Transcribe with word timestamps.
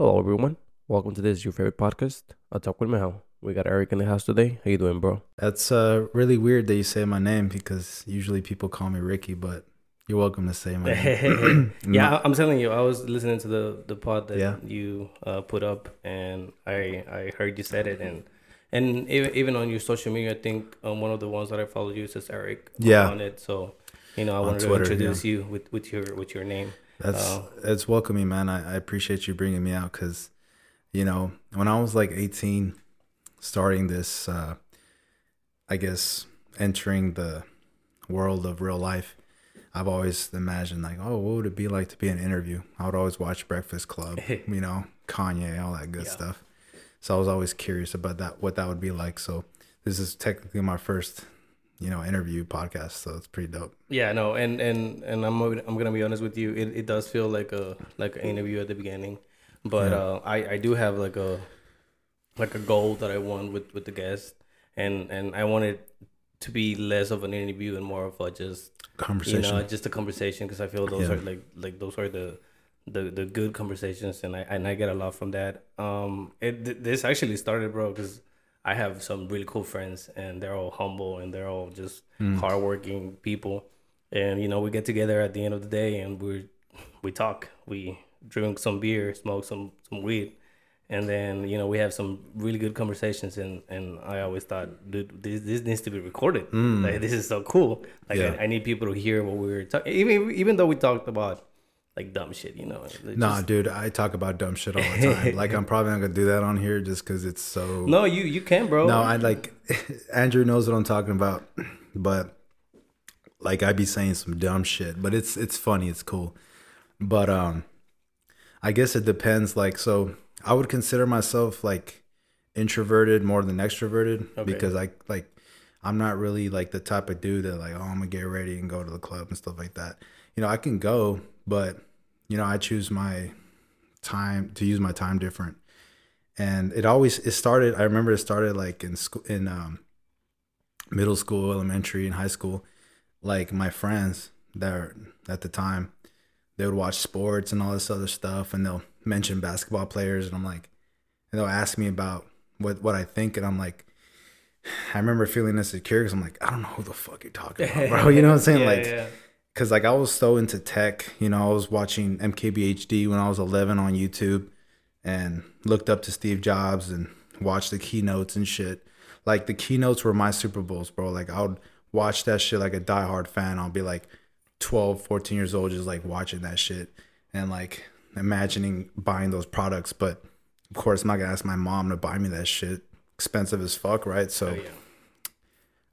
Hello, 0.00 0.18
everyone. 0.18 0.56
Welcome 0.88 1.14
to 1.14 1.20
this 1.20 1.44
your 1.44 1.52
favorite 1.52 1.76
podcast. 1.76 2.22
I'll 2.50 2.58
talk 2.58 2.80
with 2.80 2.88
Mel. 2.88 3.22
We 3.42 3.52
got 3.52 3.66
Eric 3.66 3.92
in 3.92 3.98
the 3.98 4.06
house 4.06 4.24
today. 4.24 4.58
How 4.64 4.70
you 4.70 4.78
doing, 4.78 4.98
bro? 4.98 5.20
That's 5.36 5.70
uh, 5.70 6.06
really 6.14 6.38
weird 6.38 6.68
that 6.68 6.74
you 6.74 6.84
say 6.84 7.04
my 7.04 7.18
name 7.18 7.48
because 7.48 8.02
usually 8.06 8.40
people 8.40 8.70
call 8.70 8.88
me 8.88 8.98
Ricky, 9.00 9.34
but 9.34 9.66
you're 10.08 10.16
welcome 10.18 10.46
to 10.48 10.54
say 10.54 10.78
my 10.78 10.94
name. 11.04 11.74
yeah, 11.86 12.16
I- 12.16 12.22
I'm 12.24 12.32
telling 12.32 12.58
you, 12.58 12.70
I 12.70 12.80
was 12.80 13.06
listening 13.10 13.40
to 13.40 13.48
the 13.48 13.84
the 13.88 13.94
pod 13.94 14.28
that 14.28 14.38
Yeah. 14.38 14.56
you 14.64 15.10
uh, 15.22 15.42
put 15.42 15.62
up, 15.62 15.90
and 16.02 16.50
I 16.66 17.04
I 17.06 17.32
heard 17.36 17.58
you 17.58 17.64
said 17.64 17.86
it, 17.86 18.00
and 18.00 18.22
and 18.72 19.06
even, 19.06 19.34
even 19.34 19.54
on 19.54 19.68
your 19.68 19.80
social 19.80 20.14
media, 20.14 20.30
I 20.30 20.38
think 20.40 20.78
um, 20.82 21.02
one 21.02 21.10
of 21.10 21.20
the 21.20 21.28
ones 21.28 21.50
that 21.50 21.60
I 21.60 21.66
follow 21.66 21.90
you 21.90 22.06
says 22.06 22.30
Eric. 22.30 22.70
Yeah. 22.78 23.06
on 23.10 23.20
it. 23.20 23.38
So 23.38 23.74
you 24.16 24.24
know, 24.24 24.32
I 24.32 24.38
On 24.38 24.46
wanted 24.46 24.60
Twitter, 24.66 24.84
to 24.86 24.92
introduce 24.92 25.24
you 25.26 25.44
with 25.50 25.70
with 25.74 25.92
your 25.92 26.14
with 26.14 26.34
your 26.34 26.44
name. 26.44 26.72
That's 27.00 27.18
Oh. 27.22 27.48
it's 27.64 27.88
welcoming, 27.88 28.28
man. 28.28 28.48
I, 28.48 28.72
I 28.72 28.74
appreciate 28.76 29.26
you 29.26 29.34
bringing 29.34 29.62
me 29.64 29.72
out 29.72 29.92
because, 29.92 30.30
you 30.92 31.04
know, 31.04 31.32
when 31.54 31.66
I 31.68 31.80
was 31.80 31.94
like 31.94 32.10
18, 32.12 32.74
starting 33.40 33.86
this, 33.86 34.28
uh, 34.28 34.56
I 35.68 35.76
guess 35.76 36.26
entering 36.58 37.14
the 37.14 37.44
world 38.08 38.44
of 38.44 38.60
real 38.60 38.76
life, 38.78 39.16
I've 39.72 39.88
always 39.88 40.30
imagined 40.34 40.82
like, 40.82 40.98
oh, 41.00 41.16
what 41.18 41.36
would 41.36 41.46
it 41.46 41.56
be 41.56 41.68
like 41.68 41.88
to 41.90 41.96
be 41.96 42.08
in 42.08 42.18
an 42.18 42.24
interview? 42.24 42.62
I 42.78 42.86
would 42.86 42.94
always 42.94 43.18
watch 43.20 43.46
Breakfast 43.48 43.88
Club, 43.88 44.18
you 44.28 44.60
know, 44.60 44.84
Kanye, 45.06 45.62
all 45.62 45.72
that 45.74 45.92
good 45.92 46.04
Yeah. 46.06 46.10
stuff. 46.10 46.42
So 47.00 47.14
I 47.16 47.18
was 47.18 47.28
always 47.28 47.54
curious 47.54 47.94
about 47.94 48.18
that, 48.18 48.42
what 48.42 48.56
that 48.56 48.68
would 48.68 48.80
be 48.80 48.90
like. 48.90 49.18
So 49.18 49.44
this 49.84 49.98
is 49.98 50.14
technically 50.14 50.60
my 50.60 50.76
first, 50.76 51.24
you 51.80 51.90
know, 51.90 52.04
interview 52.04 52.44
podcast. 52.44 52.92
So 52.92 53.16
it's 53.16 53.26
pretty 53.26 53.50
dope. 53.52 53.74
Yeah, 53.88 54.12
no, 54.12 54.34
and 54.34 54.60
and 54.60 55.02
and 55.04 55.24
I'm 55.26 55.40
I'm 55.42 55.76
gonna 55.78 55.92
be 55.92 56.02
honest 56.02 56.22
with 56.22 56.36
you. 56.38 56.52
It, 56.54 56.68
it 56.76 56.86
does 56.86 57.08
feel 57.08 57.28
like 57.28 57.52
a 57.52 57.76
like 57.98 58.16
an 58.16 58.22
interview 58.22 58.60
at 58.60 58.68
the 58.68 58.74
beginning, 58.74 59.18
but 59.64 59.92
Yeah. 59.92 59.98
uh, 59.98 60.20
I 60.24 60.36
I 60.54 60.58
do 60.58 60.74
have 60.74 60.98
like 60.98 61.16
a 61.16 61.40
like 62.38 62.54
a 62.54 62.58
goal 62.58 62.94
that 62.96 63.10
I 63.10 63.18
want 63.18 63.52
with 63.52 63.72
with 63.74 63.84
the 63.84 63.92
guest, 63.92 64.34
and 64.76 65.10
and 65.10 65.34
I 65.34 65.44
want 65.44 65.64
it 65.64 65.88
to 66.40 66.50
be 66.50 66.74
less 66.74 67.10
of 67.10 67.24
an 67.24 67.34
interview 67.34 67.76
and 67.76 67.84
more 67.84 68.04
of 68.06 68.20
a 68.20 68.30
just 68.30 68.72
Conversation. 68.96 69.42
you 69.42 69.52
know 69.52 69.62
just 69.62 69.86
a 69.86 69.90
conversation 69.90 70.46
because 70.46 70.60
I 70.60 70.66
feel 70.68 70.86
those 70.86 71.08
Yeah. 71.08 71.16
are 71.16 71.20
like 71.20 71.42
like 71.56 71.78
those 71.78 71.98
are 71.98 72.08
the 72.08 72.38
the 72.86 73.10
the 73.10 73.24
good 73.26 73.52
conversations 73.52 74.22
and 74.24 74.34
I 74.36 74.40
and 74.40 74.66
I 74.66 74.74
get 74.74 74.88
a 74.88 74.94
lot 74.94 75.14
from 75.14 75.30
that. 75.32 75.64
Um, 75.78 76.32
it 76.40 76.64
th- 76.64 76.78
this 76.80 77.04
actually 77.04 77.36
started, 77.36 77.72
bro, 77.72 77.92
because 77.92 78.20
I 78.64 78.74
have 78.74 79.02
some 79.02 79.28
really 79.28 79.44
cool 79.46 79.64
friends 79.64 80.10
and 80.16 80.42
they're 80.42 80.54
all 80.54 80.70
humble 80.70 81.18
and 81.18 81.32
they're 81.34 81.48
all 81.48 81.70
just 81.70 82.02
Mm. 82.20 82.36
hardworking 82.38 83.16
people, 83.22 83.64
and 84.12 84.42
you 84.42 84.48
know 84.48 84.60
we 84.60 84.70
get 84.70 84.84
together 84.84 85.22
at 85.22 85.32
the 85.32 85.42
end 85.44 85.54
of 85.54 85.62
the 85.62 85.68
day 85.68 86.00
and 86.00 86.20
we 86.20 86.48
we 87.02 87.10
talk, 87.12 87.48
we 87.66 87.98
drink 88.28 88.58
some 88.58 88.78
beer, 88.80 89.14
smoke 89.14 89.44
some 89.44 89.72
some 89.88 90.02
weed. 90.02 90.32
And 90.92 91.08
then 91.08 91.48
you 91.48 91.56
know 91.56 91.68
we 91.68 91.78
have 91.78 91.94
some 91.94 92.18
really 92.34 92.58
good 92.58 92.74
conversations, 92.74 93.38
and, 93.38 93.62
and 93.68 93.98
I 94.04 94.20
always 94.26 94.44
thought, 94.44 94.68
dude, 94.90 95.22
this 95.22 95.40
this 95.42 95.62
needs 95.62 95.80
to 95.82 95.90
be 95.90 96.00
recorded. 96.00 96.44
Like 96.52 97.00
this 97.00 97.12
is 97.12 97.26
so 97.28 97.42
cool. 97.42 97.86
Like 98.08 98.18
Mm. 98.18 98.22
Yeah. 98.22 98.36
I, 98.40 98.44
I 98.44 98.46
need 98.48 98.64
people 98.64 98.88
to 98.92 98.94
hear 99.06 99.22
what 99.24 99.36
we 99.36 99.46
were 99.54 99.64
talking. 99.64 99.92
Even 99.92 100.30
even 100.42 100.56
though 100.56 100.66
we 100.66 100.76
talked 100.76 101.06
about 101.08 101.46
like 102.00 102.12
dumb 102.12 102.32
shit, 102.32 102.56
you 102.56 102.66
know. 102.66 102.84
it 102.84 103.18
Nah, 103.18 103.36
just- 103.36 103.46
dude, 103.46 103.68
I 103.68 103.88
talk 103.90 104.14
about 104.14 104.38
dumb 104.38 104.54
shit 104.54 104.76
all 104.76 104.82
the 104.82 105.14
time. 105.14 105.36
like 105.42 105.52
I'm 105.52 105.64
probably 105.64 105.92
not 105.92 106.00
gonna 106.00 106.14
do 106.14 106.26
that 106.26 106.42
on 106.42 106.56
here 106.56 106.80
just 106.80 107.04
because 107.04 107.24
it's 107.24 107.42
so. 107.42 107.84
no, 107.86 108.04
you 108.04 108.22
you 108.24 108.40
can, 108.40 108.66
bro. 108.68 108.86
No, 108.86 109.00
I 109.00 109.16
like 109.16 109.52
Andrew 110.14 110.44
knows 110.44 110.68
what 110.68 110.76
I'm 110.76 110.84
talking 110.84 111.12
about, 111.12 111.44
but 111.94 112.36
like 113.40 113.62
I'd 113.62 113.76
be 113.76 113.86
saying 113.86 114.14
some 114.14 114.38
dumb 114.38 114.64
shit, 114.64 115.00
but 115.02 115.14
it's 115.14 115.36
it's 115.36 115.56
funny, 115.56 115.88
it's 115.88 116.02
cool. 116.02 116.34
But 117.00 117.28
um 117.30 117.64
I 118.62 118.72
guess 118.72 118.94
it 118.96 119.04
depends 119.04 119.56
like 119.56 119.78
so 119.78 120.16
I 120.44 120.52
would 120.54 120.68
consider 120.68 121.06
myself 121.06 121.62
like 121.64 122.02
introverted 122.54 123.22
more 123.22 123.42
than 123.42 123.56
extroverted 123.56 124.26
Okay. 124.36 124.44
because 124.52 124.74
I 124.74 124.90
like 125.08 125.26
I'm 125.82 125.96
not 125.96 126.18
really 126.18 126.50
like 126.50 126.72
the 126.72 126.80
type 126.80 127.08
of 127.08 127.20
dude 127.22 127.44
that 127.46 127.56
like 127.56 127.72
oh 127.74 127.80
I'm 127.80 127.94
gonna 127.94 128.06
get 128.08 128.22
ready 128.22 128.58
and 128.58 128.68
go 128.68 128.82
to 128.84 128.90
the 128.90 128.98
club 128.98 129.28
and 129.28 129.36
stuff 129.38 129.58
like 129.58 129.74
that. 129.74 129.96
You 130.36 130.42
know, 130.42 130.48
I 130.48 130.56
can 130.58 130.78
go, 130.78 131.20
but 131.46 131.78
you 132.30 132.36
know, 132.36 132.44
I 132.44 132.58
choose 132.58 132.92
my 132.92 133.32
time 134.02 134.52
to 134.54 134.64
use 134.64 134.78
my 134.78 134.92
time 134.92 135.18
different. 135.18 135.56
And 136.38 136.72
it 136.72 136.86
always 136.86 137.18
it 137.18 137.32
started 137.32 137.74
i 137.74 137.82
remember 137.82 138.12
it 138.12 138.18
started 138.18 138.56
like 138.56 138.82
in 138.82 138.96
school 138.96 139.22
in 139.28 139.46
um 139.46 139.80
middle 140.90 141.16
school 141.16 141.52
elementary 141.52 142.06
and 142.06 142.14
high 142.14 142.28
school. 142.28 142.64
Like 143.20 143.52
my 143.52 143.68
friends 143.68 144.30
that 144.54 144.72
are, 144.72 144.96
at 145.28 145.40
the 145.42 145.48
time 145.48 145.92
they 146.56 146.66
would 146.66 146.74
watch 146.74 146.96
sports 146.96 147.52
and 147.52 147.62
all 147.62 147.72
this 147.72 147.90
other 147.90 148.06
stuff 148.06 148.54
and 148.54 148.64
they'll 148.64 148.82
mention 149.04 149.40
basketball 149.40 149.86
players 149.86 150.26
and 150.26 150.34
i'm 150.34 150.44
like 150.44 150.68
and 151.30 151.38
they'll 151.38 151.48
ask 151.48 151.78
me 151.78 151.86
about 151.86 152.26
what 152.58 152.82
what 152.82 152.94
i 152.94 153.04
think 153.04 153.36
and 153.36 153.46
i'm 153.46 153.58
like 153.58 153.86
i 154.94 154.98
remember 154.98 155.24
feeling 155.26 155.56
insecure 155.56 156.00
because 156.00 156.12
i'm 156.12 156.20
like 156.20 156.36
i 156.42 156.50
don't 156.50 156.62
know 156.62 156.68
who 156.68 156.82
the 156.82 156.92
fuck 156.92 157.22
you're 157.22 157.32
talking 157.32 157.68
about 157.70 157.88
bro. 157.88 158.08
You 158.14 158.22
know 158.22 158.28
what 158.28 158.34
i'm 158.34 158.40
saying? 158.40 158.60
Yeah, 158.60 158.66
like 158.66 158.86
yeah. 158.86 159.06
Because 159.54 159.70
like 159.70 159.84
I 159.84 159.92
was 159.92 160.12
so 160.12 160.36
into 160.36 160.58
tech, 160.58 161.12
you 161.18 161.28
know, 161.28 161.50
I 161.50 161.52
was 161.52 161.70
watching 161.70 162.18
MKBHD 162.18 163.08
when 163.08 163.18
I 163.18 163.28
was 163.28 163.38
11 163.38 163.78
on 163.78 163.94
YouTube, 163.94 164.48
and 165.04 165.42
looked 165.64 165.88
up 165.88 166.02
to 166.02 166.12
Steve 166.12 166.40
Jobs 166.40 166.90
and 166.90 167.08
watched 167.40 167.70
the 167.70 167.78
keynotes 167.78 168.36
and 168.36 168.46
shit. 168.46 168.86
Like 169.26 169.46
the 169.46 169.54
keynotes 169.54 170.04
were 170.04 170.14
my 170.14 170.30
Super 170.30 170.62
Bowls, 170.62 170.90
bro. 170.90 171.10
Like 171.10 171.30
I 171.30 171.42
would 171.42 171.58
watch 171.92 172.24
that 172.24 172.40
shit 172.40 172.60
like 172.60 172.74
a 172.74 172.80
diehard 172.80 173.26
fan. 173.26 173.58
I'll 173.58 173.70
be 173.70 173.82
like 173.82 174.08
12, 174.60 175.02
14 175.02 175.36
years 175.36 175.54
old, 175.54 175.70
just 175.70 175.86
like 175.86 176.04
watching 176.04 176.40
that 176.40 176.58
shit 176.58 176.92
and 177.32 177.50
like 177.50 177.84
imagining 178.16 178.90
buying 178.96 179.30
those 179.30 179.46
products. 179.46 179.92
But 179.92 180.22
of 180.70 180.76
course, 180.76 181.02
I'm 181.02 181.08
not 181.08 181.18
gonna 181.18 181.32
ask 181.32 181.44
my 181.44 181.56
mom 181.56 181.88
to 181.90 181.96
buy 181.96 182.18
me 182.18 182.28
that 182.28 182.48
shit. 182.48 182.82
Expensive 183.14 183.60
as 183.60 183.74
fuck, 183.74 184.06
right? 184.06 184.30
So. 184.30 184.48
Oh, 184.48 184.54
yeah. 184.54 184.70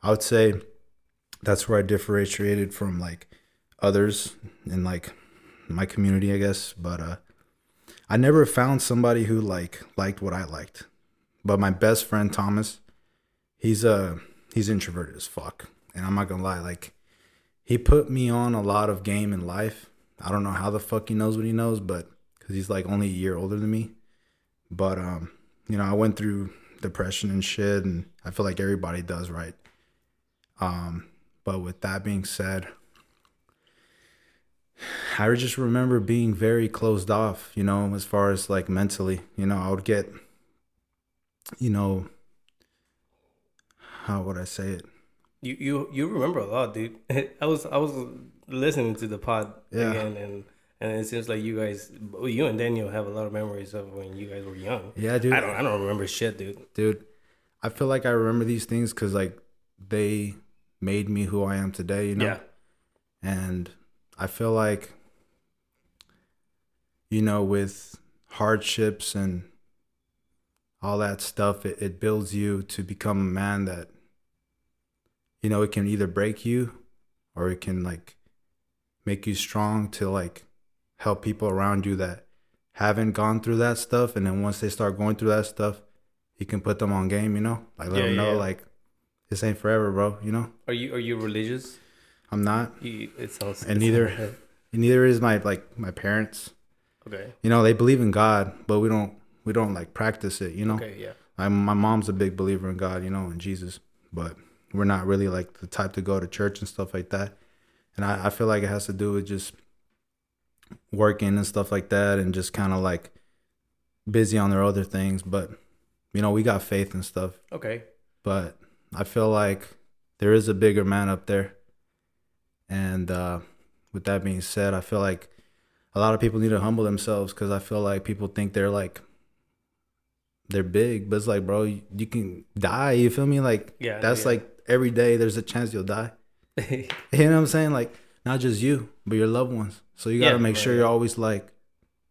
I 0.03 0.11
would 0.11 0.23
say 0.23 0.53
that's 1.41 1.67
where 1.67 1.79
I 1.79 1.81
differentiated 1.81 2.73
from 2.73 2.99
like 2.99 3.27
others 3.81 4.35
in 4.65 4.83
like 4.83 5.13
my 5.67 5.85
community, 5.85 6.33
I 6.33 6.37
guess. 6.37 6.73
But 6.73 6.99
uh 7.01 7.15
I 8.09 8.17
never 8.17 8.45
found 8.45 8.81
somebody 8.81 9.25
who 9.25 9.39
like 9.41 9.83
liked 9.97 10.21
what 10.21 10.33
I 10.33 10.45
liked. 10.45 10.87
But 11.43 11.59
my 11.59 11.71
best 11.71 12.05
friend 12.05 12.31
Thomas, 12.31 12.79
he's 13.57 13.83
uh 13.83 14.17
he's 14.53 14.69
introverted 14.69 15.15
as 15.15 15.27
fuck. 15.27 15.69
And 15.93 16.05
I'm 16.05 16.15
not 16.15 16.27
gonna 16.27 16.43
lie, 16.43 16.59
like 16.59 16.93
he 17.63 17.77
put 17.77 18.09
me 18.09 18.29
on 18.29 18.53
a 18.53 18.61
lot 18.61 18.89
of 18.89 19.03
game 19.03 19.33
in 19.33 19.45
life. 19.45 19.89
I 20.21 20.31
don't 20.31 20.43
know 20.43 20.51
how 20.51 20.69
the 20.69 20.79
fuck 20.79 21.09
he 21.09 21.15
knows 21.15 21.35
what 21.35 21.45
he 21.45 21.51
knows, 21.51 21.79
but 21.79 22.09
because 22.39 22.55
he's 22.55 22.69
like 22.69 22.85
only 22.87 23.07
a 23.07 23.11
year 23.11 23.35
older 23.35 23.57
than 23.57 23.69
me. 23.69 23.91
But 24.71 24.97
um, 24.97 25.31
you 25.67 25.77
know, 25.77 25.83
I 25.83 25.93
went 25.93 26.15
through 26.15 26.53
depression 26.81 27.29
and 27.29 27.43
shit, 27.43 27.83
and 27.83 28.05
I 28.23 28.31
feel 28.31 28.45
like 28.45 28.59
everybody 28.59 29.01
does, 29.01 29.29
right? 29.29 29.53
Um, 30.61 31.07
but 31.43 31.59
with 31.59 31.81
that 31.81 32.03
being 32.03 32.23
said, 32.23 32.67
I 35.19 35.33
just 35.35 35.57
remember 35.57 35.99
being 35.99 36.33
very 36.33 36.67
closed 36.69 37.09
off, 37.11 37.51
you 37.55 37.63
know, 37.63 37.93
as 37.95 38.05
far 38.05 38.31
as 38.31 38.49
like 38.49 38.69
mentally. 38.69 39.21
You 39.35 39.45
know, 39.47 39.57
I 39.57 39.69
would 39.69 39.83
get, 39.83 40.11
you 41.59 41.69
know, 41.69 42.07
how 44.05 44.21
would 44.21 44.37
I 44.37 44.45
say 44.45 44.69
it? 44.71 44.85
You 45.41 45.55
you 45.59 45.89
you 45.93 46.07
remember 46.07 46.39
a 46.39 46.45
lot, 46.47 46.73
dude. 46.73 46.95
I 47.41 47.45
was 47.45 47.65
I 47.65 47.77
was 47.77 47.91
listening 48.47 48.95
to 48.95 49.07
the 49.07 49.17
pod 49.17 49.53
Yeah. 49.71 49.91
again, 49.91 50.17
and 50.17 50.43
and 50.79 50.91
it 50.91 51.05
seems 51.07 51.27
like 51.27 51.41
you 51.43 51.57
guys, 51.57 51.91
you 52.23 52.45
and 52.45 52.57
Daniel 52.57 52.89
have 52.89 53.07
a 53.07 53.09
lot 53.09 53.25
of 53.25 53.33
memories 53.33 53.73
of 53.73 53.91
when 53.93 54.15
you 54.15 54.27
guys 54.29 54.45
were 54.45 54.55
young. 54.55 54.93
Yeah, 54.95 55.17
dude. 55.17 55.33
I 55.33 55.39
don't 55.39 55.55
I 55.55 55.61
don't 55.61 55.81
remember 55.81 56.07
shit, 56.07 56.37
dude. 56.37 56.59
dude 56.73 57.03
i 57.63 57.69
feel 57.69 57.87
like 57.87 58.05
i 58.05 58.09
remember 58.09 58.45
these 58.45 58.65
things 58.65 58.93
because 58.93 59.15
like 59.15 59.35
they 59.79 60.35
made 60.79 61.09
me 61.09 61.23
who 61.23 61.43
i 61.43 61.55
am 61.55 61.71
today 61.71 62.09
you 62.09 62.13
know 62.15 62.25
Yeah, 62.25 62.39
and 63.23 63.71
i 64.17 64.27
feel 64.27 64.51
like 64.51 64.93
you 67.09 67.21
know 67.21 67.43
with 67.43 67.99
hardships 68.31 69.15
and 69.15 69.43
all 70.81 70.97
that 70.97 71.21
stuff 71.21 71.65
it, 71.65 71.77
it 71.79 71.99
builds 71.99 72.33
you 72.33 72.61
to 72.63 72.83
become 72.83 73.19
a 73.19 73.23
man 73.23 73.65
that 73.65 73.89
you 75.41 75.49
know 75.49 75.61
it 75.61 75.71
can 75.71 75.87
either 75.87 76.07
break 76.07 76.45
you 76.45 76.73
or 77.35 77.49
it 77.49 77.61
can 77.61 77.83
like 77.83 78.15
make 79.05 79.27
you 79.27 79.35
strong 79.35 79.89
to 79.89 80.09
like 80.09 80.45
help 80.99 81.23
people 81.23 81.49
around 81.49 81.85
you 81.85 81.95
that 81.95 82.25
haven't 82.73 83.13
gone 83.13 83.41
through 83.41 83.57
that 83.57 83.77
stuff 83.77 84.15
and 84.15 84.25
then 84.25 84.41
once 84.41 84.59
they 84.59 84.69
start 84.69 84.97
going 84.97 85.15
through 85.15 85.29
that 85.29 85.45
stuff 85.45 85.81
you 86.37 86.45
can 86.45 86.61
put 86.61 86.79
them 86.79 86.93
on 86.93 87.07
game 87.07 87.35
you 87.35 87.41
know 87.41 87.65
like 87.77 87.89
let 87.89 88.01
Yeah, 88.01 88.01
them 88.01 88.15
know 88.15 88.33
yeah. 88.33 88.37
like 88.37 88.65
this 89.29 89.43
ain't 89.43 89.57
forever 89.57 89.91
bro 89.91 90.17
you 90.23 90.31
know 90.31 90.51
are 90.67 90.73
you 90.73 90.93
are 90.93 90.99
you 90.99 91.17
religious? 91.17 91.77
I'm 92.31 92.43
not 92.43 92.73
You, 92.81 93.09
it 93.17 93.31
sounds 93.31 93.63
And 93.63 93.77
it 93.77 93.85
neither- 93.85 94.07
and 94.07 94.81
neither 94.81 95.05
is 95.05 95.21
my 95.21 95.37
like 95.37 95.77
my 95.77 95.91
parents 95.91 96.51
Okay. 97.07 97.33
you 97.41 97.49
know 97.49 97.63
they 97.63 97.73
believe 97.73 98.01
in 98.01 98.11
god 98.11 98.53
but 98.67 98.79
we 98.79 98.89
don't 98.89 99.13
we 99.45 99.53
don't 99.53 99.73
like 99.73 99.93
practice 99.93 100.41
it 100.41 100.53
you 100.53 100.65
know 100.65 100.75
Okay. 100.75 100.95
Yeah. 100.99 101.13
I, 101.37 101.47
my 101.49 101.73
mom's 101.73 102.09
a 102.09 102.13
big 102.13 102.35
believer 102.35 102.69
in 102.69 102.77
god 102.77 103.03
you 103.03 103.09
know 103.09 103.27
and 103.27 103.39
jesus 103.39 103.79
but 104.11 104.35
we're 104.73 104.83
not 104.83 105.05
really 105.07 105.27
like 105.29 105.59
the 105.59 105.67
type 105.67 105.93
to 105.93 106.01
go 106.01 106.19
to 106.19 106.27
church 106.27 106.59
and 106.59 106.67
stuff 106.67 106.93
like 106.93 107.09
that 107.11 107.37
and 107.95 108.03
i, 108.05 108.25
I 108.27 108.29
feel 108.29 108.47
like 108.47 108.63
it 108.63 108.67
has 108.67 108.85
to 108.87 108.93
do 108.93 109.13
with 109.13 109.25
just 109.27 109.53
working 110.91 111.37
and 111.37 111.45
stuff 111.47 111.71
like 111.71 111.89
that 111.89 112.19
and 112.19 112.33
just 112.33 112.53
kind 112.53 112.73
of 112.73 112.79
like 112.79 113.11
busy 114.09 114.37
on 114.37 114.49
their 114.49 114.63
other 114.63 114.83
things. 114.83 115.21
But 115.21 115.51
you 116.13 116.21
know, 116.21 116.31
we 116.31 116.43
got 116.43 116.61
faith 116.63 116.93
and 116.93 117.05
stuff. 117.05 117.39
Okay. 117.51 117.83
But 118.23 118.57
I 118.93 119.03
feel 119.03 119.29
like 119.29 119.67
there 120.19 120.33
is 120.33 120.47
a 120.47 120.53
bigger 120.53 120.83
man 120.83 121.09
up 121.09 121.25
there. 121.25 121.53
And 122.69 123.09
uh, 123.11 123.39
with 123.93 124.05
that 124.05 124.23
being 124.23 124.41
said, 124.41 124.73
I 124.73 124.81
feel 124.81 124.99
like 124.99 125.29
a 125.95 125.99
lot 125.99 126.13
of 126.13 126.21
people 126.21 126.39
need 126.39 126.49
to 126.49 126.59
humble 126.61 126.83
themselves 126.85 127.33
because 127.33 127.51
I 127.51 127.59
feel 127.59 127.81
like 127.81 128.03
people 128.05 128.27
think 128.27 128.53
they're 128.53 128.69
like 128.71 129.01
they're 130.49 130.63
big, 130.63 131.09
but 131.09 131.17
it's 131.17 131.27
like, 131.27 131.45
bro, 131.45 131.63
you, 131.63 131.81
you 131.95 132.05
can 132.07 132.45
die. 132.57 132.93
You 132.93 133.09
feel 133.09 133.25
me? 133.25 133.39
Like, 133.39 133.77
Yeah, 133.79 133.99
that's 133.99 134.25
yeah. 134.25 134.25
like 134.25 134.47
every 134.67 134.91
day 134.91 135.17
there's 135.17 135.37
a 135.37 135.41
chance 135.41 135.73
you'll 135.73 135.83
die. 135.83 136.11
You 137.11 137.25
know 137.25 137.31
what 137.33 137.37
I'm 137.39 137.47
saying? 137.47 137.71
Like, 137.71 137.95
not 138.25 138.39
just 138.39 138.61
you, 138.61 138.89
but 139.05 139.15
your 139.15 139.27
loved 139.27 139.53
ones. 139.53 139.81
So 139.95 140.09
you 140.09 140.19
got 140.19 140.31
to 140.31 140.39
Yeah, 140.39 140.39
make 140.39 140.55
sure 140.57 140.75
you're 140.75 140.85
always 140.87 141.17
like 141.17 141.47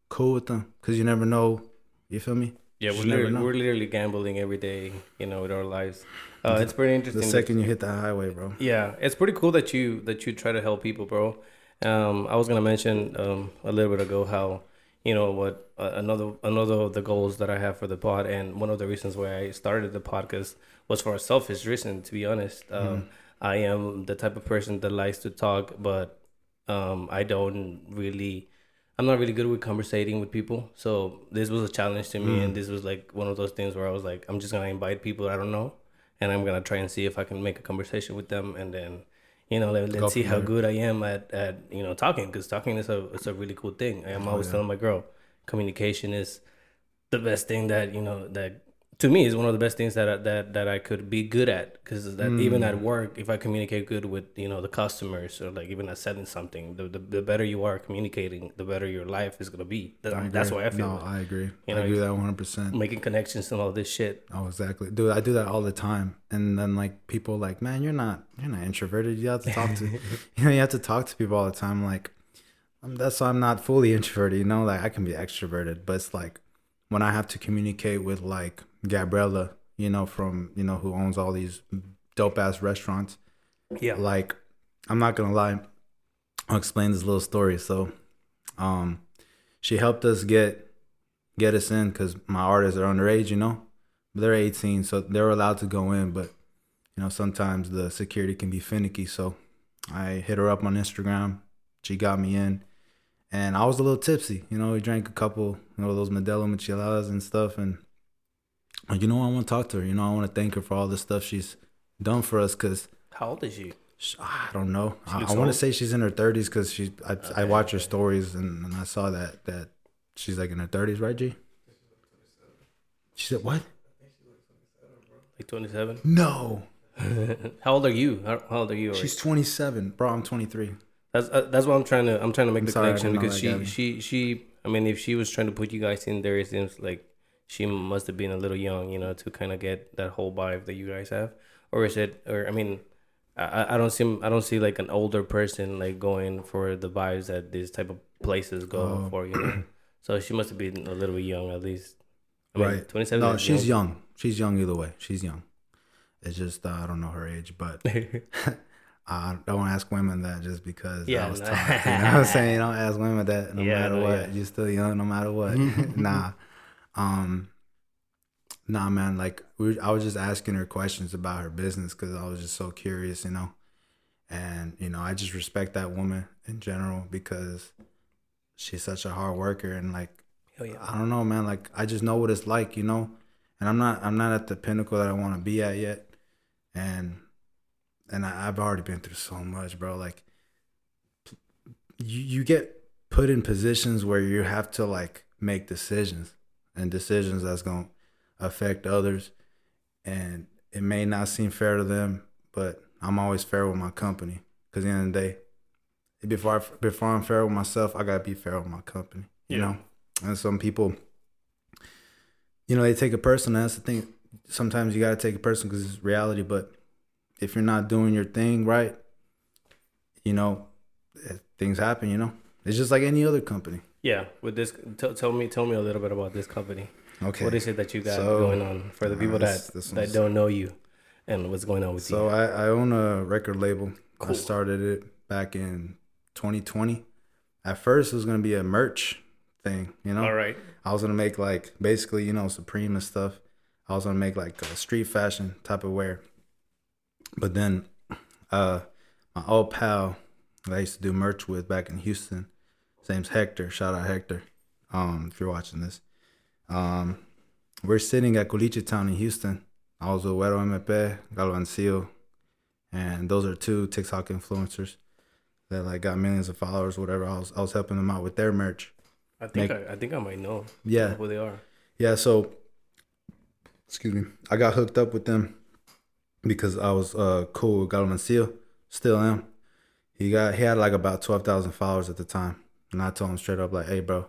cool 0.08 0.34
with 0.34 0.46
them 0.46 0.72
because 0.80 0.98
you 0.98 1.04
never 1.04 1.26
know. 1.26 1.62
You 2.08 2.20
feel 2.20 2.34
me? 2.36 2.54
Yeah, 2.78 2.90
we're 2.90 3.04
never 3.06 3.22
literally, 3.24 3.44
we're 3.44 3.54
literally 3.54 3.86
gambling 3.86 4.38
every 4.38 4.58
day, 4.58 4.92
you 5.18 5.26
know, 5.26 5.42
with 5.42 5.52
our 5.52 5.64
lives. 5.64 6.04
Uh, 6.44 6.58
it's 6.60 6.72
pretty 6.72 6.94
interesting. 6.94 7.22
The 7.22 7.28
second 7.28 7.58
you 7.58 7.64
hit 7.64 7.80
the 7.80 7.88
highway, 7.88 8.30
bro. 8.30 8.54
Yeah, 8.58 8.94
it's 9.00 9.14
pretty 9.14 9.32
cool 9.32 9.50
that 9.52 9.72
you 9.72 10.00
that 10.02 10.26
you 10.26 10.32
try 10.32 10.52
to 10.52 10.60
help 10.60 10.82
people, 10.82 11.06
bro. 11.06 11.38
Um, 11.82 12.26
I 12.26 12.36
was 12.36 12.48
gonna 12.48 12.60
mention 12.60 13.18
um, 13.18 13.50
a 13.64 13.72
little 13.72 13.96
bit 13.96 14.06
ago 14.06 14.24
how 14.24 14.62
you 15.04 15.14
know 15.14 15.32
what 15.32 15.70
uh, 15.78 15.92
another 15.94 16.32
another 16.42 16.74
of 16.74 16.92
the 16.92 17.02
goals 17.02 17.38
that 17.38 17.48
I 17.48 17.58
have 17.58 17.78
for 17.78 17.86
the 17.86 17.96
pod, 17.96 18.26
and 18.26 18.60
one 18.60 18.70
of 18.70 18.78
the 18.78 18.86
reasons 18.86 19.16
why 19.16 19.36
I 19.38 19.50
started 19.52 19.92
the 19.92 20.00
podcast 20.00 20.56
was 20.88 21.00
for 21.00 21.14
a 21.14 21.18
selfish 21.18 21.64
reason. 21.66 22.02
To 22.02 22.12
be 22.12 22.26
honest, 22.26 22.64
um, 22.70 23.08
I 23.40 23.56
am 23.56 24.04
the 24.04 24.14
type 24.14 24.36
of 24.36 24.44
person 24.44 24.80
that 24.80 24.92
likes 24.92 25.18
to 25.18 25.30
talk, 25.30 25.74
but 25.78 26.20
um, 26.68 27.08
I 27.10 27.22
don't 27.22 27.80
really. 27.88 28.48
I'm 28.98 29.04
not 29.06 29.18
really 29.18 29.32
good 29.34 29.46
with 29.46 29.60
conversating 29.60 30.20
with 30.20 30.30
people, 30.30 30.70
so 30.74 31.20
this 31.30 31.50
was 31.50 31.68
a 31.68 31.72
challenge 31.72 32.08
to 32.10 32.18
me, 32.18 32.42
and 32.42 32.54
this 32.54 32.68
was 32.68 32.82
like 32.82 33.10
one 33.12 33.28
of 33.28 33.36
those 33.36 33.52
things 33.52 33.74
where 33.76 33.86
I 33.86 33.90
was 33.90 34.04
like, 34.04 34.24
I'm 34.28 34.40
just 34.40 34.52
gonna 34.52 34.68
invite 34.68 35.02
people 35.02 35.28
I 35.28 35.36
don't 35.36 35.52
know, 35.52 35.74
and 36.20 36.32
I'm 36.32 36.44
gonna 36.46 36.62
try 36.62 36.78
and 36.78 36.90
see 36.90 37.04
if 37.04 37.18
I 37.18 37.24
can 37.24 37.42
make 37.42 37.58
a 37.58 37.62
conversation 37.62 38.16
with 38.16 38.28
them, 38.28 38.56
and 38.56 38.72
then, 38.72 39.02
you 39.50 39.60
know, 39.60 39.70
let, 39.70 39.90
let's 39.90 40.14
see 40.14 40.22
how 40.22 40.40
good 40.40 40.64
I 40.64 40.72
am 40.72 41.02
at, 41.02 41.30
at 41.32 41.58
you 41.70 41.82
know 41.82 41.92
talking, 41.94 42.26
because 42.26 42.46
talking 42.48 42.78
is 42.78 42.88
a 42.88 43.06
it's 43.12 43.26
a 43.26 43.34
really 43.34 43.54
cool 43.54 43.72
thing. 43.72 44.06
I'm 44.06 44.26
always 44.28 44.46
Oh, 44.46 44.48
yeah. 44.48 44.52
telling 44.52 44.66
my 44.68 44.76
girl, 44.76 45.04
communication 45.44 46.14
is 46.14 46.40
the 47.10 47.18
best 47.18 47.48
thing 47.48 47.66
that 47.68 47.94
you 47.94 48.00
know 48.00 48.28
that 48.28 48.62
to 48.98 49.10
me 49.10 49.26
is 49.26 49.36
one 49.36 49.44
of 49.44 49.52
the 49.52 49.58
best 49.58 49.76
things 49.76 49.92
that 49.94 50.08
I, 50.08 50.16
that 50.28 50.54
that 50.54 50.68
I 50.68 50.78
could 50.78 51.10
be 51.10 51.22
good 51.22 51.48
at 51.50 51.74
because 51.84 52.16
that 52.16 52.32
even 52.46 52.62
Mm. 52.62 52.68
at 52.68 52.80
work 52.80 53.18
if 53.18 53.28
I 53.28 53.36
communicate 53.36 53.86
good 53.86 54.06
with 54.06 54.24
you 54.36 54.48
know 54.48 54.60
the 54.62 54.68
customers 54.82 55.40
or 55.42 55.50
like 55.50 55.68
even 55.68 55.88
at 55.90 55.98
selling 55.98 56.24
something 56.24 56.76
the, 56.76 56.84
the, 56.88 56.98
the 56.98 57.22
better 57.22 57.44
you 57.44 57.62
are 57.64 57.78
communicating 57.78 58.52
the 58.56 58.64
better 58.64 58.86
your 58.86 59.04
life 59.04 59.34
is 59.42 59.48
gonna 59.50 59.66
be 59.78 59.82
That- 60.02 60.14
I 60.14 60.28
that's 60.28 60.50
why 60.50 60.64
I 60.66 60.70
feel 60.70 60.88
No, 60.88 61.00
I 61.04 61.18
agree. 61.20 61.50
You 61.66 61.74
I 61.76 61.80
agree 61.80 61.98
that 61.98 62.10
100. 62.14 62.38
percent 62.38 62.74
making 62.74 63.00
connections 63.00 63.52
and 63.52 63.60
all 63.60 63.72
this 63.72 63.90
shit 63.96 64.14
Oh, 64.32 64.46
exactly, 64.46 64.90
dude. 64.90 65.12
I 65.18 65.20
do 65.20 65.32
that 65.34 65.46
all 65.46 65.60
the 65.70 65.72
time, 65.88 66.16
and 66.30 66.58
then 66.58 66.74
like 66.82 67.06
people 67.06 67.36
like, 67.38 67.60
man, 67.60 67.82
you're 67.82 67.92
not, 68.06 68.24
you're 68.40 68.50
not 68.56 68.62
introverted. 68.62 69.18
You 69.18 69.28
have 69.28 69.42
to 69.44 69.52
talk 69.52 69.74
to, 69.80 69.84
you 70.36 70.44
know, 70.44 70.50
you 70.50 70.60
have 70.60 70.70
to 70.70 70.78
talk 70.78 71.06
to 71.10 71.14
people 71.16 71.36
all 71.36 71.44
the 71.52 71.58
time. 71.66 71.84
Like, 71.84 72.10
um, 72.82 72.96
that's 72.96 73.20
why 73.20 73.28
I'm 73.28 73.40
not 73.40 73.64
fully 73.64 73.92
introverted. 73.92 74.38
You 74.38 74.44
know, 74.52 74.64
like 74.64 74.82
I 74.82 74.88
can 74.88 75.04
be 75.04 75.12
extroverted, 75.12 75.80
but 75.86 75.94
it's 76.00 76.12
like 76.14 76.40
when 76.88 77.02
I 77.02 77.12
have 77.12 77.26
to 77.28 77.38
communicate 77.38 78.02
with 78.04 78.20
like 78.22 78.62
Gabriella, 78.88 79.50
you 79.76 79.90
know, 79.90 80.06
from 80.06 80.50
you 80.54 80.64
know 80.64 80.76
who 80.76 80.94
owns 80.94 81.18
all 81.18 81.32
these 81.32 81.62
dope 82.14 82.38
ass 82.38 82.62
restaurants. 82.62 83.18
yeah 83.80 83.94
Like, 83.94 84.34
I'm 84.88 84.98
not 84.98 85.16
gonna 85.16 85.32
lie. 85.32 85.60
I'll 86.48 86.56
explain 86.56 86.92
this 86.92 87.02
little 87.02 87.20
story. 87.20 87.58
So, 87.58 87.92
um, 88.58 89.00
she 89.60 89.76
helped 89.78 90.04
us 90.04 90.24
get 90.24 90.72
get 91.38 91.54
us 91.54 91.70
in 91.70 91.90
because 91.90 92.16
my 92.26 92.40
artists 92.40 92.78
are 92.78 92.92
underage, 92.92 93.30
you 93.30 93.36
know. 93.36 93.62
They're 94.14 94.32
18, 94.32 94.84
so 94.84 95.02
they're 95.02 95.28
allowed 95.28 95.58
to 95.58 95.66
go 95.66 95.92
in, 95.92 96.12
but 96.12 96.32
you 96.96 97.02
know 97.02 97.10
sometimes 97.10 97.70
the 97.70 97.90
security 97.90 98.34
can 98.34 98.48
be 98.48 98.60
finicky. 98.60 99.04
So, 99.06 99.36
I 99.92 100.14
hit 100.26 100.38
her 100.38 100.48
up 100.48 100.64
on 100.64 100.74
Instagram. 100.74 101.40
She 101.82 101.96
got 101.96 102.18
me 102.18 102.34
in, 102.34 102.64
and 103.30 103.56
I 103.56 103.64
was 103.66 103.78
a 103.78 103.82
little 103.82 103.98
tipsy. 103.98 104.44
You 104.50 104.58
know, 104.58 104.72
we 104.72 104.80
drank 104.80 105.08
a 105.08 105.12
couple, 105.12 105.58
you 105.76 105.84
know, 105.84 105.94
those 105.94 106.10
Modelo 106.10 106.52
Micheladas 106.52 107.08
and 107.08 107.22
stuff, 107.22 107.58
and 107.58 107.78
like, 108.88 109.02
you 109.02 109.08
know, 109.08 109.22
I 109.22 109.28
want 109.28 109.46
to 109.46 109.50
talk 109.54 109.68
to 109.70 109.78
her. 109.80 109.84
You 109.84 109.94
know, 109.94 110.04
I 110.10 110.14
want 110.14 110.26
to 110.26 110.32
thank 110.40 110.54
her 110.54 110.62
for 110.62 110.74
all 110.74 110.86
the 110.88 110.98
stuff 110.98 111.22
she's 111.24 111.56
done 112.00 112.22
for 112.22 112.38
us 112.40 112.54
because. 112.54 112.88
how 113.12 113.30
old 113.30 113.42
is 113.44 113.54
she 113.54 113.72
Sh- 113.98 114.16
I 114.20 114.50
don't 114.52 114.72
know. 114.72 114.96
I, 115.06 115.24
I 115.24 115.34
want 115.34 115.48
to 115.48 115.54
say 115.54 115.72
she's 115.72 115.94
in 115.94 116.02
her 116.02 116.10
thirties 116.10 116.48
because 116.50 116.70
she. 116.72 116.92
I, 117.08 117.12
I 117.12 117.14
Okay, 117.14 117.44
watch 117.44 117.70
her 117.70 117.78
stories 117.78 118.34
and, 118.34 118.64
and 118.64 118.74
I 118.74 118.84
saw 118.84 119.08
that 119.10 119.44
that 119.46 119.68
she's 120.16 120.38
like 120.38 120.50
in 120.50 120.58
her 120.58 120.66
thirties, 120.66 121.00
right, 121.00 121.16
G? 121.16 121.34
She 123.14 123.26
said 123.28 123.42
what? 123.42 123.62
like 125.38 125.46
27 125.48 126.00
No, 126.04 126.62
how 127.60 127.74
old 127.74 127.86
are 127.86 127.90
you 127.90 128.22
how, 128.24 128.42
how 128.50 128.58
old 128.58 128.70
are 128.70 128.74
you 128.76 128.94
she's 128.94 129.16
twenty 129.16 129.42
seven, 129.42 129.90
bro. 129.90 130.10
I'm 130.10 130.22
twenty 130.22 130.44
three. 130.46 130.74
That's 131.12 131.28
uh, 131.30 131.42
that's 131.50 131.66
what 131.66 131.76
I'm 131.76 131.84
trying 131.84 132.06
to 132.06 132.22
I'm 132.22 132.32
trying 132.32 132.48
to 132.48 132.52
make 132.52 132.62
I'm 132.62 132.66
the 132.66 132.72
sorry, 132.72 132.88
connection 133.00 133.12
because 133.12 133.38
she 133.38 133.64
she 133.64 134.00
she 134.00 134.46
I 134.64 134.68
mean 134.68 134.86
if 134.86 134.98
she 134.98 135.14
was 135.14 135.30
trying 135.30 135.46
to 135.46 135.52
put 135.52 135.72
you 135.72 135.80
guys 135.80 136.06
in 136.06 136.20
there 136.22 136.38
it 136.38 136.48
seems 136.48 136.78
like 136.80 137.04
she 137.46 137.64
must 137.66 138.06
have 138.06 138.16
been 138.16 138.30
a 138.32 138.36
little 138.36 138.56
young 138.56 138.90
you 138.90 138.98
know 138.98 139.12
to 139.14 139.30
kind 139.30 139.52
of 139.52 139.60
get 139.60 139.96
that 139.96 140.10
whole 140.10 140.32
vibe 140.32 140.64
that 140.66 140.74
you 140.74 140.86
guys 140.88 141.10
have 141.10 141.32
or 141.72 141.84
is 141.84 141.96
it 141.96 142.22
or 142.26 142.46
I 142.48 142.50
mean 142.50 142.80
I 143.36 143.74
I- 143.74 143.78
don't 143.78 143.90
see 143.92 144.04
I 144.22 144.28
don't 144.28 144.42
see 144.42 144.58
like 144.58 144.78
an 144.78 144.90
older 144.90 145.22
person 145.22 145.78
like 145.78 145.98
going 145.98 146.42
for 146.42 146.74
the 146.76 146.90
vibes 146.90 147.26
that 147.26 147.52
these 147.52 147.70
type 147.70 147.90
of 147.90 147.98
places 148.22 148.64
go 148.64 148.80
Oh. 148.82 149.08
for 149.10 149.26
you 149.26 149.34
know 149.40 149.62
so 150.02 150.18
she 150.20 150.34
must 150.34 150.48
have 150.50 150.58
been 150.58 150.86
a 150.86 150.94
little 150.94 151.14
bit 151.14 151.24
young 151.24 151.50
at 151.50 151.62
least 151.62 151.96
I 152.54 152.58
mean, 152.58 152.68
Right. 152.68 152.88
27 152.88 153.20
No, 153.20 153.32
is 153.34 153.40
she's 153.42 153.68
young. 153.68 154.00
She's 154.16 154.38
young 154.38 154.58
either 154.58 154.74
way. 154.74 154.94
She's 154.96 155.22
young. 155.22 155.42
It's 156.22 156.38
just 156.38 156.64
uh, 156.64 156.70
I 156.70 156.86
don't 156.86 157.02
know 157.02 157.08
her 157.12 157.28
age, 157.28 157.52
but 157.58 157.82
I 159.06 159.36
don't 159.46 159.68
ask 159.68 159.90
women 159.92 160.22
that 160.22 160.42
just 160.42 160.64
because 160.64 161.06
Yeah, 161.06 161.26
I 161.26 161.30
was 161.30 161.40
no. 161.40 161.46
taught. 161.46 161.84
You 161.84 161.90
know 161.92 161.98
what 161.98 162.14
I'm 162.14 162.24
saying? 162.24 162.58
Don't 162.58 162.74
ask 162.74 162.98
women 162.98 163.26
that 163.26 163.54
no 163.54 163.62
Yeah, 163.68 163.80
matter 163.80 163.94
no, 163.96 164.02
what. 164.02 164.18
yeah. 164.20 164.26
You're 164.32 164.44
still 164.46 164.68
young 164.70 164.96
no 164.98 165.04
matter 165.04 165.30
what. 165.30 165.56
nah. 165.96 166.32
Um 166.96 167.50
Nah 168.68 168.90
man, 168.90 169.16
like 169.16 169.44
we 169.58 169.78
I 169.78 169.90
was 169.90 170.02
just 170.02 170.16
asking 170.16 170.54
her 170.54 170.66
questions 170.66 171.14
about 171.14 171.42
her 171.42 171.50
business 171.50 171.94
because 171.94 172.14
I 172.14 172.26
was 172.26 172.40
just 172.40 172.54
so 172.56 172.70
curious, 172.70 173.24
you 173.24 173.30
know. 173.30 173.52
And, 174.28 174.76
you 174.80 174.88
know, 174.88 175.00
I 175.00 175.14
just 175.14 175.34
respect 175.34 175.74
that 175.74 175.92
woman 175.92 176.26
in 176.46 176.58
general 176.58 177.06
because 177.08 177.70
she's 178.56 178.82
such 178.82 179.04
a 179.04 179.10
hard 179.10 179.36
worker 179.36 179.72
and 179.72 179.92
like 179.92 180.24
yeah. 180.60 180.74
I 180.80 180.98
don't 180.98 181.10
know, 181.10 181.22
man. 181.22 181.46
Like 181.46 181.70
I 181.76 181.86
just 181.86 182.02
know 182.02 182.16
what 182.16 182.30
it's 182.30 182.46
like, 182.46 182.76
you 182.76 182.82
know. 182.82 183.10
And 183.60 183.68
I'm 183.68 183.78
not 183.78 184.04
I'm 184.04 184.16
not 184.16 184.32
at 184.32 184.48
the 184.48 184.56
pinnacle 184.56 184.98
that 184.98 185.06
I 185.06 185.12
want 185.12 185.34
to 185.34 185.40
be 185.40 185.62
at 185.62 185.76
yet. 185.76 186.14
And 186.74 187.20
and 188.10 188.26
I, 188.26 188.48
I've 188.48 188.58
already 188.58 188.82
been 188.82 189.00
through 189.00 189.14
so 189.14 189.36
much, 189.36 189.78
bro. 189.78 189.96
Like 189.96 190.24
you 191.98 192.20
you 192.20 192.44
get 192.44 192.82
put 193.10 193.30
in 193.30 193.42
positions 193.42 194.04
where 194.04 194.20
you 194.20 194.42
have 194.42 194.72
to 194.72 194.84
like 194.84 195.24
make 195.40 195.68
decisions 195.68 196.34
and 196.76 196.90
decisions 196.90 197.42
that's 197.42 197.62
gonna 197.62 197.88
affect 198.38 198.86
others. 198.86 199.30
And 200.04 200.46
it 200.72 200.82
may 200.82 201.04
not 201.04 201.28
seem 201.28 201.50
fair 201.50 201.76
to 201.76 201.84
them, 201.84 202.22
but 202.52 202.82
I'm 203.00 203.18
always 203.18 203.42
fair 203.44 203.66
with 203.66 203.76
my 203.76 203.90
company. 203.90 204.40
Cause 204.72 204.84
at 204.84 204.88
the 204.88 204.92
end 204.92 205.06
of 205.08 205.12
the 205.22 205.28
day, 205.28 205.36
before 206.28 206.60
I, 206.60 206.76
before 206.80 207.08
I'm 207.08 207.22
fair 207.22 207.44
with 207.44 207.54
myself, 207.54 207.96
I 207.96 208.02
gotta 208.02 208.22
be 208.22 208.34
fair 208.34 208.58
with 208.58 208.68
my 208.68 208.82
company. 208.82 209.24
You 209.48 209.58
Yeah. 209.58 209.62
know, 209.64 209.76
and 210.22 210.38
some 210.38 210.58
people, 210.58 210.94
you 212.66 212.76
know, 212.76 212.82
they 212.82 212.94
take 212.94 213.12
a 213.12 213.18
person. 213.18 213.52
That's 213.54 213.76
the 213.76 213.80
thing. 213.80 214.06
Sometimes 214.48 214.94
you 214.94 215.00
gotta 215.00 215.16
take 215.16 215.34
a 215.34 215.38
person 215.40 215.68
because 215.68 215.84
it's 215.84 216.02
reality. 216.04 216.42
But 216.42 216.72
if 217.40 217.54
you're 217.54 217.64
not 217.64 217.88
doing 217.88 218.12
your 218.12 218.24
thing 218.24 218.64
right, 218.64 218.96
you 220.24 220.32
know, 220.32 220.66
eh, 221.28 221.34
things 221.58 221.78
happen. 221.78 222.10
You 222.10 222.18
know, 222.18 222.32
it's 222.64 222.76
just 222.76 222.90
like 222.90 223.02
any 223.02 223.24
other 223.24 223.40
company. 223.40 223.80
Yeah, 224.02 224.26
with 224.42 224.54
this, 224.56 224.72
t- 224.98 225.14
tell 225.14 225.32
me, 225.32 225.48
tell 225.48 225.66
me 225.66 225.74
a 225.74 225.80
little 225.80 226.00
bit 226.00 226.12
about 226.12 226.32
this 226.32 226.46
company. 226.46 226.88
Okay. 227.22 227.44
What 227.44 227.54
is 227.54 227.66
it 227.66 227.76
that 227.76 227.94
you 227.94 228.02
got 228.02 228.16
So, 228.16 228.38
going 228.38 228.62
on 228.62 228.90
for 228.90 229.08
the 229.08 229.16
uh, 229.16 229.18
people 229.18 229.38
this- 229.38 229.66
that 229.68 229.74
this 229.74 229.90
that 229.92 230.12
don't 230.12 230.34
know 230.34 230.46
you, 230.46 230.74
and 231.26 231.50
what's 231.50 231.64
going 231.64 231.82
on 231.82 231.94
with 231.94 232.04
So 232.04 232.28
you? 232.28 232.34
I, 232.34 232.44
I 232.46 232.68
own 232.68 232.92
a 232.92 233.24
record 233.24 233.56
label. 233.56 233.92
I 234.20 234.32
started 234.34 234.80
it 234.80 235.28
back 235.28 235.56
in 235.56 235.96
2020. 236.34 237.04
At 237.64 237.78
first, 237.78 238.12
it 238.12 238.16
was 238.16 238.24
gonna 238.24 238.38
be 238.38 238.54
a 238.54 238.62
merch 238.62 239.22
thing. 239.64 239.92
You 240.04 240.14
know, 240.14 240.24
All 240.24 240.34
right. 240.34 240.56
I 240.84 240.92
was 240.92 241.02
gonna 241.02 241.14
make 241.14 241.38
like 241.38 241.72
basically, 241.80 242.24
you 242.24 242.32
know, 242.32 242.48
Supreme 242.48 242.94
and 242.94 243.02
stuff. 243.02 243.40
I 243.88 243.94
was 243.94 244.04
gonna 244.04 244.18
make 244.18 244.36
like 244.36 244.60
a 244.62 244.76
street 244.76 245.04
fashion 245.04 245.56
type 245.64 245.82
of 245.84 245.90
wear. 245.92 246.20
But 247.36 247.54
then, 247.54 247.86
uh, 248.52 248.80
my 249.34 249.44
old 249.48 249.70
pal 249.70 250.16
that 250.64 250.74
I 250.74 250.80
used 250.80 250.96
to 250.96 251.02
do 251.02 251.12
merch 251.12 251.48
with 251.48 251.68
back 251.68 251.88
in 251.90 251.98
Houston, 251.98 252.46
his 253.06 253.14
name's 253.14 253.28
Hector. 253.28 253.70
Shout 253.70 253.94
out 253.94 254.06
Hector. 254.06 254.42
Um, 254.92 255.28
if 255.32 255.38
you're 255.38 255.48
watching 255.48 255.80
this, 255.80 256.00
um, 256.68 257.18
we're 257.84 257.98
sitting 257.98 258.36
at 258.36 258.48
Culichi 258.48 258.84
Town 258.84 259.08
in 259.08 259.14
Houston. 259.16 259.62
I 260.00 260.12
was 260.12 260.24
with 260.24 260.34
Güero 260.34 260.80
MP, 260.80 261.18
Galvancillo, 261.34 262.08
and 262.92 263.28
those 263.28 263.44
are 263.44 263.54
two 263.54 263.86
TikTok 263.86 264.28
influencers 264.28 264.96
that 265.70 265.82
like 265.84 266.00
got 266.02 266.18
millions 266.18 266.48
of 266.48 266.56
followers, 266.56 266.98
whatever. 266.98 267.24
I 267.26 267.38
was 267.38 267.52
I 267.56 267.60
was 267.60 267.72
helping 267.72 267.96
them 267.96 268.10
out 268.10 268.22
with 268.22 268.36
their 268.36 268.52
merch. 268.52 268.92
I 269.40 269.46
think 269.46 269.70
Make- 269.70 269.88
I, 269.88 269.92
I 269.92 269.96
think 269.96 270.12
I 270.12 270.18
might 270.18 270.38
know 270.38 270.64
Yeah, 270.84 271.14
who 271.14 271.28
they 271.28 271.36
are. 271.36 271.60
Yeah, 271.98 272.14
so 272.14 272.52
excuse 273.86 274.14
me. 274.14 274.24
I 274.50 274.56
got 274.56 274.74
hooked 274.74 274.98
up 274.98 275.12
with 275.14 275.24
them 275.26 275.54
because 276.42 276.76
I 276.78 276.90
was 276.92 277.14
uh 277.14 277.46
cool 277.52 277.80
with 277.80 277.90
Galmancillo. 277.90 278.52
Still 278.88 279.18
am. 279.18 279.44
He 280.14 280.30
got 280.30 280.54
he 280.54 280.62
had 280.62 280.78
like 280.78 280.92
about 280.92 281.22
twelve 281.22 281.44
thousand 281.44 281.72
followers 281.72 282.08
at 282.10 282.16
the 282.16 282.24
time. 282.24 282.56
And 282.96 283.02
I 283.02 283.10
told 283.10 283.30
him 283.30 283.36
straight 283.36 283.58
up 283.58 283.74
like, 283.74 283.88
hey 283.88 284.00
bro, 284.00 284.24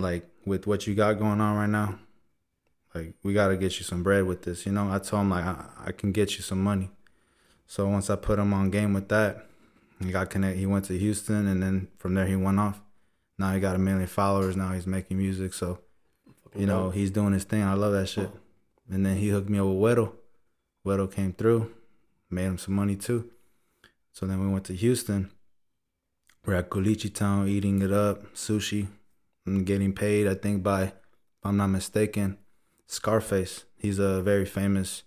like 0.00 0.28
with 0.44 0.66
what 0.66 0.88
you 0.88 0.96
got 0.96 1.12
going 1.12 1.40
on 1.40 1.56
right 1.56 1.68
now, 1.68 1.96
like 2.92 3.14
we 3.22 3.34
gotta 3.34 3.56
get 3.56 3.78
you 3.78 3.84
some 3.84 4.02
bread 4.02 4.24
with 4.24 4.42
this, 4.42 4.66
you 4.66 4.72
know? 4.72 4.90
I 4.90 4.98
told 4.98 5.20
him 5.20 5.30
like 5.30 5.44
I, 5.44 5.64
I 5.78 5.92
can 5.92 6.10
get 6.10 6.38
you 6.38 6.42
some 6.42 6.60
money. 6.60 6.90
So 7.68 7.86
once 7.86 8.10
I 8.10 8.16
put 8.16 8.40
him 8.40 8.52
on 8.52 8.70
game 8.70 8.94
with 8.94 9.08
that, 9.10 9.46
he 10.02 10.10
got 10.10 10.28
connected 10.28 10.58
he 10.58 10.66
went 10.66 10.86
to 10.86 10.98
Houston 10.98 11.46
and 11.46 11.62
then 11.62 11.86
from 11.98 12.14
there 12.14 12.26
he 12.26 12.34
went 12.34 12.58
off. 12.58 12.80
Now 13.38 13.52
he 13.52 13.60
got 13.60 13.76
a 13.76 13.78
million 13.78 14.08
followers, 14.08 14.56
now 14.56 14.72
he's 14.72 14.88
making 14.88 15.16
music, 15.16 15.54
so 15.54 15.78
you 16.52 16.66
know, 16.66 16.90
he's 16.90 17.12
doing 17.12 17.32
his 17.32 17.44
thing. 17.44 17.62
I 17.62 17.74
love 17.74 17.92
that 17.92 18.08
shit. 18.08 18.28
And 18.90 19.06
then 19.06 19.18
he 19.18 19.28
hooked 19.28 19.48
me 19.48 19.60
up 19.60 19.66
with 19.66 19.76
Weddle. 19.76 20.14
Weddle 20.84 21.14
came 21.14 21.32
through, 21.32 21.72
made 22.28 22.46
him 22.46 22.58
some 22.58 22.74
money 22.74 22.96
too. 22.96 23.30
So 24.12 24.26
then 24.26 24.40
we 24.40 24.52
went 24.52 24.64
to 24.64 24.74
Houston. 24.74 25.30
We're 26.46 26.54
at 26.54 26.70
Culichi 26.70 27.12
Town 27.12 27.48
eating 27.48 27.82
it 27.82 27.92
up, 27.92 28.32
sushi, 28.32 28.86
and 29.44 29.66
getting 29.66 29.92
paid, 29.92 30.28
I 30.28 30.34
think, 30.34 30.62
by, 30.62 30.82
if 30.84 30.92
I'm 31.44 31.56
not 31.56 31.66
mistaken, 31.68 32.38
Scarface. 32.86 33.64
He's 33.76 33.98
a 33.98 34.22
very 34.22 34.46
famous 34.46 35.02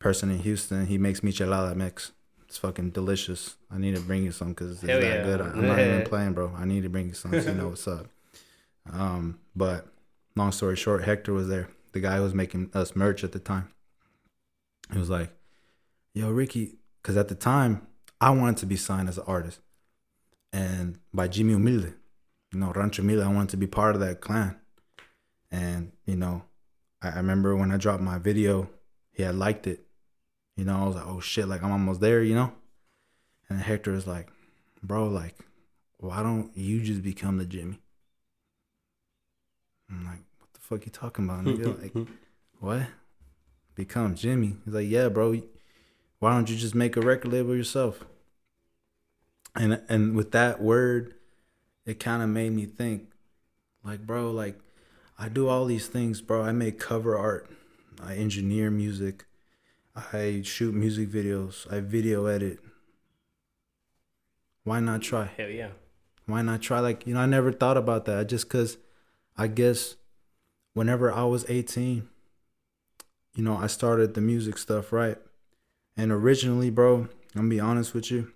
person 0.00 0.30
in 0.30 0.40
Houston. 0.40 0.86
He 0.86 0.98
makes 0.98 1.20
michelada 1.20 1.76
mix. 1.76 2.10
It's 2.42 2.58
fucking 2.58 2.90
delicious. 2.90 3.56
I 3.70 3.78
need 3.78 3.94
to 3.94 4.00
bring 4.00 4.24
you 4.24 4.32
some 4.32 4.48
because 4.48 4.72
it's 4.72 4.80
Hell 4.82 5.00
that 5.00 5.06
yeah. 5.06 5.22
good. 5.22 5.40
I'm 5.40 5.66
not 5.66 5.78
even 5.78 6.02
playing, 6.06 6.32
bro. 6.32 6.52
I 6.56 6.64
need 6.64 6.82
to 6.82 6.88
bring 6.88 7.08
you 7.08 7.14
some 7.14 7.30
so 7.30 7.48
you 7.48 7.54
know 7.54 7.68
what's 7.68 7.86
up. 7.86 8.06
Um, 8.92 9.38
but 9.54 9.86
long 10.34 10.50
story 10.50 10.76
short, 10.76 11.04
Hector 11.04 11.32
was 11.32 11.48
there. 11.48 11.68
The 11.92 12.00
guy 12.00 12.16
who 12.16 12.22
was 12.24 12.34
making 12.34 12.70
us 12.74 12.96
merch 12.96 13.22
at 13.22 13.32
the 13.32 13.38
time. 13.38 13.68
He 14.92 14.98
was 14.98 15.08
like, 15.08 15.30
"Yo, 16.12 16.30
Ricky," 16.30 16.76
because 17.00 17.16
at 17.16 17.28
the 17.28 17.34
time 17.34 17.86
I 18.20 18.30
wanted 18.30 18.56
to 18.58 18.66
be 18.66 18.76
signed 18.76 19.08
as 19.08 19.16
an 19.16 19.24
artist, 19.26 19.60
and 20.52 20.98
by 21.12 21.28
Jimmy 21.28 21.52
Humilde, 21.54 21.94
you 22.52 22.58
know, 22.58 22.72
Rancho 22.72 23.02
Humilde. 23.02 23.24
I 23.24 23.32
wanted 23.32 23.50
to 23.50 23.56
be 23.56 23.66
part 23.66 23.94
of 23.94 24.00
that 24.00 24.20
clan, 24.20 24.56
and 25.50 25.92
you 26.06 26.16
know, 26.16 26.44
I, 27.00 27.10
I 27.10 27.16
remember 27.16 27.56
when 27.56 27.72
I 27.72 27.76
dropped 27.76 28.02
my 28.02 28.18
video, 28.18 28.68
he 29.12 29.22
had 29.22 29.34
liked 29.36 29.66
it. 29.66 29.86
You 30.56 30.64
know, 30.64 30.76
I 30.76 30.86
was 30.86 30.96
like, 30.96 31.06
"Oh 31.06 31.20
shit!" 31.20 31.48
Like 31.48 31.62
I'm 31.62 31.72
almost 31.72 32.00
there, 32.00 32.22
you 32.22 32.34
know. 32.34 32.52
And 33.48 33.60
Hector 33.60 33.92
was 33.92 34.06
like, 34.06 34.28
"Bro, 34.82 35.08
like, 35.08 35.36
why 35.98 36.22
don't 36.22 36.50
you 36.56 36.82
just 36.82 37.02
become 37.02 37.38
the 37.38 37.46
Jimmy?" 37.46 37.78
I'm 39.92 40.06
like, 40.06 40.20
what 40.38 40.52
the 40.54 40.60
fuck 40.60 40.86
you 40.86 40.92
talking 40.92 41.24
about? 41.26 41.44
Nigga? 41.44 41.82
like, 41.96 42.08
what? 42.60 42.82
Become 43.74 44.14
Jimmy? 44.14 44.56
He's 44.64 44.74
like, 44.74 44.88
yeah, 44.88 45.08
bro. 45.08 45.40
Why 46.18 46.34
don't 46.34 46.48
you 46.48 46.56
just 46.56 46.74
make 46.74 46.96
a 46.96 47.00
record 47.00 47.32
label 47.32 47.56
yourself? 47.56 48.04
And 49.54 49.82
and 49.88 50.14
with 50.16 50.32
that 50.32 50.62
word, 50.62 51.14
it 51.84 52.00
kind 52.00 52.22
of 52.22 52.28
made 52.28 52.50
me 52.52 52.64
think, 52.66 53.10
like, 53.84 54.06
bro, 54.06 54.30
like, 54.30 54.58
I 55.18 55.28
do 55.28 55.48
all 55.48 55.66
these 55.66 55.88
things, 55.88 56.20
bro. 56.22 56.42
I 56.42 56.52
make 56.52 56.78
cover 56.78 57.16
art, 57.18 57.50
I 58.02 58.14
engineer 58.16 58.70
music, 58.70 59.26
I 59.94 60.40
shoot 60.44 60.74
music 60.74 61.10
videos, 61.10 61.70
I 61.72 61.80
video 61.80 62.26
edit. 62.26 62.60
Why 64.64 64.80
not 64.80 65.02
try? 65.02 65.24
Hell 65.36 65.48
yeah. 65.48 65.70
why 66.26 66.40
not 66.42 66.62
try 66.62 66.78
like 66.80 67.06
you 67.06 67.14
know 67.14 67.20
i 67.20 67.26
never 67.26 67.52
thought 67.52 67.76
about 67.76 68.04
that 68.04 68.28
just 68.28 68.46
because 68.46 68.78
i 69.36 69.46
guess 69.48 69.96
whenever 70.72 71.12
i 71.12 71.24
was 71.24 71.44
18 71.48 72.08
you 73.34 73.42
know 73.42 73.56
i 73.56 73.66
started 73.66 74.14
the 74.14 74.20
music 74.20 74.56
stuff 74.56 74.92
right 74.92 75.18
and 75.96 76.12
originally 76.12 76.70
bro 76.70 76.94
i'm 77.00 77.08
gonna 77.34 77.48
be 77.48 77.60
honest 77.60 77.92
with 77.92 78.10
you 78.10 78.32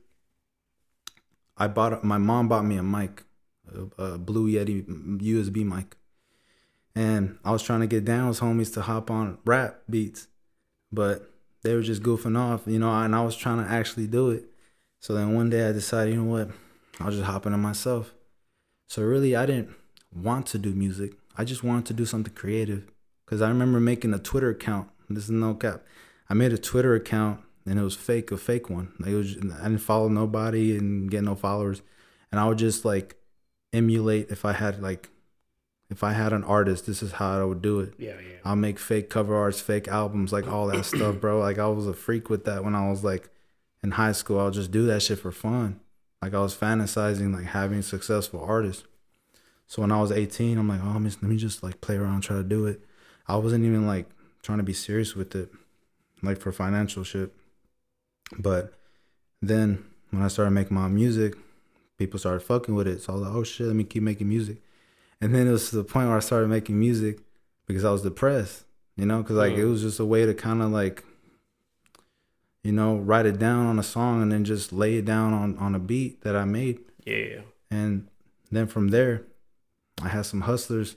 i 1.57 1.67
bought 1.67 2.03
my 2.05 2.19
mom 2.19 2.49
bought 2.49 2.65
me 2.65 2.77
a 2.77 2.83
mic 2.83 3.25
a, 3.99 4.03
a 4.03 4.19
blue 4.19 4.51
yeti 4.51 4.85
usb 5.21 5.65
mic 5.65 5.97
and 6.95 7.39
i 7.45 7.51
was 7.51 7.63
trying 7.63 7.81
to 7.81 7.87
get 7.87 8.05
Daniel's 8.05 8.41
homies 8.41 8.73
to 8.75 8.83
hop 8.83 9.11
on 9.11 9.39
rap 9.45 9.81
beats 9.89 10.29
but 10.93 11.31
they 11.63 11.75
were 11.75 11.83
just 11.83 12.03
goofing 12.03 12.39
off 12.39 12.63
you 12.67 12.79
know 12.79 12.91
and 12.91 13.15
i 13.15 13.23
was 13.23 13.37
trying 13.37 13.63
to 13.63 13.71
actually 13.71 14.07
do 14.07 14.31
it 14.31 14.45
so 15.01 15.15
then 15.15 15.35
one 15.35 15.51
day 15.51 15.69
i 15.69 15.73
decided 15.73 16.15
you 16.15 16.23
know 16.23 16.31
what 16.31 16.51
I'll 17.01 17.11
just 17.11 17.25
hopping 17.25 17.53
on 17.53 17.61
myself. 17.61 18.15
So 18.89 19.03
really, 19.03 19.37
I 19.37 19.47
didn't 19.47 19.75
want 20.15 20.47
to 20.49 20.59
do 20.59 20.73
music. 20.73 21.13
I 21.37 21.45
just 21.45 21.63
wanted 21.63 21.87
to 21.87 21.95
do 21.95 22.07
something 22.07 22.33
creative. 22.33 22.91
Cause 23.27 23.43
I 23.43 23.49
remember 23.49 23.81
making 23.81 24.15
a 24.15 24.21
Twitter 24.21 24.51
account. 24.51 24.89
This 25.11 25.25
is 25.25 25.31
no 25.31 25.55
cap. 25.55 25.83
I 26.31 26.35
made 26.35 26.53
a 26.53 26.59
Twitter 26.59 26.95
account 26.95 27.41
and 27.67 27.79
it 27.79 27.83
was 27.83 27.97
fake, 27.97 28.31
a 28.31 28.37
fake 28.37 28.71
one. 28.71 28.93
Like 28.99 29.11
it 29.11 29.17
was, 29.17 29.37
I 29.37 29.65
didn't 29.65 29.79
follow 29.79 30.09
nobody 30.09 30.77
and 30.77 31.11
get 31.11 31.25
no 31.25 31.35
followers. 31.35 31.83
And 32.31 32.41
I 32.41 32.47
would 32.49 32.59
just 32.59 32.85
like 32.85 33.17
emulate 33.73 34.31
if 34.31 34.45
I 34.45 34.53
had 34.53 34.81
like, 34.81 35.11
if 35.91 36.03
I 36.03 36.13
had 36.13 36.33
an 36.33 36.45
artist, 36.45 36.87
this 36.87 37.03
is 37.03 37.13
how 37.13 37.41
I 37.41 37.45
would 37.45 37.63
do 37.63 37.81
it. 37.81 37.95
Yeah, 37.99 38.15
yeah. 38.15 38.39
I'll 38.45 38.57
make 38.57 38.79
fake 38.79 39.11
cover 39.11 39.37
arts, 39.37 39.61
fake 39.61 39.89
albums, 39.89 40.33
like 40.33 40.49
all 40.49 40.67
that 40.69 40.85
stuff, 40.85 41.21
bro. 41.21 41.41
Like 41.41 41.59
I 41.59 41.67
was 41.67 41.87
a 41.87 41.93
freak 41.93 42.31
with 42.31 42.45
that 42.45 42.65
when 42.65 42.75
I 42.75 42.89
was 42.89 43.05
like 43.05 43.29
in 43.83 43.93
high 43.93 44.13
school. 44.13 44.41
I'll 44.41 44.51
just 44.51 44.71
do 44.71 44.87
that 44.87 45.03
shit 45.03 45.19
for 45.19 45.33
fun. 45.33 45.81
Like 46.23 46.35
I 46.35 46.41
was 46.41 46.57
fantasizing 46.57 47.35
like 47.35 47.47
having 47.47 47.83
successful 47.83 48.43
artists. 48.43 48.85
So 49.69 49.83
when 49.83 49.91
I 49.91 50.01
was 50.01 50.13
18, 50.13 50.59
I'm 50.59 50.69
like, 50.69 50.81
oh, 50.83 50.91
let 50.91 51.03
me, 51.03 51.11
let 51.11 51.23
me 51.23 51.37
just 51.37 51.63
like 51.63 51.81
play 51.81 51.97
around, 51.97 52.21
try 52.23 52.37
to 52.37 52.45
do 52.45 52.67
it. 52.67 52.81
I 53.27 53.37
wasn't 53.37 53.65
even 53.65 53.87
like 53.87 54.07
trying 54.43 54.59
to 54.59 54.65
be 54.65 54.73
serious 54.73 55.17
with 55.17 55.35
it, 55.35 55.51
like 56.23 56.39
for 56.39 56.53
financial 56.53 57.03
shit. 57.03 57.33
But 58.39 58.73
then 59.43 59.85
when 60.11 60.23
I 60.23 60.29
started 60.29 60.51
making 60.53 60.75
my 60.77 60.89
music, 60.89 61.35
people 61.99 62.19
started 62.19 62.41
fucking 62.41 62.75
with 62.75 62.87
it. 62.87 63.03
So 63.03 63.13
I 63.13 63.17
was 63.17 63.27
like, 63.27 63.35
oh 63.35 63.43
shit, 63.45 63.67
let 63.67 63.77
me 63.77 63.85
keep 63.85 64.03
making 64.03 64.29
music. 64.29 64.59
And 65.21 65.35
then 65.35 65.47
it 65.49 65.53
was 65.53 65.71
to 65.71 65.77
the 65.77 65.85
point 65.85 66.09
where 66.09 66.17
I 66.17 66.21
started 66.21 66.49
making 66.49 66.79
music 66.79 67.21
because 67.67 67.85
I 67.85 67.91
was 67.91 68.03
depressed, 68.03 68.65
you 68.97 69.07
know, 69.07 69.23
because 69.23 69.37
like 69.37 69.55
Mm. 69.55 69.59
it 69.59 69.65
was 69.65 69.83
just 69.83 69.99
a 70.01 70.05
way 70.05 70.27
to 70.27 70.35
kind 70.35 70.63
of 70.63 70.71
like, 70.71 71.05
you 72.63 72.73
know, 72.73 72.97
write 72.97 73.27
it 73.27 73.39
down 73.39 73.67
on 73.67 73.79
a 73.79 73.83
song 73.83 74.23
and 74.23 74.31
then 74.33 74.45
just 74.45 74.73
lay 74.73 74.97
it 74.97 75.05
down 75.05 75.33
on, 75.33 75.57
on 75.59 75.75
a 75.75 75.79
beat 75.79 76.23
that 76.23 76.35
I 76.37 76.45
made. 76.45 76.81
Yeah, 77.05 77.17
yeah. 77.17 77.41
And 77.71 78.09
then 78.51 78.67
from 78.67 78.89
there, 78.89 79.23
I 80.03 80.09
had 80.09 80.27
some 80.27 80.43
hustlers 80.43 80.97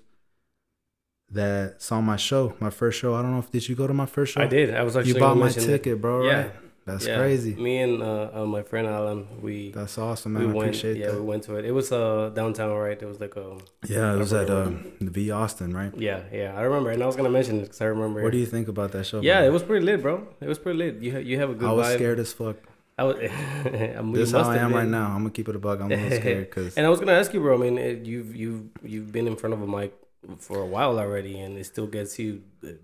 that 1.31 1.81
saw 1.81 2.01
my 2.01 2.15
show, 2.15 2.55
my 2.59 2.69
first 2.71 2.99
show. 2.99 3.13
I 3.13 3.21
don't 3.21 3.31
know 3.31 3.39
if 3.39 3.51
did 3.51 3.69
you 3.69 3.75
go 3.75 3.85
to 3.87 3.93
my 3.93 4.05
first 4.07 4.33
show? 4.33 4.41
I 4.41 4.47
did. 4.47 4.73
I 4.73 4.81
was 4.83 4.97
actually 4.97 5.13
You 5.13 5.19
bought 5.19 5.37
my 5.37 5.49
ticket, 5.49 6.01
bro. 6.01 6.23
Yeah. 6.25 6.41
Right? 6.41 6.51
That's 6.89 7.05
Yeah. 7.07 7.17
crazy. 7.21 7.53
Me 7.67 7.73
and 7.85 7.95
uh, 8.01 8.29
uh, 8.37 8.45
my 8.55 8.63
friend 8.69 8.85
Alan, 8.97 9.21
we 9.45 9.71
That's 9.79 9.97
awesome, 9.97 10.31
we 10.33 10.39
man. 10.41 10.49
I 10.49 10.53
went. 10.59 10.67
appreciate 10.69 10.97
Yeah, 10.97 11.15
we 11.19 11.21
went 11.31 11.43
to 11.47 11.51
it. 11.59 11.63
It 11.69 11.73
was 11.79 11.87
uh 11.91 12.29
downtown, 12.39 12.71
right? 12.87 12.99
It 13.05 13.09
was 13.13 13.19
like 13.25 13.35
a 13.45 13.47
Yeah, 13.95 14.15
it 14.15 14.19
was 14.25 14.33
at 14.41 14.49
um, 14.59 14.71
the 15.07 15.11
V 15.17 15.19
Austin, 15.41 15.69
right? 15.81 15.93
yeah, 16.07 16.21
yeah. 16.41 16.59
I 16.59 16.61
remember, 16.67 16.89
and 16.95 17.01
I 17.05 17.07
was 17.11 17.15
gonna 17.19 17.35
mention 17.39 17.55
it 17.59 17.63
because 17.67 17.81
I 17.81 17.89
remember. 17.95 18.17
What 18.25 18.31
do 18.35 18.39
you 18.45 18.49
think 18.55 18.67
about 18.75 18.89
that 18.95 19.05
show? 19.09 19.19
Yeah, 19.21 19.39
bro? 19.39 19.47
it 19.49 19.53
was 19.57 19.63
pretty 19.69 19.85
lit, 19.89 19.99
bro. 20.05 20.15
It 20.45 20.47
was 20.53 20.59
pretty 20.63 20.79
lit. 20.83 20.93
You 21.05 21.11
ha- 21.15 21.25
you 21.29 21.35
have 21.41 21.49
a 21.55 21.57
good 21.59 21.69
I 21.69 21.73
was 21.79 21.87
vibe. 21.87 21.95
scared 21.99 22.19
as 22.25 22.31
fuck. 22.41 22.57
I 22.97 23.03
was. 23.07 23.15
I 23.99 24.01
mean, 24.01 24.11
you 24.13 24.19
This 24.19 24.31
how 24.31 24.49
I 24.49 24.57
am 24.65 24.73
right 24.73 24.87
now. 24.99 25.07
I'm 25.13 25.21
gonna 25.23 25.37
keep 25.39 25.47
it 25.51 25.55
a 25.55 25.63
bug. 25.67 25.77
I'm 25.81 25.91
a 25.91 25.95
little 25.95 26.17
scared 26.23 26.49
because 26.49 26.75
And 26.77 26.83
I 26.85 26.89
was 26.93 26.99
gonna 27.01 27.17
ask 27.21 27.33
you, 27.33 27.39
bro. 27.39 27.53
I 27.55 27.61
mean, 27.65 27.77
it, 27.77 28.05
you've 28.11 28.35
you've 28.41 28.63
you've 28.91 29.11
been 29.17 29.27
in 29.31 29.35
front 29.41 29.53
of 29.53 29.61
a 29.61 29.67
mic 29.77 29.93
for 30.39 30.57
a 30.67 30.69
while 30.75 30.99
already, 30.99 31.39
and 31.39 31.57
it 31.57 31.65
still 31.73 31.87
gets 31.87 32.19
you. 32.19 32.29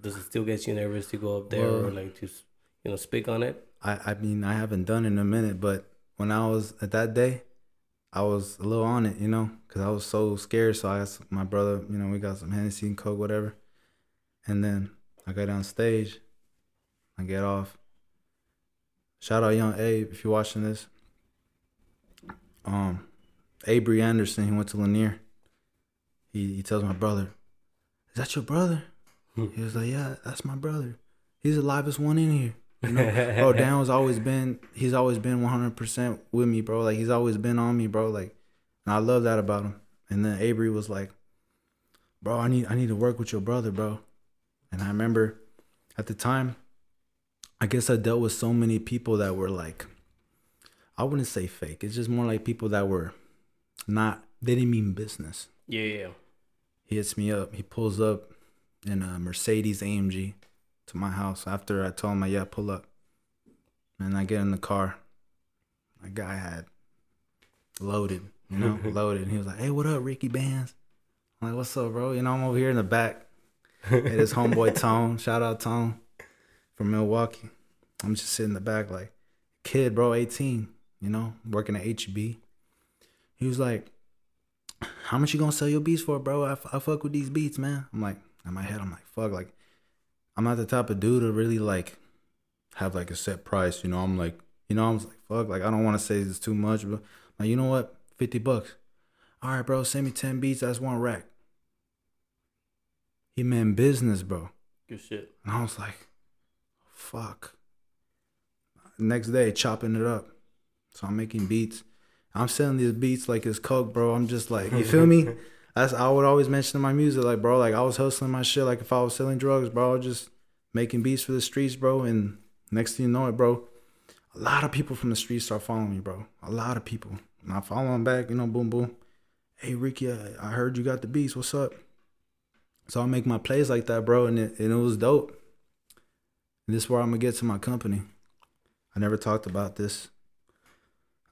Does 0.03 0.15
it 0.19 0.23
still 0.31 0.45
get 0.51 0.59
you 0.67 0.73
nervous 0.73 1.07
to 1.11 1.17
go 1.17 1.29
up 1.39 1.49
there 1.49 1.67
or 1.69 1.91
like 1.91 2.15
to, 2.19 2.27
you 2.83 2.91
know, 2.91 2.95
speak 3.09 3.27
on 3.27 3.43
it? 3.43 3.55
I 3.85 3.99
I 4.05 4.13
mean 4.15 4.43
I 4.43 4.53
haven't 4.53 4.85
done 4.85 5.05
it 5.05 5.09
in 5.09 5.19
a 5.19 5.23
minute, 5.23 5.61
but 5.61 5.89
when 6.17 6.31
I 6.31 6.47
was 6.47 6.73
at 6.81 6.91
that 6.91 7.13
day, 7.13 7.43
I 8.11 8.23
was 8.23 8.57
a 8.59 8.63
little 8.63 8.83
on 8.83 9.05
it, 9.05 9.17
you 9.17 9.27
know, 9.27 9.51
because 9.67 9.81
I 9.81 9.89
was 9.89 10.05
so 10.05 10.35
scared. 10.35 10.75
So 10.75 10.89
I 10.89 10.99
asked 10.99 11.31
my 11.31 11.43
brother, 11.43 11.83
you 11.89 11.97
know, 11.97 12.11
we 12.11 12.19
got 12.19 12.39
some 12.39 12.51
Hennessy 12.51 12.87
and 12.87 12.97
Coke, 12.97 13.19
whatever, 13.19 13.55
and 14.47 14.63
then 14.63 14.91
I 15.27 15.33
got 15.33 15.47
down 15.47 15.63
stage, 15.63 16.19
I 17.17 17.23
get 17.23 17.43
off. 17.43 17.77
Shout 19.19 19.43
out 19.43 19.49
Young 19.49 19.79
Abe 19.79 20.11
if 20.11 20.23
you're 20.23 20.33
watching 20.33 20.63
this. 20.63 20.87
Um, 22.65 23.07
Avery 23.67 24.01
Anderson, 24.01 24.45
he 24.45 24.51
went 24.51 24.69
to 24.69 24.77
Lanier. 24.77 25.19
He 26.33 26.55
he 26.55 26.63
tells 26.63 26.83
my 26.83 26.93
brother, 26.93 27.29
"Is 28.09 28.15
that 28.15 28.35
your 28.35 28.43
brother?" 28.43 28.83
Hmm. 29.35 29.47
He 29.55 29.61
was 29.61 29.75
like, 29.75 29.87
"Yeah, 29.87 30.15
that's 30.25 30.43
my 30.43 30.55
brother. 30.55 30.97
He's 31.41 31.55
the 31.55 31.61
livest 31.61 31.99
one 31.99 32.17
in 32.17 32.31
here." 32.31 32.55
You 32.87 32.93
know, 32.93 33.35
bro, 33.39 33.53
Dan 33.53 33.79
was 33.79 33.89
always 33.89 34.19
been 34.19 34.59
he's 34.73 34.93
always 34.93 35.17
been 35.17 35.41
100% 35.41 36.19
with 36.31 36.47
me, 36.47 36.61
bro. 36.61 36.81
Like 36.81 36.97
he's 36.97 37.09
always 37.09 37.37
been 37.37 37.59
on 37.59 37.77
me, 37.77 37.87
bro. 37.87 38.09
Like 38.09 38.35
and 38.85 38.93
I 38.93 38.99
love 38.99 39.23
that 39.23 39.39
about 39.39 39.63
him. 39.63 39.81
And 40.09 40.23
then 40.23 40.39
Avery 40.39 40.69
was 40.69 40.89
like, 40.89 41.11
"Bro, 42.21 42.39
I 42.39 42.47
need 42.47 42.67
I 42.69 42.75
need 42.75 42.89
to 42.89 42.95
work 42.95 43.17
with 43.17 43.31
your 43.31 43.41
brother, 43.41 43.71
bro." 43.71 43.99
And 44.71 44.81
I 44.81 44.87
remember 44.87 45.39
at 45.97 46.07
the 46.07 46.13
time 46.13 46.55
I 47.59 47.65
guess 47.67 47.89
I 47.89 47.95
dealt 47.95 48.21
with 48.21 48.33
so 48.33 48.53
many 48.53 48.79
people 48.79 49.17
that 49.17 49.35
were 49.35 49.49
like 49.49 49.85
I 50.97 51.03
wouldn't 51.03 51.27
say 51.27 51.47
fake. 51.47 51.83
It's 51.83 51.95
just 51.95 52.09
more 52.09 52.25
like 52.25 52.45
people 52.45 52.69
that 52.69 52.87
were 52.87 53.13
not 53.87 54.23
they 54.41 54.55
didn't 54.55 54.71
mean 54.71 54.93
business. 54.93 55.47
Yeah, 55.67 55.83
yeah. 55.83 56.07
He 56.85 56.97
hits 56.97 57.17
me 57.17 57.31
up. 57.31 57.55
He 57.55 57.63
pulls 57.63 57.99
up. 57.99 58.31
in 58.85 59.01
a 59.01 59.17
Mercedes 59.17 59.81
AMG 59.81 60.35
to 60.87 60.97
my 60.97 61.09
house 61.09 61.47
after 61.47 61.83
I 61.83 61.91
told 61.91 62.13
him, 62.13 62.23
I, 62.23 62.27
yeah, 62.27 62.45
pull 62.45 62.69
up. 62.71 62.85
And 63.99 64.17
I 64.17 64.23
get 64.23 64.41
in 64.41 64.51
the 64.51 64.57
car. 64.57 64.97
My 66.01 66.09
guy 66.09 66.35
had 66.35 66.65
loaded, 67.79 68.21
you 68.49 68.57
know, 68.57 68.79
loaded. 68.85 69.23
And 69.23 69.31
he 69.31 69.37
was 69.37 69.47
like, 69.47 69.57
hey, 69.57 69.69
what 69.69 69.85
up, 69.85 70.03
Ricky 70.03 70.27
Bands? 70.27 70.73
I'm 71.41 71.49
like, 71.49 71.57
what's 71.57 71.75
up, 71.77 71.91
bro? 71.91 72.11
You 72.11 72.21
know, 72.21 72.33
I'm 72.33 72.43
over 72.43 72.57
here 72.57 72.69
in 72.69 72.75
the 72.75 72.83
back. 72.83 73.27
Hey, 73.83 74.01
this 74.01 74.33
homeboy 74.33 74.75
Tone. 74.79 75.17
Shout 75.17 75.41
out 75.41 75.59
Tone 75.59 75.99
from 76.75 76.91
Milwaukee. 76.91 77.49
I'm 78.03 78.15
just 78.15 78.29
sitting 78.29 78.51
in 78.51 78.53
the 78.53 78.61
back 78.61 78.91
like, 78.91 79.13
kid, 79.63 79.95
bro, 79.95 80.13
18, 80.13 80.67
you 81.01 81.09
know, 81.09 81.33
working 81.49 81.75
at 81.75 81.85
HEB. 81.85 82.35
He 83.35 83.47
was 83.47 83.59
like, 83.59 83.91
how 85.05 85.17
much 85.17 85.33
you 85.33 85.39
gonna 85.39 85.51
sell 85.51 85.67
your 85.67 85.81
beats 85.81 86.01
for, 86.01 86.19
bro? 86.19 86.45
I, 86.45 86.51
I 86.73 86.79
fuck 86.79 87.03
with 87.03 87.13
these 87.13 87.29
beats, 87.29 87.57
man. 87.57 87.85
I'm 87.93 88.01
like, 88.01 88.17
in 88.45 88.53
my 88.53 88.61
head, 88.61 88.79
I'm 88.81 88.91
like, 88.91 89.05
fuck, 89.07 89.31
like, 89.31 89.53
I'm 90.37 90.43
not 90.43 90.57
the 90.57 90.65
type 90.65 90.89
of 90.89 90.99
dude 90.99 91.21
to 91.21 91.31
really 91.31 91.59
like 91.59 91.97
have 92.75 92.95
like 92.95 93.11
a 93.11 93.15
set 93.15 93.45
price, 93.45 93.83
you 93.83 93.89
know. 93.89 93.99
I'm 93.99 94.17
like, 94.17 94.37
you 94.69 94.75
know, 94.75 94.85
I'm 94.85 94.97
like, 94.97 95.17
fuck, 95.27 95.47
like, 95.47 95.61
I 95.61 95.69
don't 95.69 95.83
want 95.83 95.99
to 95.99 96.05
say 96.05 96.17
it's 96.17 96.39
too 96.39 96.53
much, 96.53 96.89
but 96.89 97.01
like, 97.39 97.49
you 97.49 97.55
know 97.55 97.69
what? 97.69 97.95
50 98.17 98.39
bucks. 98.39 98.75
All 99.41 99.51
right, 99.51 99.65
bro, 99.65 99.83
send 99.83 100.05
me 100.05 100.11
10 100.11 100.39
beats. 100.39 100.61
That's 100.61 100.79
one 100.79 100.99
rack. 100.99 101.25
He 103.35 103.43
meant 103.43 103.75
business, 103.75 104.23
bro. 104.23 104.49
Good 104.87 105.01
shit. 105.01 105.35
And 105.43 105.53
I 105.53 105.61
was 105.61 105.77
like, 105.77 106.07
fuck. 106.93 107.55
Next 108.97 109.27
day, 109.27 109.51
chopping 109.51 109.95
it 109.95 110.05
up. 110.05 110.29
So 110.93 111.07
I'm 111.07 111.17
making 111.17 111.47
beats. 111.47 111.83
I'm 112.33 112.47
selling 112.47 112.77
these 112.77 112.93
beats 112.93 113.29
like 113.29 113.45
it's 113.45 113.59
coke, 113.59 113.93
bro. 113.93 114.15
I'm 114.15 114.27
just 114.27 114.51
like, 114.51 114.71
you 114.71 114.83
feel 114.83 115.05
me? 115.05 115.27
That's 115.75 115.93
I 115.93 116.09
would 116.09 116.25
always 116.25 116.47
mention 116.47 116.77
in 116.77 116.81
my 116.81 116.93
music, 116.93 117.23
like, 117.23 117.41
bro, 117.41 117.57
like 117.57 117.73
I 117.73 117.81
was 117.81 117.97
hustling 117.97 118.31
my 118.31 118.43
shit. 118.43 118.63
Like 118.63 118.79
if 118.79 118.93
I 118.93 119.01
was 119.01 119.15
selling 119.15 119.37
drugs, 119.37 119.69
bro, 119.69 119.99
just 119.99 120.29
making 120.73 121.03
beats 121.03 121.23
for 121.23 121.33
the 121.33 121.41
streets, 121.41 121.75
bro. 121.75 122.03
And 122.03 122.37
next 122.71 122.93
thing 122.93 123.07
you 123.07 123.11
know 123.11 123.27
it, 123.27 123.33
bro, 123.33 123.67
a 124.33 124.39
lot 124.39 124.63
of 124.63 124.71
people 124.71 124.95
from 124.95 125.09
the 125.09 125.15
streets 125.15 125.45
start 125.45 125.63
following 125.63 125.91
me, 125.91 125.99
bro. 125.99 126.25
A 126.41 126.51
lot 126.51 126.77
of 126.77 126.85
people. 126.85 127.19
And 127.43 127.53
I 127.53 127.59
follow 127.59 127.91
them 127.91 128.03
back, 128.03 128.29
you 128.29 128.35
know, 128.35 128.47
boom, 128.47 128.69
boom. 128.69 128.95
Hey, 129.57 129.75
Ricky, 129.75 130.11
I, 130.11 130.31
I 130.41 130.51
heard 130.51 130.77
you 130.77 130.83
got 130.83 131.01
the 131.01 131.07
beats. 131.07 131.35
What's 131.35 131.53
up? 131.53 131.73
So 132.87 133.01
I 133.01 133.05
make 133.05 133.25
my 133.25 133.37
plays 133.37 133.69
like 133.69 133.85
that, 133.87 134.05
bro, 134.05 134.27
and 134.27 134.39
it, 134.39 134.59
and 134.59 134.71
it 134.71 134.75
was 134.75 134.95
dope. 134.95 135.41
And 136.67 136.75
this 136.75 136.83
is 136.83 136.89
where 136.89 137.01
I'm 137.01 137.09
gonna 137.09 137.17
get 137.17 137.35
to 137.35 137.45
my 137.45 137.57
company. 137.57 138.01
I 138.95 138.99
never 138.99 139.17
talked 139.17 139.45
about 139.45 139.75
this, 139.75 140.09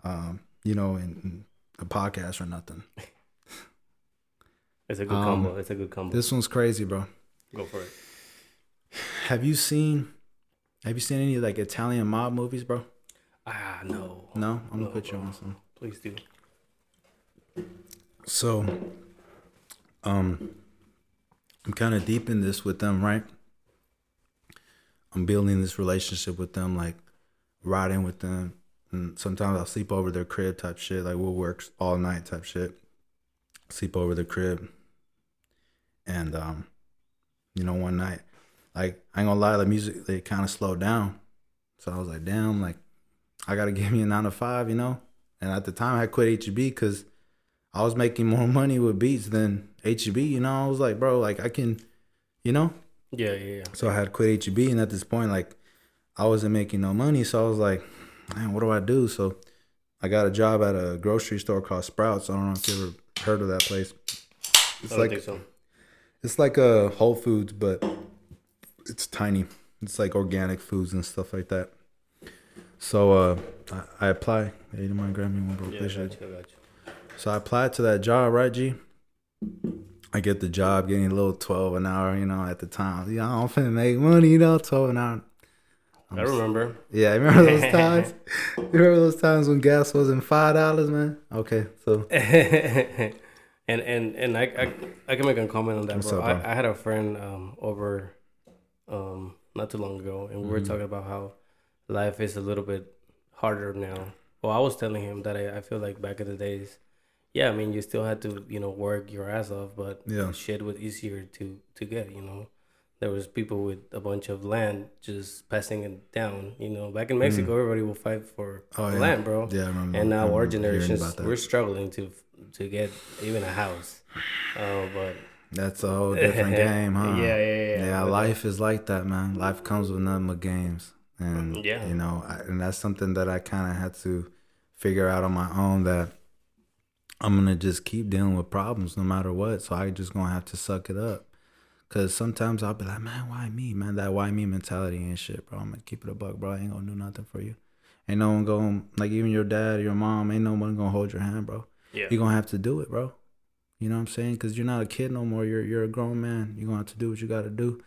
um, 0.03 0.41
you 0.63 0.75
know, 0.75 0.95
in, 0.95 1.19
in 1.23 1.45
a 1.79 1.85
podcast 1.85 2.41
or 2.41 2.45
nothing. 2.45 2.83
It's 4.89 4.99
a 4.99 5.05
good 5.05 5.15
Um, 5.15 5.23
combo. 5.23 5.55
It's 5.57 5.69
a 5.69 5.75
good 5.75 5.89
combo. 5.89 6.15
This 6.15 6.31
one's 6.31 6.47
crazy, 6.47 6.83
bro. 6.83 7.05
Go 7.55 7.65
for 7.65 7.81
it. 7.81 7.89
Have 9.27 9.43
you 9.43 9.55
seen? 9.55 10.13
Have 10.83 10.95
you 10.95 10.99
seen 10.99 11.19
any 11.21 11.37
like 11.37 11.57
Italian 11.57 12.07
mob 12.07 12.33
movies, 12.33 12.63
bro? 12.63 12.85
Ah, 13.47 13.81
no. 13.85 14.29
No, 14.35 14.61
I'm 14.71 14.79
gonna 14.79 14.91
put 14.91 15.11
you 15.11 15.17
on 15.17 15.33
some. 15.33 15.55
Please 15.75 15.99
do. 15.99 16.15
So, 18.25 18.65
um, 20.03 20.55
I'm 21.65 21.73
kind 21.73 21.93
of 21.93 22.05
deep 22.05 22.29
in 22.29 22.41
this 22.41 22.63
with 22.65 22.79
them, 22.79 23.03
right? 23.03 23.23
I'm 25.13 25.25
building 25.25 25.61
this 25.61 25.77
relationship 25.77 26.37
with 26.37 26.53
them, 26.53 26.75
like 26.75 26.95
riding 27.63 28.03
with 28.03 28.19
them, 28.19 28.53
and 28.91 29.17
sometimes 29.19 29.57
I'll 29.57 29.65
sleep 29.65 29.91
over 29.91 30.09
their 30.11 30.25
crib 30.25 30.57
type 30.57 30.77
shit. 30.77 31.03
Like 31.03 31.15
we'll 31.15 31.33
work 31.33 31.63
all 31.79 31.97
night 31.97 32.25
type 32.25 32.43
shit. 32.43 32.79
Sleep 33.73 33.97
over 33.97 34.13
the 34.13 34.23
crib, 34.23 34.69
and 36.05 36.35
um, 36.35 36.67
you 37.55 37.63
know, 37.63 37.73
one 37.73 37.97
night, 37.97 38.19
like 38.75 39.03
I 39.15 39.21
ain't 39.21 39.27
gonna 39.27 39.39
lie, 39.39 39.57
the 39.57 39.65
music 39.65 40.05
they 40.05 40.21
kind 40.21 40.43
of 40.43 40.51
slowed 40.51 40.79
down, 40.79 41.19
so 41.79 41.91
I 41.91 41.97
was 41.97 42.07
like, 42.07 42.23
damn, 42.23 42.61
like 42.61 42.77
I 43.47 43.55
gotta 43.55 43.71
give 43.79 43.91
me 43.91 44.03
a 44.03 44.05
nine 44.05 44.25
to 44.25 44.31
five, 44.31 44.69
you 44.69 44.75
know. 44.75 44.99
And 45.41 45.51
at 45.51 45.65
the 45.65 45.71
time, 45.71 45.99
I 45.99 46.05
quit 46.05 46.45
HEB 46.45 46.55
because 46.55 47.05
I 47.73 47.81
was 47.81 47.95
making 47.95 48.27
more 48.27 48.47
money 48.47 48.77
with 48.77 48.99
beats 48.99 49.29
than 49.29 49.69
HEB. 49.83 50.17
You 50.17 50.41
know, 50.41 50.65
I 50.65 50.67
was 50.67 50.79
like, 50.79 50.99
bro, 50.99 51.19
like 51.19 51.39
I 51.39 51.49
can, 51.49 51.79
you 52.43 52.51
know. 52.51 52.75
Yeah, 53.11 53.33
yeah, 53.33 53.55
yeah. 53.55 53.63
So 53.73 53.89
I 53.89 53.95
had 53.95 54.13
quit 54.13 54.45
HEB, 54.45 54.69
and 54.69 54.79
at 54.81 54.91
this 54.91 55.03
point, 55.03 55.31
like 55.31 55.55
I 56.15 56.27
wasn't 56.27 56.53
making 56.53 56.81
no 56.81 56.93
money. 56.93 57.23
So 57.23 57.43
I 57.43 57.49
was 57.49 57.57
like, 57.57 57.83
man, 58.35 58.53
what 58.53 58.59
do 58.59 58.69
I 58.69 58.79
do? 58.79 59.07
So 59.07 59.37
I 59.99 60.09
got 60.09 60.27
a 60.27 60.31
job 60.31 60.61
at 60.61 60.75
a 60.75 60.95
grocery 60.97 61.39
store 61.39 61.59
called 61.59 61.85
Sprouts. 61.85 62.29
I 62.29 62.33
don't 62.33 62.53
know 62.53 62.53
if 62.53 62.67
you 62.67 62.83
ever 62.83 62.93
heard 63.23 63.41
of 63.41 63.47
that 63.49 63.61
place. 63.61 63.93
It's 64.83 64.85
I 64.85 64.87
don't 64.89 64.99
like 64.99 65.09
think 65.11 65.23
so. 65.23 65.39
it's 66.23 66.37
like 66.39 66.57
a 66.57 66.89
Whole 66.89 67.15
Foods, 67.15 67.53
but 67.53 67.83
it's 68.85 69.07
tiny. 69.07 69.45
It's 69.81 69.99
like 69.99 70.15
organic 70.15 70.59
foods 70.59 70.93
and 70.93 71.05
stuff 71.05 71.33
like 71.33 71.49
that. 71.49 71.69
So 72.79 73.11
uh, 73.13 73.37
I, 73.71 74.05
I 74.05 74.07
apply. 74.09 74.51
Hey, 74.75 74.83
you 74.83 74.87
don't 74.89 74.97
mind 74.97 75.15
grabbing 75.15 75.47
one, 75.47 75.57
bro? 75.57 75.67
Yeah, 75.67 75.73
I 75.73 75.77
Appreciate 75.77 76.19
got 76.19 76.21
you. 76.21 76.35
Got 76.35 76.45
you. 76.51 76.93
So 77.17 77.31
I 77.31 77.35
applied 77.37 77.73
to 77.73 77.81
that 77.83 77.99
job, 78.01 78.33
right, 78.33 78.51
G? 78.51 78.75
I 80.13 80.19
get 80.19 80.39
the 80.41 80.49
job, 80.49 80.87
getting 80.87 81.05
a 81.07 81.09
little 81.13 81.33
twelve 81.33 81.75
an 81.75 81.85
hour, 81.85 82.15
you 82.17 82.25
know, 82.25 82.43
at 82.45 82.59
the 82.59 82.65
time. 82.67 83.11
Yeah, 83.13 83.27
I'm 83.27 83.47
finna 83.47 83.71
make 83.71 83.97
money, 83.97 84.29
you 84.29 84.37
know, 84.37 84.57
twelve 84.57 84.89
an 84.89 84.97
hour. 84.97 85.21
I 86.17 86.21
remember. 86.21 86.75
Yeah, 86.91 87.11
I 87.11 87.15
remember 87.15 87.43
those 87.43 87.61
times. 87.71 88.13
you 88.57 88.69
remember 88.71 88.95
those 88.99 89.15
times 89.15 89.47
when 89.47 89.59
gas 89.59 89.93
wasn't 89.93 90.23
five 90.23 90.55
dollars, 90.55 90.89
man? 90.89 91.17
Okay, 91.31 91.65
so 91.83 92.05
and 92.11 93.13
and 93.67 94.15
and 94.15 94.37
I, 94.37 94.43
I 94.43 94.73
I 95.07 95.15
can 95.15 95.25
make 95.25 95.37
a 95.37 95.47
comment 95.47 95.79
on 95.79 95.85
that, 95.87 96.01
bro. 96.01 96.19
up, 96.19 96.25
bro? 96.25 96.33
I, 96.35 96.51
I 96.51 96.55
had 96.55 96.65
a 96.65 96.73
friend 96.73 97.17
um 97.17 97.55
over 97.59 98.13
um 98.87 99.35
not 99.55 99.69
too 99.69 99.77
long 99.77 99.99
ago, 99.99 100.27
and 100.27 100.35
we 100.37 100.41
Mm-hmm. 100.43 100.49
were 100.51 100.59
talking 100.61 100.83
about 100.85 101.05
how 101.05 101.33
life 101.87 102.19
is 102.19 102.37
a 102.37 102.41
little 102.41 102.63
bit 102.63 102.85
harder 103.33 103.73
now. 103.73 104.13
Well, 104.41 104.51
I 104.51 104.59
was 104.59 104.75
telling 104.75 105.03
him 105.03 105.23
that 105.23 105.37
I, 105.37 105.57
I 105.57 105.61
feel 105.61 105.79
like 105.79 106.01
back 106.01 106.19
in 106.19 106.27
the 106.27 106.35
days, 106.35 106.79
yeah, 107.33 107.49
I 107.49 107.53
mean 107.53 107.73
you 107.73 107.81
still 107.81 108.03
had 108.03 108.21
to 108.23 108.45
you 108.49 108.59
know 108.59 108.69
work 108.69 109.11
your 109.11 109.29
ass 109.29 109.51
off, 109.51 109.71
but 109.75 110.01
Yeah. 110.05 110.31
shit 110.31 110.61
was 110.61 110.77
easier 110.77 111.23
to 111.37 111.59
to 111.75 111.85
get. 111.85 112.11
You 112.11 112.21
know, 112.21 112.47
there 113.03 113.11
was 113.11 113.27
people 113.27 113.65
with 113.65 113.79
a 113.91 113.99
bunch 113.99 114.29
of 114.29 114.45
land 114.45 114.87
just 115.01 115.49
passing 115.49 115.83
it 115.83 116.09
down. 116.13 116.53
You 116.57 116.69
know, 116.69 116.89
back 116.89 117.11
in 117.11 117.17
Mexico, 117.19 117.51
everybody 117.59 117.81
will 117.81 118.01
fight 118.07 118.23
for 118.25 118.63
Mm. 118.71 118.79
Oh, 118.79 118.89
yeah. 118.93 118.99
land, 119.05 119.23
bro. 119.25 119.49
yeah, 119.51 119.63
I 119.63 119.67
remember. 119.67 119.97
And 119.97 120.09
now 120.09 120.33
our 120.33 120.47
generations, 120.47 121.19
we're 121.19 121.35
struggling 121.35 121.89
to 121.97 122.11
to 122.53 122.69
get 122.69 122.89
even 123.21 123.43
a 123.43 123.51
house. 123.63 123.89
Uh, 124.55 124.85
but 124.93 125.15
That's 125.51 125.83
a 125.83 125.89
whole 125.89 126.15
different 126.15 126.55
game, 126.65 126.93
huh? 126.95 127.17
Yeah, 127.21 127.37
yeah, 127.37 127.75
yeah. 127.75 127.85
Yeah, 127.87 128.03
life 128.03 128.45
is 128.45 128.61
like 128.61 128.85
that, 128.85 129.05
man. 129.05 129.35
Life 129.35 129.65
comes 129.65 129.91
with 129.91 129.99
nothing 130.07 130.27
but 130.27 130.39
games, 130.39 130.93
and 131.19 131.63
Yeah. 131.65 131.85
you 131.89 131.95
know, 131.95 132.23
I, 132.25 132.35
and 132.47 132.61
that's 132.61 132.77
something 132.77 133.15
that 133.15 133.27
I 133.27 133.39
kind 133.39 133.69
of 133.69 133.75
had 133.83 133.93
to 134.05 134.31
figure 134.77 135.09
out 135.09 135.25
on 135.25 135.33
my 135.33 135.49
own 135.65 135.83
that 135.83 136.07
I'm 137.19 137.35
gonna 137.35 137.55
just 137.55 137.83
keep 137.83 138.09
dealing 138.09 138.37
with 138.37 138.49
problems 138.49 138.95
no 138.95 139.03
matter 139.03 139.33
what. 139.33 139.61
So 139.61 139.75
I 139.75 139.89
just 139.89 140.13
gonna 140.13 140.29
have 140.37 140.45
to 140.45 140.57
suck 140.57 140.89
it 140.89 140.97
up. 140.97 141.27
Cause 141.93 142.13
sometimes 142.15 142.63
I'll 142.63 142.73
be 142.73 142.85
like, 142.85 143.01
man, 143.01 143.29
why 143.29 143.49
me, 143.49 143.75
man? 143.75 143.97
That 143.97 144.13
why 144.13 144.31
me 144.31 144.47
mentality 144.47 144.97
and 144.97 145.19
shit, 145.19 145.45
bro. 145.45 145.59
I'm 145.59 145.69
gonna 145.69 145.83
keep 145.85 146.03
it 146.03 146.09
a 146.09 146.15
buck, 146.15 146.37
bro. 146.37 146.53
I 146.53 146.57
ain't 146.57 146.71
gonna 146.71 146.87
do 146.87 146.95
nothing 146.95 147.25
for 147.25 147.39
you. 147.39 147.55
Ain't 148.09 148.17
no 148.17 148.31
one 148.31 148.45
going 148.45 148.89
like 148.97 149.11
even 149.11 149.29
your 149.29 149.43
dad 149.43 149.79
or 149.79 149.83
your 149.83 149.93
mom. 149.93 150.31
Ain't 150.31 150.43
no 150.43 150.53
one 150.53 150.75
gonna 150.75 150.89
hold 150.89 151.13
your 151.13 151.21
hand, 151.21 151.45
bro 151.45 151.67
yeah, 151.93 152.07
you're 152.09 152.19
gonna 152.19 152.35
have 152.35 152.47
to 152.47 152.57
do 152.57 152.79
it, 152.81 152.89
bro. 152.89 153.13
You 153.79 153.89
know 153.89 153.95
what 153.95 154.01
I'm 154.01 154.07
saying? 154.07 154.33
Because 154.33 154.57
you're 154.57 154.65
not 154.65 154.81
a 154.81 154.85
kid 154.85 155.11
no 155.11 155.23
more. 155.25 155.45
You're 155.45 155.63
you're 155.63 155.83
a 155.83 155.87
grown 155.87 156.19
man. 156.19 156.55
You're 156.57 156.67
gonna 156.67 156.79
have 156.79 156.87
to 156.87 156.97
do 156.97 157.11
what 157.11 157.21
you 157.21 157.27
gotta 157.27 157.49
do. 157.49 157.81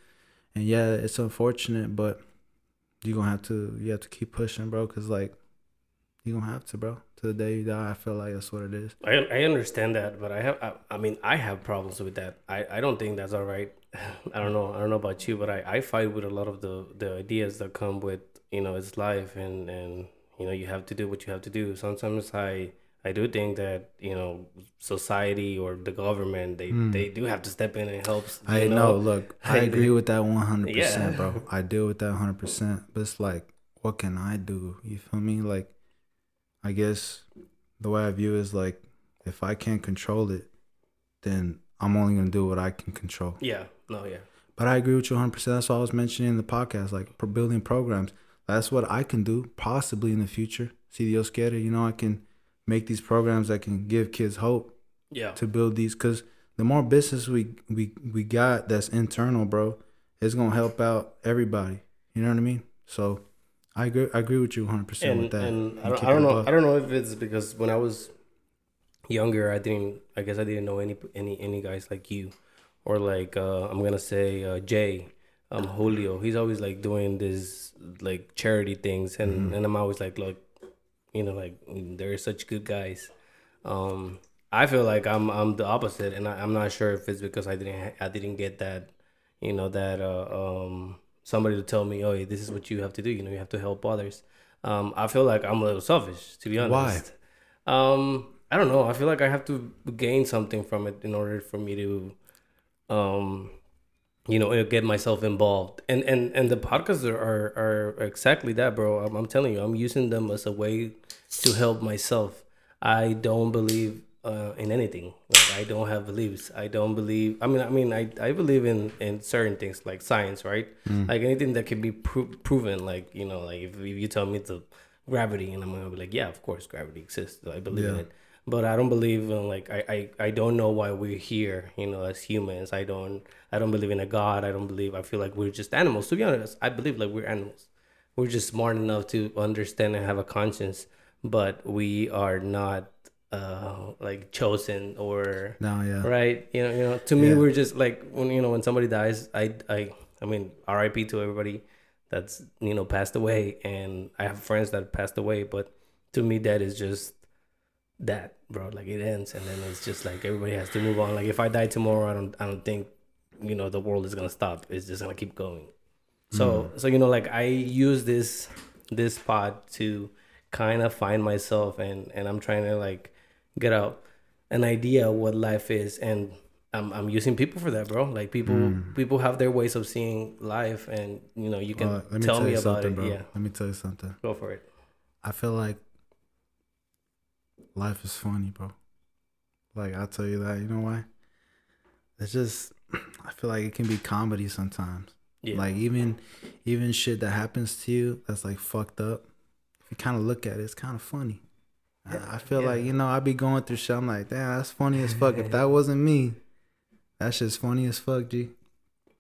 And 0.54 0.64
yeah, 0.64 0.92
it's 0.92 1.18
unfortunate, 1.18 1.94
but 1.96 2.20
you're 3.04 3.16
gonna 3.16 3.30
have 3.30 3.42
to 3.42 3.76
you 3.78 3.90
have 3.90 4.00
to 4.00 4.08
keep 4.08 4.32
pushing, 4.32 4.70
bro. 4.70 4.86
Cause 4.86 5.08
like 5.08 5.34
you're 6.26 6.40
gonna 6.40 6.52
have 6.52 6.64
to, 6.66 6.78
bro. 6.78 6.98
To 7.16 7.28
the 7.28 7.34
day 7.34 7.56
you 7.56 7.64
die, 7.64 7.90
I 7.90 7.94
feel 7.94 8.14
like 8.14 8.34
that's 8.34 8.52
what 8.52 8.62
it 8.62 8.74
is. 8.74 8.94
I 9.04 9.14
I 9.30 9.44
understand 9.44 9.96
that, 9.96 10.20
but 10.20 10.32
I 10.32 10.40
have 10.42 10.58
I, 10.62 10.72
I 10.90 10.98
mean 10.98 11.18
I 11.22 11.36
have 11.36 11.62
problems 11.62 12.00
with 12.00 12.14
that. 12.16 12.38
I, 12.48 12.66
I 12.70 12.80
don't 12.80 12.98
think 12.98 13.16
that's 13.16 13.32
all 13.32 13.44
right. 13.44 13.72
I 14.34 14.38
don't 14.40 14.52
know. 14.52 14.72
I 14.72 14.80
don't 14.80 14.90
know 14.90 14.96
about 14.96 15.26
you, 15.26 15.36
but 15.36 15.50
I, 15.50 15.62
I 15.66 15.80
fight 15.80 16.12
with 16.12 16.24
a 16.24 16.30
lot 16.30 16.48
of 16.48 16.60
the, 16.60 16.86
the 16.96 17.14
ideas 17.16 17.58
that 17.58 17.72
come 17.72 18.00
with 18.00 18.20
you 18.50 18.60
know 18.60 18.74
it's 18.76 18.96
life 18.96 19.36
and 19.36 19.68
and 19.70 20.06
you 20.38 20.46
know 20.46 20.52
you 20.52 20.66
have 20.66 20.86
to 20.86 20.94
do 20.94 21.08
what 21.08 21.26
you 21.26 21.32
have 21.32 21.42
to 21.42 21.50
do. 21.50 21.76
Sometimes 21.76 22.34
I 22.34 22.72
I 23.06 23.12
do 23.12 23.28
think 23.28 23.56
that 23.56 23.90
you 24.00 24.14
know 24.14 24.46
society 24.78 25.56
or 25.56 25.76
the 25.76 25.92
government 25.92 26.58
they 26.58 26.70
hmm. 26.70 26.90
they 26.90 27.08
do 27.08 27.24
have 27.24 27.42
to 27.42 27.50
step 27.50 27.76
in 27.76 27.88
and 27.88 28.04
help. 28.04 28.26
I 28.46 28.66
know. 28.66 28.96
Look, 28.96 29.36
I 29.44 29.58
agree 29.58 29.90
with 29.90 30.06
that 30.06 30.24
100, 30.24 30.74
percent 30.74 31.12
Yeah. 31.12 31.16
bro. 31.16 31.42
I 31.50 31.62
deal 31.62 31.86
with 31.86 32.00
that 32.00 32.10
100. 32.10 32.38
percent 32.38 32.82
But 32.92 33.02
it's 33.02 33.20
like, 33.20 33.48
what 33.82 33.98
can 33.98 34.18
I 34.18 34.36
do? 34.36 34.78
You 34.82 34.98
feel 34.98 35.20
me? 35.20 35.40
Like, 35.40 35.70
I 36.66 36.72
guess 36.72 37.22
the 37.81 37.90
way 37.90 38.05
I 38.05 38.11
view 38.11 38.35
it 38.35 38.40
is 38.40 38.52
like, 38.55 38.83
if 39.24 39.42
I 39.42 39.55
can't 39.55 39.83
control 39.83 40.31
it, 40.31 40.50
then 41.22 41.61
I'm 41.81 41.96
only 41.96 42.14
gonna 42.16 42.31
do 42.31 42.46
what 42.46 42.59
I 42.59 42.70
can 42.70 42.92
control. 42.92 43.37
Yeah. 43.40 43.64
No. 43.88 44.05
Yeah. 44.05 44.18
But 44.57 44.68
I 44.68 44.76
agree 44.76 44.94
with 44.94 45.11
you 45.11 45.16
100%. 45.16 45.44
That's 45.44 45.68
what 45.68 45.76
I 45.76 45.81
was 45.81 45.92
mentioning 45.92 46.31
in 46.31 46.37
the 46.37 46.42
podcast, 46.42 46.92
like 46.92 47.09
building 47.33 47.61
programs. 47.61 48.12
That's 48.46 48.70
what 48.72 48.90
I 48.90 49.02
can 49.02 49.22
do 49.22 49.50
possibly 49.57 50.12
in 50.12 50.20
the 50.20 50.26
future. 50.26 50.72
See, 50.88 51.05
Dios 51.05 51.31
quiere, 51.31 51.55
you 51.59 51.70
know, 51.70 51.87
I 51.87 51.92
can 51.92 52.22
make 52.66 52.87
these 52.87 53.00
programs 53.00 53.48
that 53.48 53.61
can 53.62 53.87
give 53.87 54.12
kids 54.12 54.37
hope 54.37 54.72
Yeah. 55.11 55.33
to 55.33 55.46
build 55.46 55.76
these. 55.76 55.94
Because 55.94 56.22
the 56.57 56.64
more 56.64 56.83
business 56.83 57.29
we 57.29 57.55
we 57.68 57.92
we 58.12 58.24
got 58.24 58.68
that's 58.68 58.88
internal, 58.88 59.44
bro, 59.44 59.79
it's 60.22 60.35
gonna 60.35 60.55
help 60.55 60.81
out 60.81 61.16
everybody. 61.22 61.81
You 62.14 62.22
know 62.22 62.29
what 62.29 62.38
I 62.38 62.40
mean? 62.40 62.62
So 62.87 63.25
I 63.76 63.86
agree. 63.86 64.08
I 64.14 64.18
agree 64.20 64.38
with 64.38 64.56
you 64.56 64.64
100 64.64 64.88
percent 64.88 65.18
with 65.18 65.30
that. 65.32 65.42
and 65.44 65.78
I 65.84 65.88
don't, 65.90 66.04
I 66.04 66.10
don't 66.12 66.22
know. 66.22 66.30
above. 66.30 66.48
I 66.48 66.50
don't 66.50 66.62
know 66.62 66.76
if 66.78 66.90
it's 66.90 67.14
because 67.14 67.54
when 67.54 67.70
I 67.70 67.76
was 67.76 68.10
younger, 69.08 69.52
I 69.52 69.58
didn't. 69.58 70.00
I 70.16 70.22
guess 70.22 70.38
I 70.38 70.44
didn't 70.44 70.64
know 70.64 70.78
any 70.78 70.96
any 71.14 71.40
any 71.40 71.60
guys 71.62 71.90
like 71.90 72.10
you, 72.10 72.32
or 72.84 72.98
like 72.98 73.36
uh, 73.36 73.68
I'm 73.68 73.82
gonna 73.82 73.98
say 73.98 74.44
uh, 74.44 74.60
Jay, 74.60 75.08
um, 75.50 75.66
Julio. 75.66 76.18
He's 76.18 76.36
always 76.36 76.60
like 76.60 76.82
doing 76.82 77.18
this 77.18 77.72
like 78.00 78.34
charity 78.34 78.74
things, 78.74 79.16
and 79.16 79.30
Mm-hmm. 79.32 79.54
and 79.54 79.64
I'm 79.64 79.76
always 79.76 80.00
like, 80.00 80.18
look, 80.18 80.36
you 81.12 81.22
know, 81.22 81.32
like 81.32 81.58
they're 81.68 82.18
such 82.18 82.46
good 82.46 82.64
guys. 82.64 83.10
Um, 83.64 84.18
I 84.52 84.66
feel 84.66 84.84
like 84.84 85.06
I'm 85.06 85.30
I'm 85.30 85.56
the 85.56 85.66
opposite, 85.66 86.14
and 86.14 86.26
I, 86.28 86.40
I'm 86.42 86.52
not 86.52 86.72
sure 86.72 86.92
if 86.92 87.08
it's 87.08 87.20
because 87.20 87.46
I 87.46 87.56
didn't 87.56 87.94
I 88.00 88.08
didn't 88.08 88.36
get 88.36 88.58
that, 88.58 88.90
you 89.40 89.52
know, 89.52 89.68
that 89.68 90.00
uh, 90.00 90.26
um 90.64 90.96
somebody 91.26 91.56
to 91.56 91.62
tell 91.62 91.84
me, 91.84 92.04
oh, 92.04 92.24
this 92.24 92.40
is 92.40 92.52
what 92.52 92.70
you 92.70 92.82
have 92.82 92.92
to 92.92 93.02
do. 93.02 93.10
You 93.10 93.24
know, 93.24 93.32
you 93.32 93.38
have 93.38 93.48
to 93.48 93.58
help 93.58 93.84
others. 93.84 94.22
Um, 94.62 94.94
I 94.96 95.08
feel 95.08 95.24
like 95.24 95.44
I'm 95.44 95.60
a 95.60 95.64
little 95.64 95.80
selfish, 95.80 96.36
to 96.36 96.48
be 96.48 96.56
honest. 96.56 97.12
Why? 97.66 97.74
Um, 97.74 98.28
I 98.48 98.56
don't 98.56 98.68
know. 98.68 98.84
I 98.84 98.92
feel 98.92 99.08
like 99.08 99.20
I 99.20 99.28
have 99.28 99.44
to 99.46 99.72
gain 99.96 100.24
something 100.24 100.62
from 100.62 100.86
it 100.86 100.98
in 101.02 101.16
order 101.16 101.40
for 101.40 101.58
me 101.58 101.74
to, 101.74 102.12
um, 102.88 103.50
you 104.28 104.38
know, 104.38 104.62
get 104.64 104.84
myself 104.84 105.24
involved. 105.24 105.82
And 105.88 106.04
and 106.04 106.30
and 106.36 106.48
the 106.48 106.56
podcasts 106.56 107.04
are 107.04 107.16
are, 107.16 107.96
are 107.98 108.04
exactly 108.04 108.52
that, 108.52 108.76
bro. 108.76 109.00
I'm, 109.04 109.16
I'm 109.16 109.26
telling 109.26 109.54
you, 109.54 109.60
I'm 109.60 109.74
using 109.74 110.10
them 110.10 110.30
as 110.30 110.46
a 110.46 110.52
way 110.52 110.92
to 111.42 111.52
help 111.54 111.82
myself. 111.82 112.44
I 112.80 113.14
don't 113.14 113.50
believe 113.50 114.02
uh, 114.26 114.52
in 114.62 114.72
anything. 114.72 115.14
Like 115.30 115.48
I 115.60 115.64
don't 115.64 115.88
have 115.88 116.06
beliefs. 116.06 116.50
I 116.54 116.66
don't 116.76 116.94
believe. 117.00 117.38
I 117.40 117.46
mean, 117.46 117.60
I 117.62 117.68
mean, 117.78 117.92
I, 118.00 118.02
I 118.20 118.32
believe 118.32 118.64
in 118.72 118.92
in 119.00 119.20
certain 119.22 119.56
things 119.56 119.86
like 119.86 120.02
science, 120.02 120.44
right? 120.44 120.68
Like 121.08 121.22
anything 121.22 121.52
that 121.54 121.66
can 121.66 121.80
be 121.80 121.92
pro- 121.92 122.30
proven. 122.48 122.84
Like 122.84 123.14
you 123.14 123.24
know, 123.24 123.40
like 123.40 123.60
if, 123.68 123.74
if 123.76 123.96
you 124.02 124.08
tell 124.08 124.26
me 124.26 124.36
it's 124.42 124.50
a 124.50 124.60
gravity, 125.08 125.52
and 125.52 125.62
I'm 125.62 125.72
gonna 125.72 125.90
be 125.90 125.96
like, 126.04 126.12
yeah, 126.12 126.28
of 126.28 126.42
course, 126.42 126.66
gravity 126.66 127.00
exists. 127.00 127.46
I 127.46 127.60
believe 127.60 127.84
in 127.94 128.00
it. 128.00 128.12
But 128.48 128.64
I 128.64 128.76
don't 128.76 128.88
believe 128.88 129.22
in 129.30 129.48
like 129.48 129.70
I, 129.70 129.80
I 129.88 129.98
I 130.26 130.30
don't 130.30 130.56
know 130.56 130.70
why 130.70 130.90
we're 130.92 131.18
here. 131.18 131.70
You 131.76 131.86
know, 131.86 132.02
as 132.04 132.22
humans, 132.22 132.72
I 132.72 132.84
don't 132.84 133.22
I 133.52 133.58
don't 133.60 133.70
believe 133.70 133.90
in 133.90 134.00
a 134.00 134.06
god. 134.06 134.44
I 134.44 134.50
don't 134.52 134.68
believe. 134.68 134.94
I 134.94 135.02
feel 135.02 135.20
like 135.20 135.34
we're 135.36 135.50
just 135.50 135.74
animals. 135.74 136.08
To 136.08 136.16
be 136.16 136.22
honest, 136.22 136.56
I 136.62 136.68
believe 136.68 136.98
like 136.98 137.10
we're 137.10 137.26
animals. 137.26 137.68
We're 138.16 138.28
just 138.28 138.48
smart 138.48 138.76
enough 138.76 139.06
to 139.08 139.32
understand 139.36 139.94
and 139.96 140.06
have 140.06 140.18
a 140.18 140.24
conscience, 140.24 140.86
but 141.22 141.54
we 141.78 142.08
are 142.10 142.38
not 142.38 142.90
uh 143.37 143.92
like 144.09 144.20
chosen 144.40 144.83
or 145.07 145.57
No, 145.66 145.75
yeah. 145.90 146.03
right? 146.16 146.38
You 146.57 146.62
know 146.64 146.72
you 146.79 146.85
know 146.88 146.99
to 147.11 147.14
me 147.22 147.29
Yeah. 147.29 147.37
we're 147.40 147.53
just 147.62 147.72
like 147.85 147.96
when 148.16 148.29
you 148.37 148.40
know 148.42 148.51
when 148.55 148.62
somebody 148.68 148.88
dies 148.99 149.18
i 149.42 149.44
i 149.68 149.81
i 150.22 150.25
mean 150.33 150.44
rip 150.68 150.96
to 151.12 151.16
everybody 151.25 151.57
that's 152.12 152.35
you 152.68 152.75
know 152.77 152.85
passed 152.96 153.14
away 153.20 153.40
and 153.75 154.11
i 154.20 154.22
have 154.31 154.38
friends 154.51 154.68
that 154.75 154.85
passed 154.99 155.16
away 155.22 155.38
but 155.55 155.66
to 156.14 156.20
me 156.29 156.37
that 156.49 156.61
is 156.66 156.75
just 156.79 157.14
that 158.11 158.29
bro. 158.51 158.68
Like 158.79 158.87
it 158.87 159.01
ends 159.03 159.35
and 159.35 159.44
then 159.49 159.59
it's 159.70 159.85
just 159.85 160.05
like 160.05 160.25
everybody 160.25 160.53
has 160.53 160.68
to 160.70 160.81
move 160.81 160.99
on. 161.01 161.14
Like 161.18 161.27
if 161.35 161.40
i 161.40 161.49
die 161.49 161.66
tomorrow 161.66 162.11
i 162.11 162.14
don't 162.14 162.35
i 162.40 162.46
don't 162.46 162.64
think 162.64 162.87
you 163.42 163.55
know 163.55 163.68
the 163.77 163.81
world 163.81 164.05
is 164.07 164.14
gonna 164.14 164.31
stop. 164.40 164.66
It's 164.68 164.87
just 164.87 165.03
gonna 165.03 165.14
keep 165.22 165.35
going. 165.35 165.64
So 166.33 166.70
so 166.77 166.88
you 166.88 166.99
know 166.99 167.09
like 167.09 167.29
i 167.42 167.42
use 167.44 168.05
this 168.05 168.49
this 169.01 169.18
pod 169.18 169.53
to 169.79 170.11
kind 170.51 170.81
of 170.83 170.92
find 170.94 171.20
myself 171.22 171.79
and 171.79 172.11
and 172.16 172.29
i'm 172.29 172.40
trying 172.40 172.64
to 172.64 172.77
like 172.77 173.12
get 173.58 173.72
out 173.72 174.02
an 174.50 174.64
idea 174.64 175.10
what 175.10 175.34
life 175.34 175.70
is 175.70 175.98
and 175.98 176.30
I'm, 176.74 176.92
I'm 176.92 177.08
using 177.08 177.36
people 177.36 177.60
for 177.60 177.70
that 177.70 177.88
bro 177.88 178.04
like 178.04 178.30
people 178.30 178.54
hmm. 178.54 178.92
people 178.94 179.18
have 179.18 179.38
their 179.38 179.50
ways 179.50 179.74
of 179.76 179.86
seeing 179.86 180.36
life 180.40 180.88
and 180.88 181.20
you 181.34 181.48
know 181.48 181.58
you 181.58 181.74
can 181.74 181.88
Well, 181.88 182.02
let 182.10 182.20
me 182.20 182.26
tell 182.26 182.34
tell 182.36 182.44
me 182.44 182.50
you 182.52 182.58
about 182.58 182.82
something, 182.82 182.92
it 182.92 182.96
bro. 182.96 183.04
yeah 183.06 183.22
Let 183.34 183.40
me 183.42 183.50
tell 183.50 183.66
you 183.66 183.72
something. 183.72 184.14
go 184.22 184.34
for 184.34 184.52
it 184.52 184.62
I 185.24 185.32
feel 185.32 185.52
like 185.52 185.78
life 187.74 188.04
is 188.04 188.16
funny, 188.16 188.50
bro. 188.50 188.72
Like 189.74 189.94
I'll 189.94 190.06
tell 190.06 190.26
you 190.26 190.38
that. 190.44 190.58
You 190.58 190.68
know 190.68 190.80
why? 190.80 191.04
It's 192.18 192.32
just 192.32 192.72
I 193.24 193.32
feel 193.32 193.50
like 193.50 193.64
it 193.64 193.74
can 193.74 193.86
be 193.86 193.98
comedy 193.98 194.48
sometimes. 194.48 195.10
yeah 195.42 195.56
Like 195.56 195.74
even 195.76 196.18
even 196.64 196.92
shit 196.92 197.20
that 197.20 197.30
happens 197.30 197.82
to 197.84 197.92
you 197.92 198.22
that's 198.26 198.44
like 198.44 198.58
fucked 198.58 199.00
up. 199.00 199.24
If 199.80 199.90
you 199.90 199.96
kind 199.96 200.16
of 200.16 200.22
look 200.22 200.46
at 200.46 200.58
it, 200.58 200.62
it's 200.62 200.74
kind 200.74 200.94
of 200.94 201.02
funny. 201.02 201.40
I- 202.10 202.36
I 202.36 202.38
feel 202.38 202.62
like 202.62 202.84
you 202.84 202.92
know 202.92 203.06
I 203.06 203.20
be 203.20 203.34
going 203.34 203.62
through 203.64 203.76
shit. 203.76 203.96
I'm 203.96 204.06
like, 204.06 204.28
damn, 204.28 204.56
that's 204.56 204.70
funny 204.70 205.02
as 205.02 205.12
fuck. 205.14 205.36
if 205.38 205.50
that 205.56 205.64
wasn't 205.64 206.00
me, 206.02 206.34
that's 207.18 207.38
just 207.40 207.60
funny 207.60 207.86
as 207.86 207.98
fuck, 207.98 208.28
G. 208.28 208.50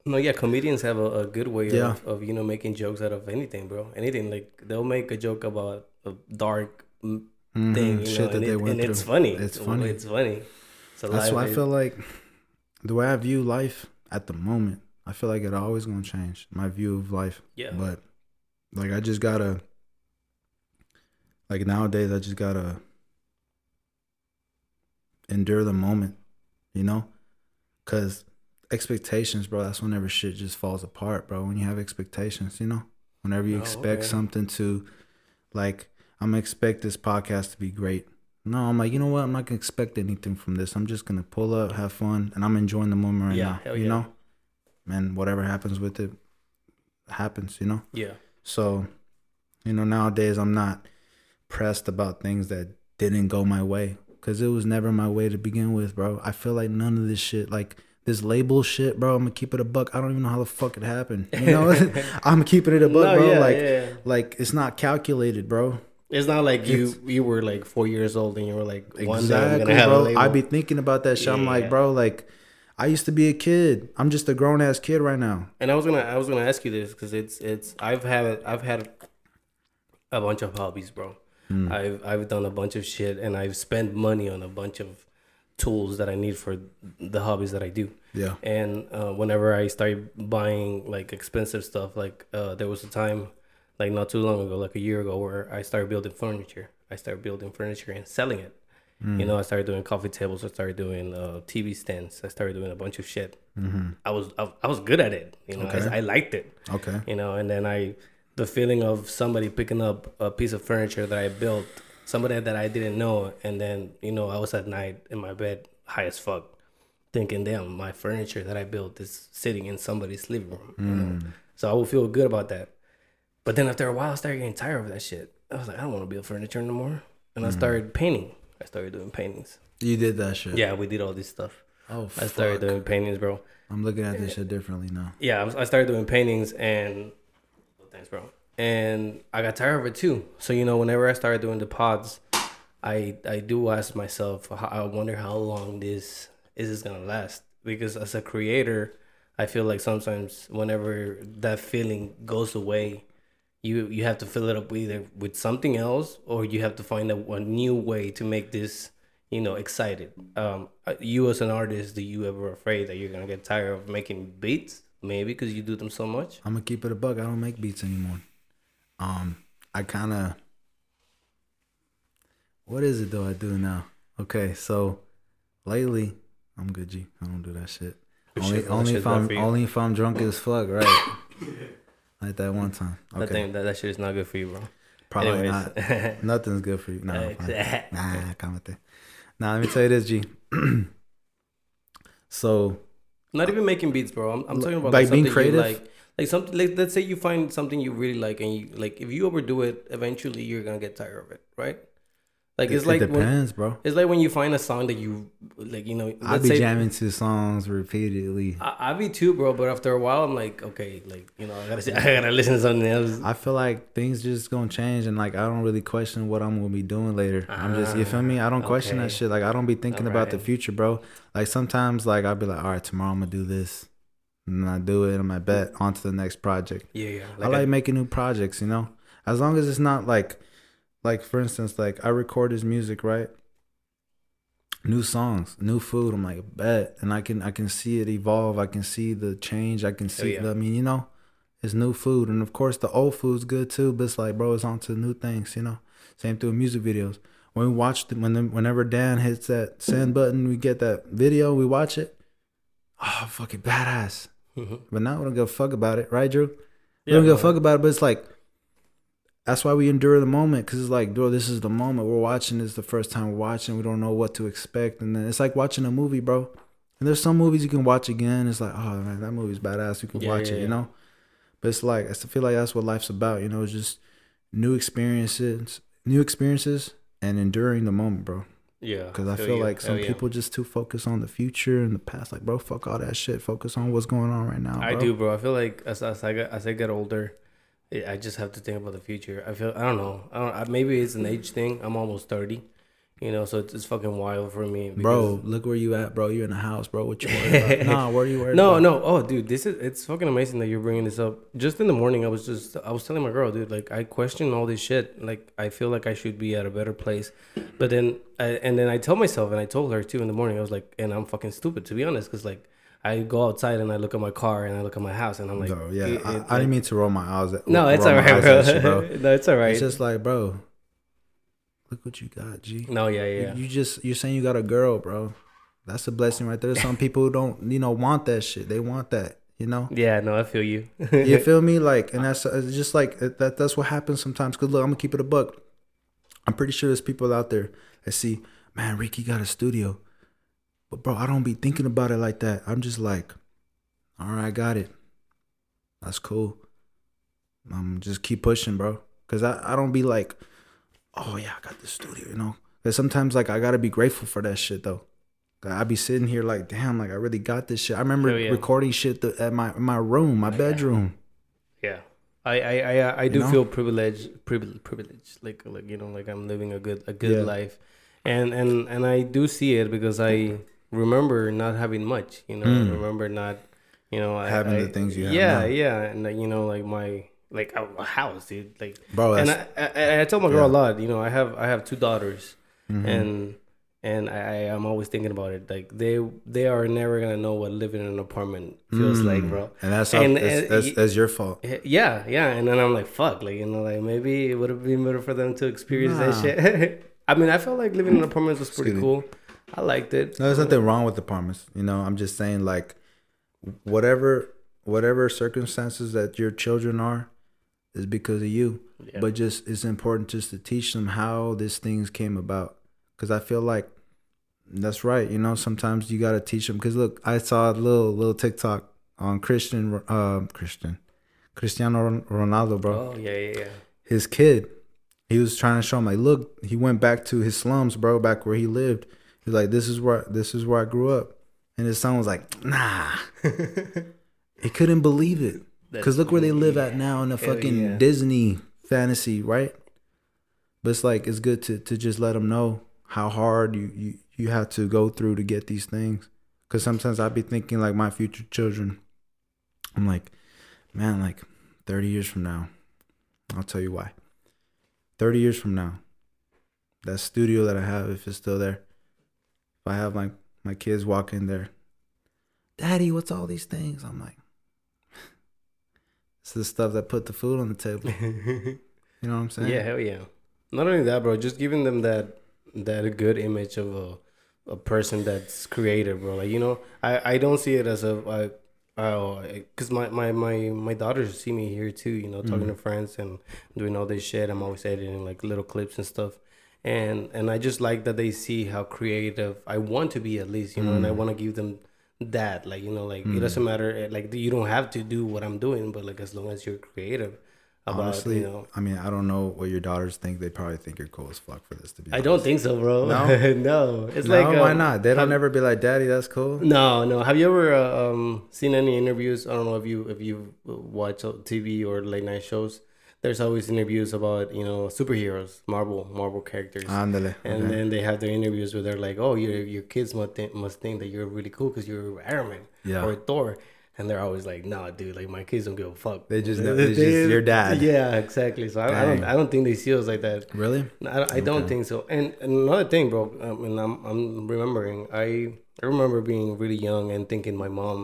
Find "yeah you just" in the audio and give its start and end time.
323.42-324.04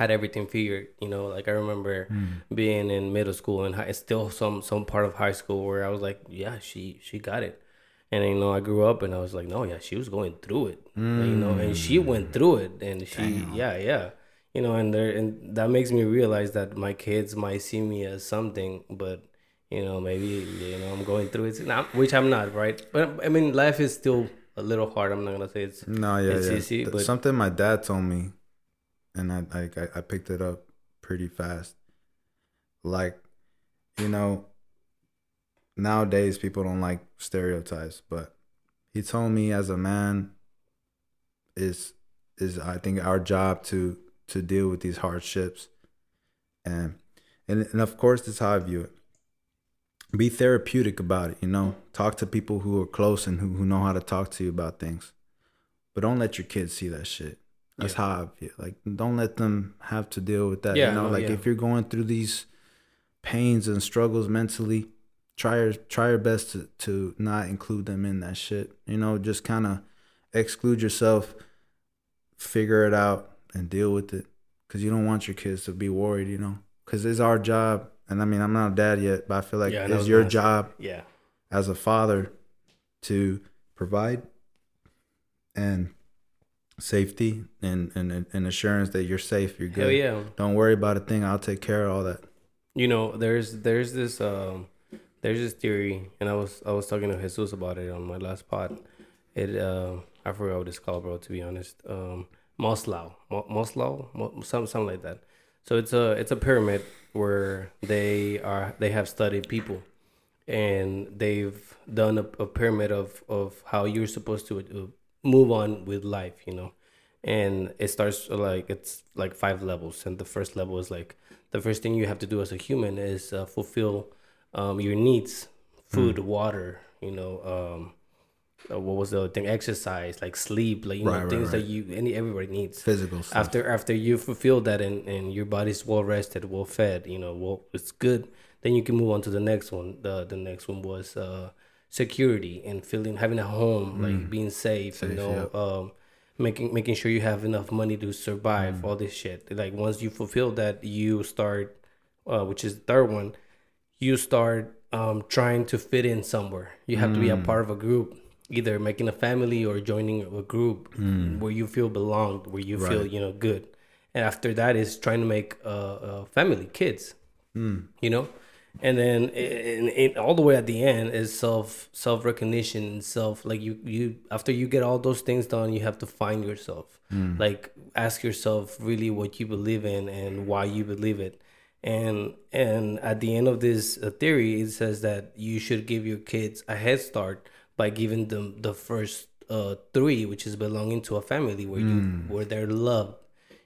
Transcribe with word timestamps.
had 0.00 0.10
everything 0.10 0.46
figured. 0.46 0.88
You 1.02 1.08
know, 1.08 1.26
like 1.26 1.46
I 1.46 1.52
remember 1.52 2.08
mm. 2.10 2.56
being 2.60 2.90
in 2.90 3.12
middle 3.12 3.34
school 3.34 3.64
and 3.66 3.74
high, 3.74 3.92
still 3.92 4.30
some 4.30 4.62
some 4.62 4.84
part 4.86 5.04
of 5.04 5.12
high 5.14 5.36
school 5.40 5.60
where 5.66 5.84
I 5.84 5.90
was 5.94 6.00
like, 6.00 6.18
yeah, 6.28 6.58
she 6.58 6.98
she 7.02 7.18
got 7.18 7.42
it. 7.42 7.60
And 8.10 8.24
you 8.24 8.34
know, 8.34 8.52
I 8.58 8.60
grew 8.60 8.82
up 8.90 9.02
and 9.02 9.14
I 9.14 9.18
was 9.18 9.34
like, 9.34 9.46
no, 9.46 9.62
yeah, 9.62 9.78
she 9.78 9.96
was 9.96 10.08
going 10.08 10.34
through 10.40 10.68
it. 10.72 10.80
Like, 10.96 11.28
you 11.32 11.36
know, 11.44 11.52
and 11.64 11.76
she 11.76 11.98
went 11.98 12.30
mm. 12.30 12.32
through 12.32 12.56
it, 12.64 12.72
and 12.82 13.06
she, 13.06 13.46
yeah, 13.52 13.76
yeah. 13.76 14.04
You 14.54 14.62
know, 14.62 14.74
and 14.74 14.92
there, 14.92 15.10
and 15.18 15.54
that 15.54 15.68
makes 15.70 15.92
me 15.92 16.02
realize 16.02 16.50
that 16.58 16.76
my 16.76 16.92
kids 16.92 17.36
might 17.36 17.62
see 17.68 17.82
me 17.92 18.04
as 18.06 18.24
something, 18.24 18.82
but 18.90 19.18
you 19.70 19.84
know, 19.84 20.00
maybe 20.00 20.26
you 20.26 20.78
know 20.80 20.88
I'm 20.94 21.04
going 21.04 21.28
through 21.28 21.46
it, 21.50 21.66
now, 21.66 21.82
which 21.92 22.12
I'm 22.14 22.30
not, 22.30 22.54
right? 22.54 22.78
But 22.90 23.24
I 23.24 23.28
mean, 23.28 23.52
life 23.52 23.78
is 23.86 23.92
still 23.94 24.28
a 24.56 24.62
little 24.62 24.90
hard. 24.90 25.12
I'm 25.12 25.24
not 25.26 25.32
gonna 25.32 25.48
say 25.56 25.64
it's 25.64 25.86
No, 25.86 26.16
yeah, 26.16 26.32
It's 26.38 26.48
yeah. 26.48 26.56
easy, 26.56 26.84
but- 26.84 27.02
Something 27.12 27.34
my 27.34 27.50
dad 27.50 27.84
told 27.84 28.04
me, 28.04 28.32
and 29.14 29.32
I 29.32 29.44
like 29.52 29.76
I, 29.96 30.00
picked 30.00 30.30
it 30.30 30.40
up 30.40 30.62
pretty 31.02 31.28
fast. 31.28 31.74
Like, 32.82 33.18
you 33.98 34.08
know, 34.08 34.46
nowadays 35.76 36.38
people 36.38 36.64
don't 36.64 36.80
like 36.80 37.00
stereotypes, 37.18 38.02
but 38.08 38.36
he 38.92 39.02
told 39.02 39.32
me 39.32 39.52
as 39.52 39.70
a 39.70 39.76
man 39.76 40.32
is 41.56 41.94
is 42.38 42.58
I 42.58 42.78
think 42.78 43.04
our 43.04 43.18
job 43.20 43.62
to 43.64 43.98
to 44.28 44.42
deal 44.42 44.68
with 44.68 44.80
these 44.80 44.98
hardships, 44.98 45.68
and 46.64 46.94
and 47.48 47.66
and 47.72 47.80
of 47.80 47.96
course 47.96 48.22
that's 48.22 48.38
how 48.38 48.54
I 48.54 48.58
view 48.58 48.82
it. 48.82 48.92
Be 50.16 50.28
therapeutic 50.28 50.98
about 50.98 51.30
it, 51.30 51.38
you 51.40 51.48
know. 51.48 51.76
Talk 51.92 52.16
to 52.16 52.26
people 52.26 52.60
who 52.60 52.80
are 52.82 52.86
close 52.86 53.28
and 53.28 53.40
who, 53.40 53.54
who 53.54 53.64
know 53.64 53.80
how 53.80 53.92
to 53.92 54.00
talk 54.00 54.30
to 54.32 54.44
you 54.44 54.50
about 54.50 54.80
things 54.80 55.12
but 55.94 56.02
don't 56.02 56.18
let 56.18 56.38
your 56.38 56.46
kids 56.46 56.72
see 56.72 56.88
that 56.88 57.06
shit. 57.06 57.38
That's 57.80 57.94
Yeah. 57.94 57.98
how 58.16 58.22
I 58.24 58.26
feel. 58.38 58.50
Like, 58.58 58.76
don't 58.96 59.16
let 59.16 59.36
them 59.36 59.74
have 59.80 60.08
to 60.10 60.20
deal 60.20 60.48
with 60.48 60.62
that. 60.62 60.76
Yeah, 60.76 60.88
you 60.90 60.94
know, 60.94 61.04
no, 61.06 61.10
like 61.10 61.24
yeah. 61.24 61.32
if 61.32 61.46
you're 61.46 61.54
going 61.54 61.84
through 61.84 62.04
these 62.04 62.46
pains 63.22 63.66
and 63.68 63.82
struggles 63.82 64.28
mentally, 64.28 64.86
try 65.36 65.56
your 65.56 65.72
try 65.72 66.08
your 66.10 66.18
best 66.18 66.52
to 66.52 66.68
to 66.78 67.14
not 67.18 67.48
include 67.48 67.86
them 67.86 68.04
in 68.04 68.20
that 68.20 68.36
shit. 68.36 68.72
You 68.86 68.96
know, 68.98 69.18
just 69.18 69.44
kind 69.44 69.66
of 69.66 69.80
exclude 70.32 70.80
yourself, 70.82 71.34
figure 72.36 72.86
it 72.86 72.94
out, 72.94 73.36
and 73.54 73.68
deal 73.68 73.92
with 73.92 74.12
it. 74.14 74.26
Cause 74.68 74.82
you 74.82 74.90
don't 74.90 75.04
want 75.06 75.26
your 75.26 75.34
kids 75.34 75.64
to 75.64 75.72
be 75.72 75.88
worried. 75.88 76.28
You 76.28 76.38
know, 76.38 76.58
cause 76.86 77.04
it's 77.04 77.18
our 77.20 77.38
job. 77.38 77.88
And 78.08 78.20
I 78.22 78.24
mean, 78.24 78.40
I'm 78.40 78.52
not 78.52 78.72
a 78.72 78.74
dad 78.74 79.00
yet, 79.00 79.28
but 79.28 79.38
I 79.38 79.40
feel 79.40 79.58
like 79.60 79.72
Yeah, 79.72 79.86
it's 79.88 80.06
your 80.08 80.22
nice. 80.22 80.32
job 80.32 80.72
yeah, 80.78 81.02
as 81.50 81.68
a 81.68 81.74
father 81.74 82.32
to 83.02 83.40
provide 83.74 84.22
and 85.54 85.90
safety 86.80 87.44
and, 87.62 87.92
and, 87.94 88.26
and 88.32 88.46
assurance 88.46 88.90
that 88.90 89.04
you're 89.04 89.18
safe, 89.18 89.58
you're 89.58 89.68
good. 89.68 89.82
hell 89.82 89.90
yeah. 89.90 90.22
Don't 90.36 90.54
worry 90.54 90.72
about 90.74 90.96
a 90.96 91.00
thing. 91.00 91.24
I'll 91.24 91.38
take 91.38 91.60
care 91.60 91.84
of 91.86 91.92
all 91.92 92.02
that. 92.04 92.20
You 92.74 92.88
know, 92.88 93.16
there's 93.16 93.60
there's 93.60 93.92
this 93.92 94.20
um 94.20 94.68
there's 95.22 95.38
this 95.38 95.52
theory, 95.52 96.10
and 96.20 96.28
I 96.28 96.34
was 96.34 96.62
I 96.64 96.72
was 96.72 96.86
talking 96.86 97.10
to 97.10 97.20
Jesus 97.20 97.52
about 97.52 97.78
it 97.78 97.90
on 97.90 98.04
my 98.04 98.16
last 98.16 98.48
pod. 98.48 98.78
It 99.34 99.56
uh, 99.56 99.96
I 100.24 100.32
forgot 100.32 100.58
what 100.58 100.68
it's 100.68 100.78
called, 100.78 101.02
bro. 101.02 101.18
To 101.18 101.30
be 101.30 101.42
honest, 101.42 101.82
um, 101.88 102.28
Maslow, 102.58 103.14
Mo- 103.30 103.46
Maslow, 103.50 104.14
Mo- 104.14 104.40
some 104.42 104.66
something 104.66 104.86
like 104.86 105.02
that. 105.02 105.18
So 105.66 105.76
it's 105.76 105.92
a 105.92 106.12
it's 106.12 106.30
a 106.30 106.36
pyramid 106.36 106.82
where 107.12 107.72
they 107.82 108.38
are 108.40 108.74
they 108.78 108.90
have 108.90 109.08
studied 109.08 109.48
people, 109.48 109.82
and 110.48 111.08
they've 111.16 111.76
done 111.92 112.18
a, 112.18 112.26
a 112.42 112.46
pyramid 112.46 112.92
of 112.92 113.22
of 113.28 113.62
how 113.66 113.84
you're 113.84 114.06
supposed 114.06 114.46
to 114.48 114.58
uh, 114.60 114.86
move 115.22 115.50
on 115.50 115.84
with 115.84 116.04
life, 116.04 116.46
you 116.46 116.54
know, 116.54 116.72
and 117.24 117.74
it 117.78 117.88
starts 117.88 118.28
like 118.30 118.70
it's 118.70 119.04
like 119.14 119.34
five 119.34 119.62
levels, 119.62 120.06
and 120.06 120.18
the 120.18 120.24
first 120.24 120.56
level 120.56 120.78
is 120.78 120.90
like 120.90 121.16
the 121.50 121.60
first 121.60 121.82
thing 121.82 121.94
you 121.94 122.06
have 122.06 122.18
to 122.20 122.26
do 122.26 122.40
as 122.40 122.52
a 122.52 122.56
human 122.56 122.98
is 122.98 123.32
uh, 123.32 123.46
fulfill 123.46 124.08
um, 124.54 124.80
your 124.80 124.94
needs, 124.96 125.48
food, 125.88 126.18
water, 126.18 126.80
you 127.00 127.10
know. 127.10 127.40
Um, 127.44 127.94
uh, 128.70 128.78
what 128.78 128.96
was 128.96 129.10
the 129.10 129.18
other 129.18 129.28
thing? 129.28 129.46
Exercise, 129.46 130.20
like 130.22 130.36
sleep, 130.36 130.86
like 130.86 130.98
you 130.98 131.04
Right, 131.04 131.12
know 131.12 131.22
right, 131.22 131.28
things 131.28 131.50
that 131.50 131.62
you 131.62 131.86
any 131.92 132.14
everybody 132.14 132.46
needs 132.46 132.84
Physical 132.84 133.22
stuff. 133.22 133.52
after 133.52 133.68
after 133.70 133.94
you 133.94 134.18
fulfill 134.18 134.60
that 134.62 134.80
and, 134.80 135.08
and 135.08 135.32
your 135.32 135.44
body's 135.44 135.86
well 135.86 136.02
rested 136.04 136.44
well 136.44 136.64
fed 136.64 137.06
you 137.06 137.18
know 137.18 137.32
well 137.34 137.62
it's 137.72 137.92
good 137.92 138.28
then 138.62 138.74
you 138.74 138.82
can 138.82 138.96
move 138.96 139.10
on 139.10 139.22
to 139.22 139.30
the 139.30 139.40
next 139.40 139.72
one 139.72 139.96
the 140.02 140.24
the 140.24 140.36
next 140.36 140.68
one 140.68 140.82
was 140.82 141.16
uh 141.16 141.50
security 141.90 142.62
and 142.64 142.86
feeling 142.86 143.16
having 143.18 143.38
a 143.38 143.44
home 143.58 144.00
like 144.00 144.30
being 144.30 144.48
safe, 144.50 145.02
you 145.02 145.08
Mm. 145.08 145.10
Safe, 145.10 145.16
know 145.18 145.50
um 145.64 145.92
making 146.38 146.72
making 146.72 146.94
sure 146.94 147.10
you 147.10 147.20
have 147.20 147.44
enough 147.44 147.70
money 147.70 147.96
to 147.98 148.12
survive 148.12 148.74
Mm. 148.76 148.84
all 148.84 148.96
this 148.96 149.12
shit 149.12 149.40
like 149.62 149.74
once 149.74 150.00
you 150.00 150.08
fulfill 150.08 150.50
that 150.52 150.82
you 150.84 151.22
start 151.34 151.66
uh 152.32 152.44
which 152.48 152.62
is 152.64 152.72
the 152.76 152.84
third 152.90 153.10
one 153.10 153.28
you 153.98 154.16
start 154.16 154.62
um 154.92 155.16
trying 155.28 155.62
to 155.72 155.76
fit 155.90 156.06
in 156.12 156.22
somewhere 156.22 156.68
you 156.86 156.96
have 157.02 157.12
to 157.12 157.20
be 157.20 157.28
a 157.28 157.36
Mm. 157.36 157.44
part 157.50 157.62
of 157.66 157.70
a 157.76 157.80
group 157.86 158.08
either 158.58 158.78
making 158.78 159.08
a 159.14 159.16
family 159.26 159.60
or 159.68 159.74
joining 159.92 160.18
a 160.40 160.42
group 160.54 160.78
where 161.40 161.52
you 161.60 161.66
feel 161.76 161.88
belonged 162.00 162.46
where 162.52 162.62
you 162.70 162.76
feel 162.90 163.02
Mm. 163.04 163.12
You 163.14 163.20
know 163.24 163.32
good 163.48 163.62
and 164.14 164.22
after 164.24 164.50
that 164.60 164.74
is 164.82 164.90
trying 165.04 165.20
to 165.24 165.28
make 165.38 165.50
a, 165.76 165.78
a 166.10 166.26
family 166.36 166.66
kids 166.80 167.02
Mm. 167.56 167.78
you 168.04 168.10
know 168.14 168.24
and 168.82 168.96
then 168.96 169.28
in, 169.30 169.88
in, 169.88 170.18
all 170.18 170.34
the 170.34 170.42
way 170.42 170.56
at 170.56 170.66
the 170.66 170.82
end 170.82 171.10
is 171.10 171.38
self 171.38 171.88
self 171.92 172.24
recognition 172.24 173.02
self 173.02 173.44
like 173.44 173.60
you 173.60 173.78
you 173.84 174.16
after 174.30 174.52
you 174.52 174.66
get 174.68 174.82
all 174.82 174.98
those 174.98 175.20
things 175.20 175.46
done 175.46 175.72
you 175.72 175.80
have 175.80 175.98
to 175.98 176.06
find 176.06 176.44
yourself. 176.44 176.98
Like 177.38 177.72
ask 177.96 178.22
yourself 178.22 178.76
really 178.80 179.10
what 179.10 179.40
you 179.40 179.46
believe 179.46 179.84
in 179.84 180.08
and 180.08 180.46
why 180.46 180.64
you 180.64 180.84
believe 180.84 181.20
it. 181.20 181.40
And 181.82 182.34
and 182.52 182.98
at 183.00 183.20
the 183.20 183.36
end 183.36 183.48
of 183.48 183.60
this 183.60 183.98
uh, 183.98 184.10
theory 184.10 184.60
it 184.60 184.70
says 184.70 185.00
that 185.02 185.32
you 185.36 185.58
should 185.58 185.86
give 185.86 186.06
your 186.06 186.18
kids 186.18 186.62
a 186.68 186.76
head 186.76 187.00
start 187.00 187.48
by 187.76 187.90
giving 187.90 188.28
them 188.28 188.62
the 188.62 188.74
first 188.74 189.28
uh 189.48 189.74
three 189.92 190.24
which 190.24 190.46
is 190.46 190.54
belonging 190.56 191.02
to 191.02 191.16
a 191.16 191.22
family 191.22 191.66
where 191.66 191.80
you 191.80 192.00
where 192.28 192.44
they're 192.44 192.66
loved. 192.66 193.16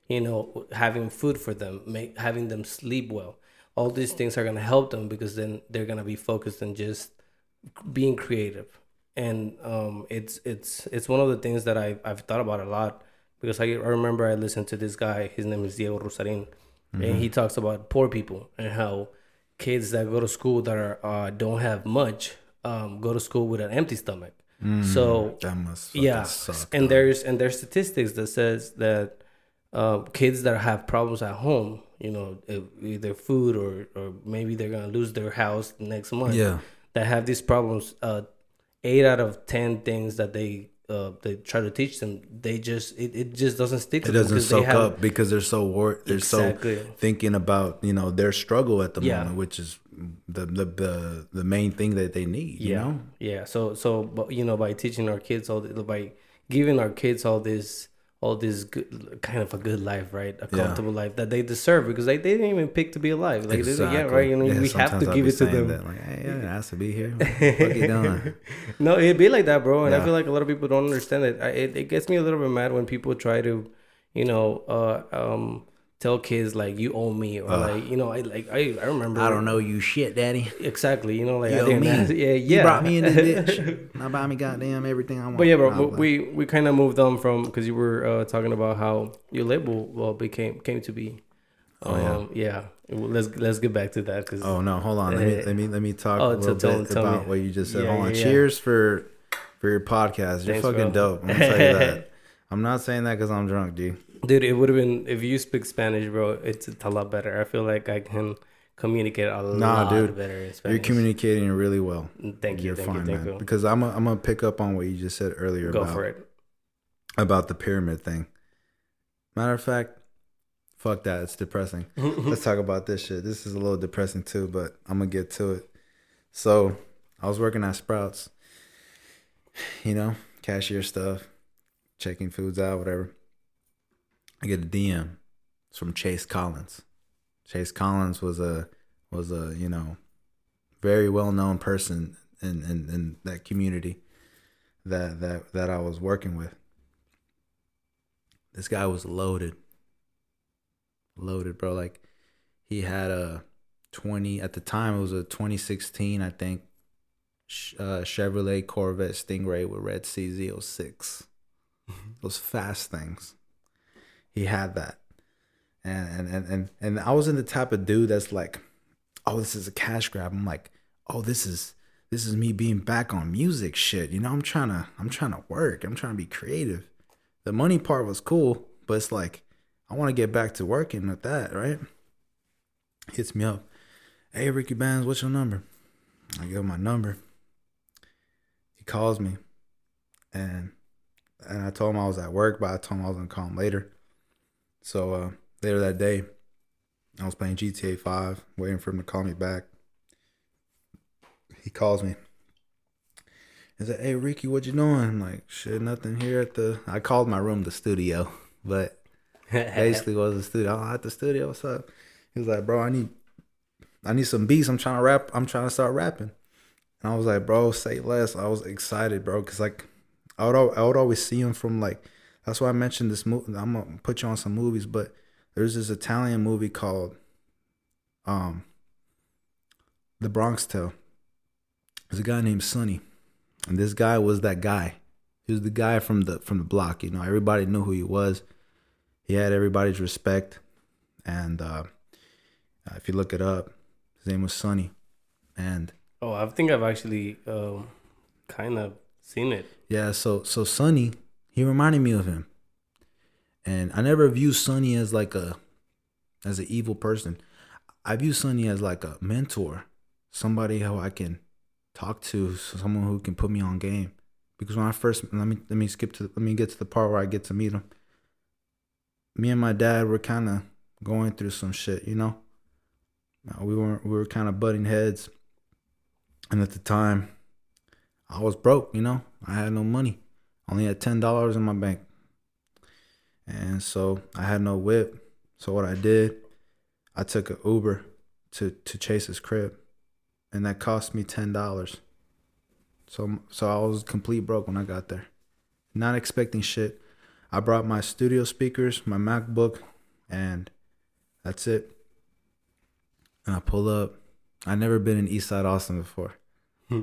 You 0.09 0.21
know 0.21 0.67
having 0.73 1.09
food 1.11 1.39
for 1.39 1.55
them 1.55 1.83
make 1.87 2.19
having 2.19 2.49
them 2.49 2.65
sleep 2.65 3.13
well 3.13 3.39
all 3.77 3.91
these 3.91 4.13
things 4.13 4.37
are 4.39 4.45
going 4.45 4.55
to 4.55 4.61
help 4.63 4.91
them 4.91 5.09
because 5.09 5.35
then 5.37 5.61
they're 5.71 5.87
going 5.87 5.99
to 5.99 6.05
be 6.05 6.17
focused 6.17 6.63
on 6.63 6.75
just 6.75 7.11
being 7.93 8.15
creative 8.17 8.81
and 9.17 9.57
um 9.63 10.07
it's 10.11 10.41
it's 10.45 10.87
it's 10.89 11.09
one 11.09 11.21
of 11.21 11.29
the 11.29 11.37
things 11.37 11.65
that 11.65 11.79
I 11.79 11.97
I've 12.05 12.21
thought 12.21 12.41
about 12.41 12.61
a 12.61 12.65
lot 12.65 13.03
because 13.41 13.61
I, 13.61 13.65
I 13.65 13.89
remember 13.99 14.27
I 14.27 14.35
listened 14.35 14.69
to 14.69 14.77
this 14.77 14.97
guy. 14.97 15.29
His 15.29 15.45
name 15.47 15.65
is 15.65 15.77
Diego 15.77 15.99
Ruzzarin, 15.99 16.47
Mm-hmm. 16.95 17.03
and 17.05 17.17
he 17.19 17.29
talks 17.29 17.57
about 17.57 17.91
poor 17.91 18.09
people 18.09 18.51
and 18.57 18.71
how 18.73 19.09
kids 19.59 19.91
that 19.91 20.09
go 20.09 20.21
to 20.21 20.29
school 20.29 20.63
that 20.63 20.77
are 20.77 20.99
uh, 21.05 21.31
don't 21.31 21.61
have 21.61 21.85
much 21.85 22.37
um, 22.65 23.01
go 23.01 23.13
to 23.13 23.19
school 23.19 23.49
with 23.49 23.61
an 23.61 23.73
empty 23.73 23.97
stomach. 23.97 24.33
So 24.85 25.37
That 25.43 25.57
must 25.57 25.95
yeah, 25.95 26.23
suck. 26.23 26.73
and 26.73 26.89
there's 26.89 27.23
and 27.25 27.39
there's 27.41 27.59
statistics 27.59 28.13
that 28.13 28.29
says 28.29 28.73
that 28.75 29.19
uh, 29.73 29.99
kids 30.21 30.45
that 30.45 30.57
have 30.61 30.87
problems 30.87 31.21
at 31.21 31.35
home, 31.35 31.83
you 32.01 32.11
know, 32.11 32.39
either 32.83 33.15
food 33.15 33.57
or 33.57 33.89
or 33.95 34.13
maybe 34.25 34.55
they're 34.55 34.71
gonna 34.71 34.89
lose 34.89 35.13
their 35.13 35.31
house 35.31 35.73
next 35.79 36.13
month. 36.13 36.35
Yeah. 36.35 36.59
that 36.95 37.07
have 37.07 37.27
these 37.27 37.43
problems. 37.43 37.95
Uh, 38.03 38.23
eight 38.85 39.05
out 39.05 39.21
of 39.21 39.47
ten 39.47 39.81
things 39.81 40.17
that 40.17 40.33
they 40.33 40.71
uh, 40.89 41.13
they 41.23 41.37
try 41.37 41.61
to 41.63 41.71
teach 41.71 41.99
them, 42.01 42.21
they 42.43 42.59
just 42.59 42.99
it, 42.99 43.17
it 43.17 43.35
just 43.35 43.57
doesn't 43.57 43.81
stick 43.81 44.07
It 44.07 44.13
doesn't 44.13 44.43
soak 44.43 44.67
have- 44.67 44.77
up 44.77 45.01
because 45.01 45.31
they're 45.31 45.41
so 45.41 45.65
wor- 45.65 46.03
they're 46.05 46.19
Exactly. 46.19 46.77
so 46.77 46.85
thinking 46.99 47.35
about 47.35 47.79
you 47.83 47.95
know 47.95 48.11
their 48.11 48.33
struggle 48.33 48.83
at 48.83 48.93
the 48.95 49.01
Yeah. 49.01 49.19
moment, 49.21 49.37
which 49.39 49.59
is 49.59 49.79
the 50.29 50.45
the 50.45 50.65
the, 50.67 51.27
the 51.33 51.45
main 51.45 51.71
thing 51.73 51.95
that 51.95 52.13
they 52.13 52.27
need. 52.27 52.61
You 52.61 52.71
yeah 52.75 52.83
know? 52.85 53.01
yeah 53.19 53.45
so 53.45 53.75
so 53.75 54.03
but 54.03 54.31
you 54.33 54.45
know 54.45 54.57
by 54.59 54.73
teaching 54.75 55.09
our 55.09 55.19
kids 55.21 55.49
all 55.49 55.61
the, 55.63 55.83
by 55.83 56.13
giving 56.51 56.79
our 56.79 56.91
kids 56.91 57.25
all 57.25 57.41
this 57.41 57.89
all 58.25 58.37
this 58.45 58.59
good 58.75 58.87
kind 59.29 59.41
of 59.45 59.51
a 59.59 59.61
good 59.69 59.81
life 59.91 60.09
right 60.21 60.37
a 60.41 60.49
Yeah. 60.51 60.59
comfortable 60.61 60.95
life 61.03 61.13
that 61.21 61.29
they 61.35 61.43
deserve 61.55 61.83
because 61.91 62.07
they, 62.11 62.17
they 62.25 62.33
didn't 62.37 62.51
even 62.57 62.69
pick 62.79 62.89
to 62.97 63.01
be 63.07 63.11
alive 63.19 63.41
like 63.51 63.63
they- 63.69 63.85
yeah 63.97 64.03
right 64.17 64.29
you 64.33 64.37
know 64.41 64.47
Yeah, 64.51 64.61
we 64.67 64.71
have 64.83 64.93
to 65.01 65.07
I'll 65.09 65.17
give 65.19 65.27
it 65.33 65.37
to 65.43 65.47
them 65.55 65.67
That, 65.73 65.83
like, 65.91 66.01
hey, 66.11 66.21
yeah, 66.27 66.37
it 66.47 66.49
has 66.57 66.67
to 66.73 66.77
be 66.85 66.91
here. 67.01 67.13
What 67.19 67.29
the 67.41 67.53
fuck 67.61 67.75
you 67.81 67.87
doing? 67.95 68.21
no 68.87 68.93
it'd 69.05 69.19
be 69.27 69.29
like 69.37 69.47
that 69.51 69.61
bro 69.67 69.77
and 69.87 69.95
i 69.97 70.01
feel 70.07 70.17
like 70.19 70.29
a 70.33 70.35
lot 70.37 70.43
of 70.45 70.49
people 70.53 70.69
don't 70.75 70.87
understand 70.91 71.23
it 71.31 71.35
I, 71.49 71.51
it, 71.65 71.71
it 71.83 71.87
gets 71.95 72.07
me 72.11 72.17
a 72.23 72.25
little 72.27 72.41
bit 72.45 72.53
mad 72.61 72.71
when 72.77 72.87
people 72.95 73.13
try 73.27 73.39
to 73.51 73.55
you 74.21 74.25
know 74.31 74.47
uh 74.79 74.97
um 75.23 75.45
tell 76.01 76.19
kids 76.19 76.55
like 76.55 76.79
you 76.79 76.93
owe 76.93 77.13
me 77.15 77.41
or 77.41 77.49
like 77.57 77.89
you 77.89 77.97
know 77.97 78.13
i 78.13 78.21
like 78.21 78.47
i, 78.53 78.77
I 78.81 78.85
remember 78.87 79.21
I 79.21 79.31
don't 79.31 79.45
know 79.47 79.57
you 79.59 79.81
shit, 79.81 80.15
daddy. 80.15 80.51
exactly 80.61 81.19
you 81.19 81.25
know 81.25 81.39
like 81.39 81.53
You 81.53 81.63
i 81.63 81.65
didn't 81.65 81.81
me. 81.81 81.89
ask- 81.89 82.11
yeah 82.13 82.27
yeah 82.33 82.57
You 82.57 82.63
brought 82.63 82.85
me 82.85 82.99
in 82.99 83.05
this 83.05 83.17
bitch. 83.17 83.95
Now 83.95 84.09
buy 84.11 84.27
me 84.27 84.37
goddamn 84.37 84.85
everything 84.85 85.19
I 85.21 85.25
want. 85.25 85.39
But 85.39 85.47
yeah, 85.47 85.57
bro, 85.57 85.71
but 85.71 85.99
we 85.99 86.19
we 86.19 86.45
kind 86.47 86.67
of 86.69 86.75
moved 86.75 86.99
on 86.99 87.17
from 87.19 87.45
because 87.45 87.67
you 87.67 87.75
were 87.75 88.05
uh, 88.07 88.25
talking 88.25 88.53
about 88.53 88.77
how 88.77 89.13
your 89.31 89.45
label 89.45 89.87
well 89.87 90.13
became 90.13 90.61
came 90.61 90.81
to 90.83 90.93
be. 90.93 91.23
Oh, 91.83 91.97
yeah. 91.97 92.17
Um, 92.17 92.31
yeah. 92.35 92.63
Well, 92.91 93.09
Let's 93.09 93.29
let's 93.37 93.59
get 93.61 93.73
back 93.73 93.93
to 93.93 94.03
that 94.03 94.27
because 94.27 94.43
Oh 94.43 94.61
no, 94.61 94.81
hold 94.81 94.99
on. 94.99 95.17
Let 95.17 95.27
me 95.27 95.43
let 95.43 95.57
me 95.57 95.69
let 95.69 95.81
me 95.81 95.93
talk 95.95 96.21
Oh, 96.21 96.33
a 96.33 96.37
little 96.37 96.57
tell- 96.57 96.81
bit 96.83 96.91
tell 96.91 97.03
me. 97.05 97.09
about 97.09 97.29
what 97.29 97.35
you 97.41 97.51
just 97.51 97.73
said. 97.73 97.85
Yeah, 97.85 97.93
hold 97.93 98.07
on. 98.07 98.11
yeah, 98.13 98.17
yeah. 98.19 98.25
Cheers 98.25 98.59
for 98.59 99.07
for 99.61 99.71
your 99.71 99.81
podcast. 99.81 100.45
You're 100.45 100.57
Thanks, 100.61 100.67
fucking 100.67 100.91
bro. 100.93 101.17
dope. 101.17 101.23
I'm 101.23 101.29
gonna 101.29 101.39
tell 101.39 101.61
you 101.61 101.79
that. 101.79 102.11
I'm 102.51 102.63
not 102.63 102.81
saying 102.83 103.05
that 103.05 103.15
because 103.17 103.31
I'm 103.31 103.47
drunk, 103.47 103.75
dude. 103.77 103.97
Dude, 104.27 104.45
it 104.45 104.55
would 104.55 104.69
have 104.69 104.77
been 104.77 105.07
if 105.09 105.23
you 105.23 105.39
speak 105.39 105.65
Spanish, 105.65 106.09
bro. 106.11 106.31
It's, 106.33 106.69
it's 106.69 106.85
a 106.85 106.89
lot 106.91 107.11
better. 107.11 107.41
I 107.41 107.45
feel 107.45 107.63
like 107.65 107.89
I 107.89 108.01
can 108.01 108.37
communicate 108.77 109.29
a 109.29 109.43
Nah, 109.43 109.83
lot 109.83 109.91
dude. 109.91 110.17
better 110.17 110.37
in 110.45 110.53
You're 110.71 110.79
communicating 110.81 111.51
really 111.51 111.81
well. 111.81 112.11
Thank 112.41 112.61
you, 112.61 112.67
You're 112.69 112.77
thank 112.77 112.89
fine, 112.89 113.07
you, 113.09 113.17
man. 113.17 113.27
you. 113.27 113.39
Because 113.39 113.65
I'm 113.65 113.83
i 113.85 113.95
I'm 113.95 114.05
gonna 114.05 114.17
pick 114.17 114.43
up 114.43 114.61
on 114.61 114.77
what 114.77 114.87
you 114.87 114.97
just 114.97 115.17
said 115.17 115.33
earlier 115.37 115.71
Go 115.71 115.83
about 115.83 115.95
for 115.95 116.05
it. 116.05 116.29
about 117.17 117.49
the 117.49 117.55
pyramid 117.55 118.03
thing. 118.03 118.27
Matter 119.37 119.53
of 119.55 119.63
fact, 119.63 119.99
fuck 120.77 121.03
that. 121.05 121.23
It's 121.23 121.37
depressing. 121.37 121.87
Let's 121.97 122.43
talk 122.45 122.59
about 122.59 122.87
this 122.87 123.05
shit. 123.05 123.25
This 123.25 123.47
is 123.47 123.55
a 123.55 123.59
little 123.59 123.77
depressing 123.77 124.23
too, 124.23 124.49
but 124.49 124.77
I'm 124.87 124.99
gonna 124.99 125.11
get 125.11 125.31
to 125.33 125.53
it. 125.53 125.71
So 126.33 126.77
I 127.23 127.29
was 127.29 127.39
working 127.41 127.63
at 127.65 127.77
Sprouts, 127.77 128.29
you 129.85 129.95
know, 129.95 130.15
cashier 130.43 130.83
stuff, 130.83 131.29
checking 131.99 132.31
foods 132.31 132.59
out, 132.59 132.79
whatever. 132.79 133.11
I 134.43 134.47
get 134.47 134.63
a 134.63 134.67
DM. 134.67 135.17
It's 135.71 135.79
from 135.79 135.95
Chase 135.95 136.27
Collins. 136.27 136.83
Chase 137.47 137.73
Collins 137.73 138.23
was 138.23 138.41
a 138.41 138.69
was 139.11 139.31
a 139.31 139.55
you 139.57 139.69
know 139.69 139.97
very 140.83 141.09
well 141.09 141.33
known 141.33 141.59
person 141.59 142.17
in, 142.43 142.63
in 142.63 142.89
in 142.91 143.17
that 143.25 143.45
community 143.45 143.99
that 144.85 145.21
that 145.21 145.53
that 145.53 145.71
I 145.71 145.79
was 145.79 146.01
working 146.01 146.37
with. 146.37 146.55
This 148.53 148.69
guy 148.69 148.87
was 148.87 149.05
loaded. 149.05 149.57
Loaded, 151.17 151.59
bro. 151.59 151.75
Like 151.75 152.03
he 152.69 152.83
had 152.83 153.11
a 153.11 153.45
20 153.93 154.41
at 154.41 154.53
the 154.53 154.61
time 154.61 154.97
it 154.97 155.01
was 155.01 155.13
a 155.13 155.25
2016, 155.25 156.21
I 156.21 156.31
think. 156.31 156.63
Uh, 157.79 158.03
Chevrolet 158.03 158.67
Corvette 158.67 159.13
Stingray 159.13 159.69
with 159.69 159.81
red 159.81 160.05
CZ06. 160.05 161.27
Those 162.23 162.39
fast 162.39 162.91
things. 162.91 163.35
He 164.35 164.47
had 164.47 164.75
that. 164.75 164.99
And 165.85 166.29
and, 166.29 166.47
and 166.47 166.71
and 166.81 167.01
I 167.01 167.13
was 167.13 167.29
in 167.29 167.37
the 167.37 167.43
type 167.43 167.73
of 167.73 167.87
dude 167.87 168.09
that's 168.09 168.33
like, 168.33 168.61
oh, 169.27 169.39
this 169.39 169.55
is 169.55 169.69
a 169.69 169.73
cash 169.73 170.09
grab. 170.09 170.33
I'm 170.33 170.45
like, 170.45 170.71
oh, 171.09 171.21
this 171.21 171.47
is 171.47 171.75
this 172.11 172.27
is 172.27 172.37
me 172.37 172.53
being 172.53 172.79
back 172.79 173.13
on 173.13 173.33
music 173.33 173.77
shit. 173.77 174.11
You 174.11 174.21
know, 174.21 174.31
I'm 174.31 174.43
trying 174.43 174.69
to 174.69 174.89
I'm 174.99 175.11
trying 175.11 175.33
to 175.33 175.45
work. 175.49 175.85
I'm 175.85 175.95
trying 175.95 176.15
to 176.15 176.17
be 176.17 176.27
creative. 176.27 176.89
The 177.45 177.53
money 177.53 177.79
part 177.79 178.07
was 178.07 178.21
cool, 178.21 178.67
but 178.87 178.95
it's 178.95 179.13
like 179.13 179.43
I 179.91 179.95
want 179.95 180.09
to 180.09 180.15
get 180.15 180.33
back 180.33 180.55
to 180.55 180.67
working 180.67 181.09
with 181.09 181.23
that, 181.23 181.53
right? 181.53 181.79
Hits 183.13 183.35
me 183.35 183.45
up. 183.45 183.69
Hey 184.33 184.51
Ricky 184.51 184.75
Bands, 184.75 185.07
what's 185.07 185.23
your 185.23 185.31
number? 185.31 185.63
I 186.41 186.47
give 186.47 186.57
him 186.57 186.69
my 186.69 186.79
number. 186.79 187.19
He 188.79 188.85
calls 188.85 189.21
me 189.21 189.37
and 190.33 190.73
and 191.47 191.67
I 191.67 191.71
told 191.71 191.95
him 191.95 192.01
I 192.01 192.07
was 192.07 192.19
at 192.19 192.33
work, 192.33 192.59
but 192.59 192.71
I 192.71 192.79
told 192.79 193.01
him 193.01 193.05
I 193.05 193.09
was 193.09 193.17
gonna 193.19 193.29
call 193.29 193.47
him 193.47 193.57
later. 193.57 193.94
So 194.85 195.15
uh 195.15 195.31
later 195.63 195.81
that 195.81 195.97
day, 195.97 196.25
I 197.19 197.25
was 197.25 197.35
playing 197.35 197.57
GTA 197.57 197.99
5, 197.99 198.45
waiting 198.59 198.79
for 198.79 198.91
him 198.91 198.99
to 198.99 199.03
call 199.03 199.25
me 199.25 199.33
back. 199.33 199.65
He 201.63 201.71
calls 201.71 202.03
me. 202.03 202.17
He 203.79 203.87
said, 203.87 204.01
Hey 204.01 204.15
Ricky, 204.15 204.47
what 204.47 204.67
you 204.67 204.73
doing? 204.73 205.01
I'm 205.01 205.21
like, 205.21 205.45
shit, 205.49 205.81
nothing 205.81 206.21
here 206.21 206.41
at 206.41 206.53
the 206.53 206.81
I 206.87 207.01
called 207.01 207.29
my 207.29 207.39
room 207.39 207.63
the 207.63 207.71
studio, 207.71 208.31
but 208.65 209.01
basically 209.51 210.15
was 210.15 210.35
the 210.35 210.43
studio. 210.43 210.79
Oh, 210.79 210.93
at 210.93 211.03
the 211.03 211.11
studio, 211.11 211.49
what's 211.49 211.65
up? 211.65 211.91
He 212.35 212.41
was 212.41 212.49
like, 212.49 212.67
Bro, 212.67 212.83
I 212.83 212.91
need 212.91 213.09
I 214.05 214.13
need 214.13 214.27
some 214.27 214.47
beats. 214.47 214.69
I'm 214.69 214.77
trying 214.77 214.99
to 214.99 215.03
rap. 215.03 215.31
I'm 215.33 215.47
trying 215.47 215.65
to 215.65 215.71
start 215.71 215.95
rapping. 215.95 216.31
And 217.03 217.13
I 217.13 217.17
was 217.17 217.25
like, 217.25 217.47
bro, 217.47 217.71
say 217.73 218.01
less. 218.01 218.37
I 218.37 218.49
was 218.49 218.67
excited, 218.67 219.25
bro, 219.25 219.41
because 219.41 219.61
like 219.61 219.87
I 220.37 220.47
would 220.47 220.57
I 220.77 220.83
would 220.83 220.97
always 220.97 221.25
see 221.25 221.41
him 221.41 221.55
from 221.55 221.81
like 221.81 222.05
that's 222.45 222.61
why 222.61 222.69
I 222.69 222.73
mentioned 222.73 223.11
this 223.11 223.25
movie. 223.27 223.55
I'm 223.57 223.73
gonna 223.75 223.99
put 224.03 224.23
you 224.23 224.29
on 224.29 224.37
some 224.37 224.55
movies, 224.55 224.87
but 224.87 225.15
there's 225.55 225.75
this 225.75 225.91
Italian 225.91 226.43
movie 226.43 226.69
called 226.69 227.17
um 228.27 228.65
The 230.21 230.29
Bronx 230.29 230.67
Tale. 230.67 230.93
There's 232.11 232.21
a 232.21 232.25
guy 232.25 232.41
named 232.41 232.63
Sonny, 232.63 233.01
and 233.67 233.79
this 233.79 233.95
guy 233.95 234.19
was 234.19 234.41
that 234.43 234.61
guy. 234.61 234.95
He 235.47 235.53
was 235.53 235.63
the 235.63 235.71
guy 235.71 235.99
from 235.99 236.23
the 236.23 236.39
from 236.41 236.59
the 236.59 236.65
block. 236.65 237.03
You 237.03 237.11
know, 237.11 237.23
everybody 237.23 237.67
knew 237.67 237.85
who 237.85 237.93
he 237.93 238.03
was. 238.03 238.43
He 239.23 239.35
had 239.35 239.53
everybody's 239.53 240.01
respect, 240.01 240.59
and 241.25 241.61
uh, 241.63 241.85
if 242.95 243.09
you 243.09 243.15
look 243.15 243.33
it 243.33 243.41
up, 243.41 243.71
his 244.19 244.27
name 244.27 244.43
was 244.43 244.53
Sonny, 244.53 244.91
and 245.57 245.93
Oh, 246.21 246.33
I 246.33 246.47
think 246.47 246.71
I've 246.71 246.83
actually 246.83 247.37
um, 247.47 247.89
kind 248.49 248.79
of 248.79 248.95
seen 249.21 249.53
it. 249.53 249.67
Yeah, 249.89 250.13
so 250.13 250.43
so 250.43 250.65
Sonny, 250.65 251.13
he 251.55 251.63
reminded 251.63 252.01
me 252.01 252.11
of 252.11 252.27
him. 252.27 252.47
And 253.65 253.93
I 253.95 254.03
never 254.03 254.29
view 254.29 254.53
Sonny 254.53 254.97
as 254.97 255.15
like 255.15 255.35
a 255.37 255.57
as 256.45 256.59
an 256.59 256.67
evil 256.69 256.97
person. 256.97 257.39
I 258.05 258.17
view 258.17 258.33
Sonny 258.33 258.69
as 258.69 258.83
like 258.83 259.05
a 259.05 259.17
mentor, 259.21 259.85
somebody 260.33 260.81
who 260.81 260.99
I 260.99 261.11
can 261.11 261.39
talk 261.95 262.21
to, 262.23 262.57
someone 262.57 263.05
who 263.05 263.21
can 263.21 263.37
put 263.37 263.51
me 263.51 263.61
on 263.61 263.79
game. 263.79 264.13
Because 264.59 264.77
when 264.77 264.85
I 264.87 264.93
first 264.93 265.25
let 265.33 265.47
me 265.47 265.59
let 265.71 265.77
me 265.77 265.87
skip 265.87 266.13
to 266.15 266.25
let 266.25 266.39
me 266.39 266.55
get 266.55 266.71
to 266.71 266.79
the 266.79 266.85
part 266.85 267.11
where 267.11 267.21
I 267.21 267.27
get 267.27 267.45
to 267.45 267.55
meet 267.55 267.73
him. 267.73 267.85
Me 269.37 269.51
and 269.51 269.61
my 269.61 269.73
dad 269.73 270.09
were 270.09 270.19
kind 270.19 270.49
of 270.49 270.63
going 271.03 271.33
through 271.33 271.51
some 271.51 271.73
shit, 271.73 272.07
you 272.09 272.17
know. 272.17 272.37
Uh, 273.49 273.65
We 273.65 273.77
weren't. 273.77 274.05
we 274.05 274.11
were 274.11 274.27
kind 274.27 274.49
of 274.49 274.59
butting 274.59 274.87
heads, 274.87 275.29
and 276.51 276.61
at 276.61 276.73
the 276.73 276.79
time, 276.81 277.29
I 278.29 278.41
was 278.41 278.57
broke, 278.57 278.95
you 278.95 279.03
know. 279.03 279.23
I 279.47 279.55
had 279.55 279.73
no 279.73 279.85
money. 279.85 280.24
Only 280.71 280.87
had 280.87 281.01
ten 281.01 281.21
dollars 281.21 281.57
in 281.57 281.63
my 281.63 281.73
bank. 281.73 282.01
And 283.47 283.83
so 283.83 284.23
I 284.35 284.43
had 284.43 284.63
no 284.63 284.77
whip. 284.77 285.33
So 285.59 285.73
what 285.73 285.85
I 285.85 285.95
did, 285.95 286.37
I 287.15 287.25
took 287.25 287.51
an 287.51 287.59
Uber 287.65 288.05
to, 288.53 288.71
to 288.71 288.99
Chase's 288.99 289.41
crib. 289.41 289.75
And 290.53 290.65
that 290.65 290.79
cost 290.79 291.15
me 291.15 291.25
ten 291.25 291.53
dollars. 291.53 291.99
So 293.07 293.41
so 293.51 293.69
I 293.69 293.87
was 293.87 294.03
complete 294.03 294.41
broke 294.41 294.67
when 294.67 294.77
I 294.77 294.85
got 294.85 295.09
there. 295.09 295.27
Not 295.95 296.15
expecting 296.15 296.61
shit. 296.61 297.01
I 297.53 297.61
brought 297.61 297.87
my 297.87 298.01
studio 298.01 298.43
speakers, 298.45 299.07
my 299.07 299.17
MacBook, 299.17 299.79
and 300.29 300.71
that's 301.45 301.67
it. 301.67 301.93
And 303.47 303.55
I 303.55 303.61
pull 303.61 303.89
up. 303.89 304.15
I 304.67 304.75
never 304.75 304.99
been 304.99 305.19
in 305.19 305.29
Eastside 305.29 305.65
Austin 305.65 306.01
before. 306.01 306.35
Hmm. 306.89 307.03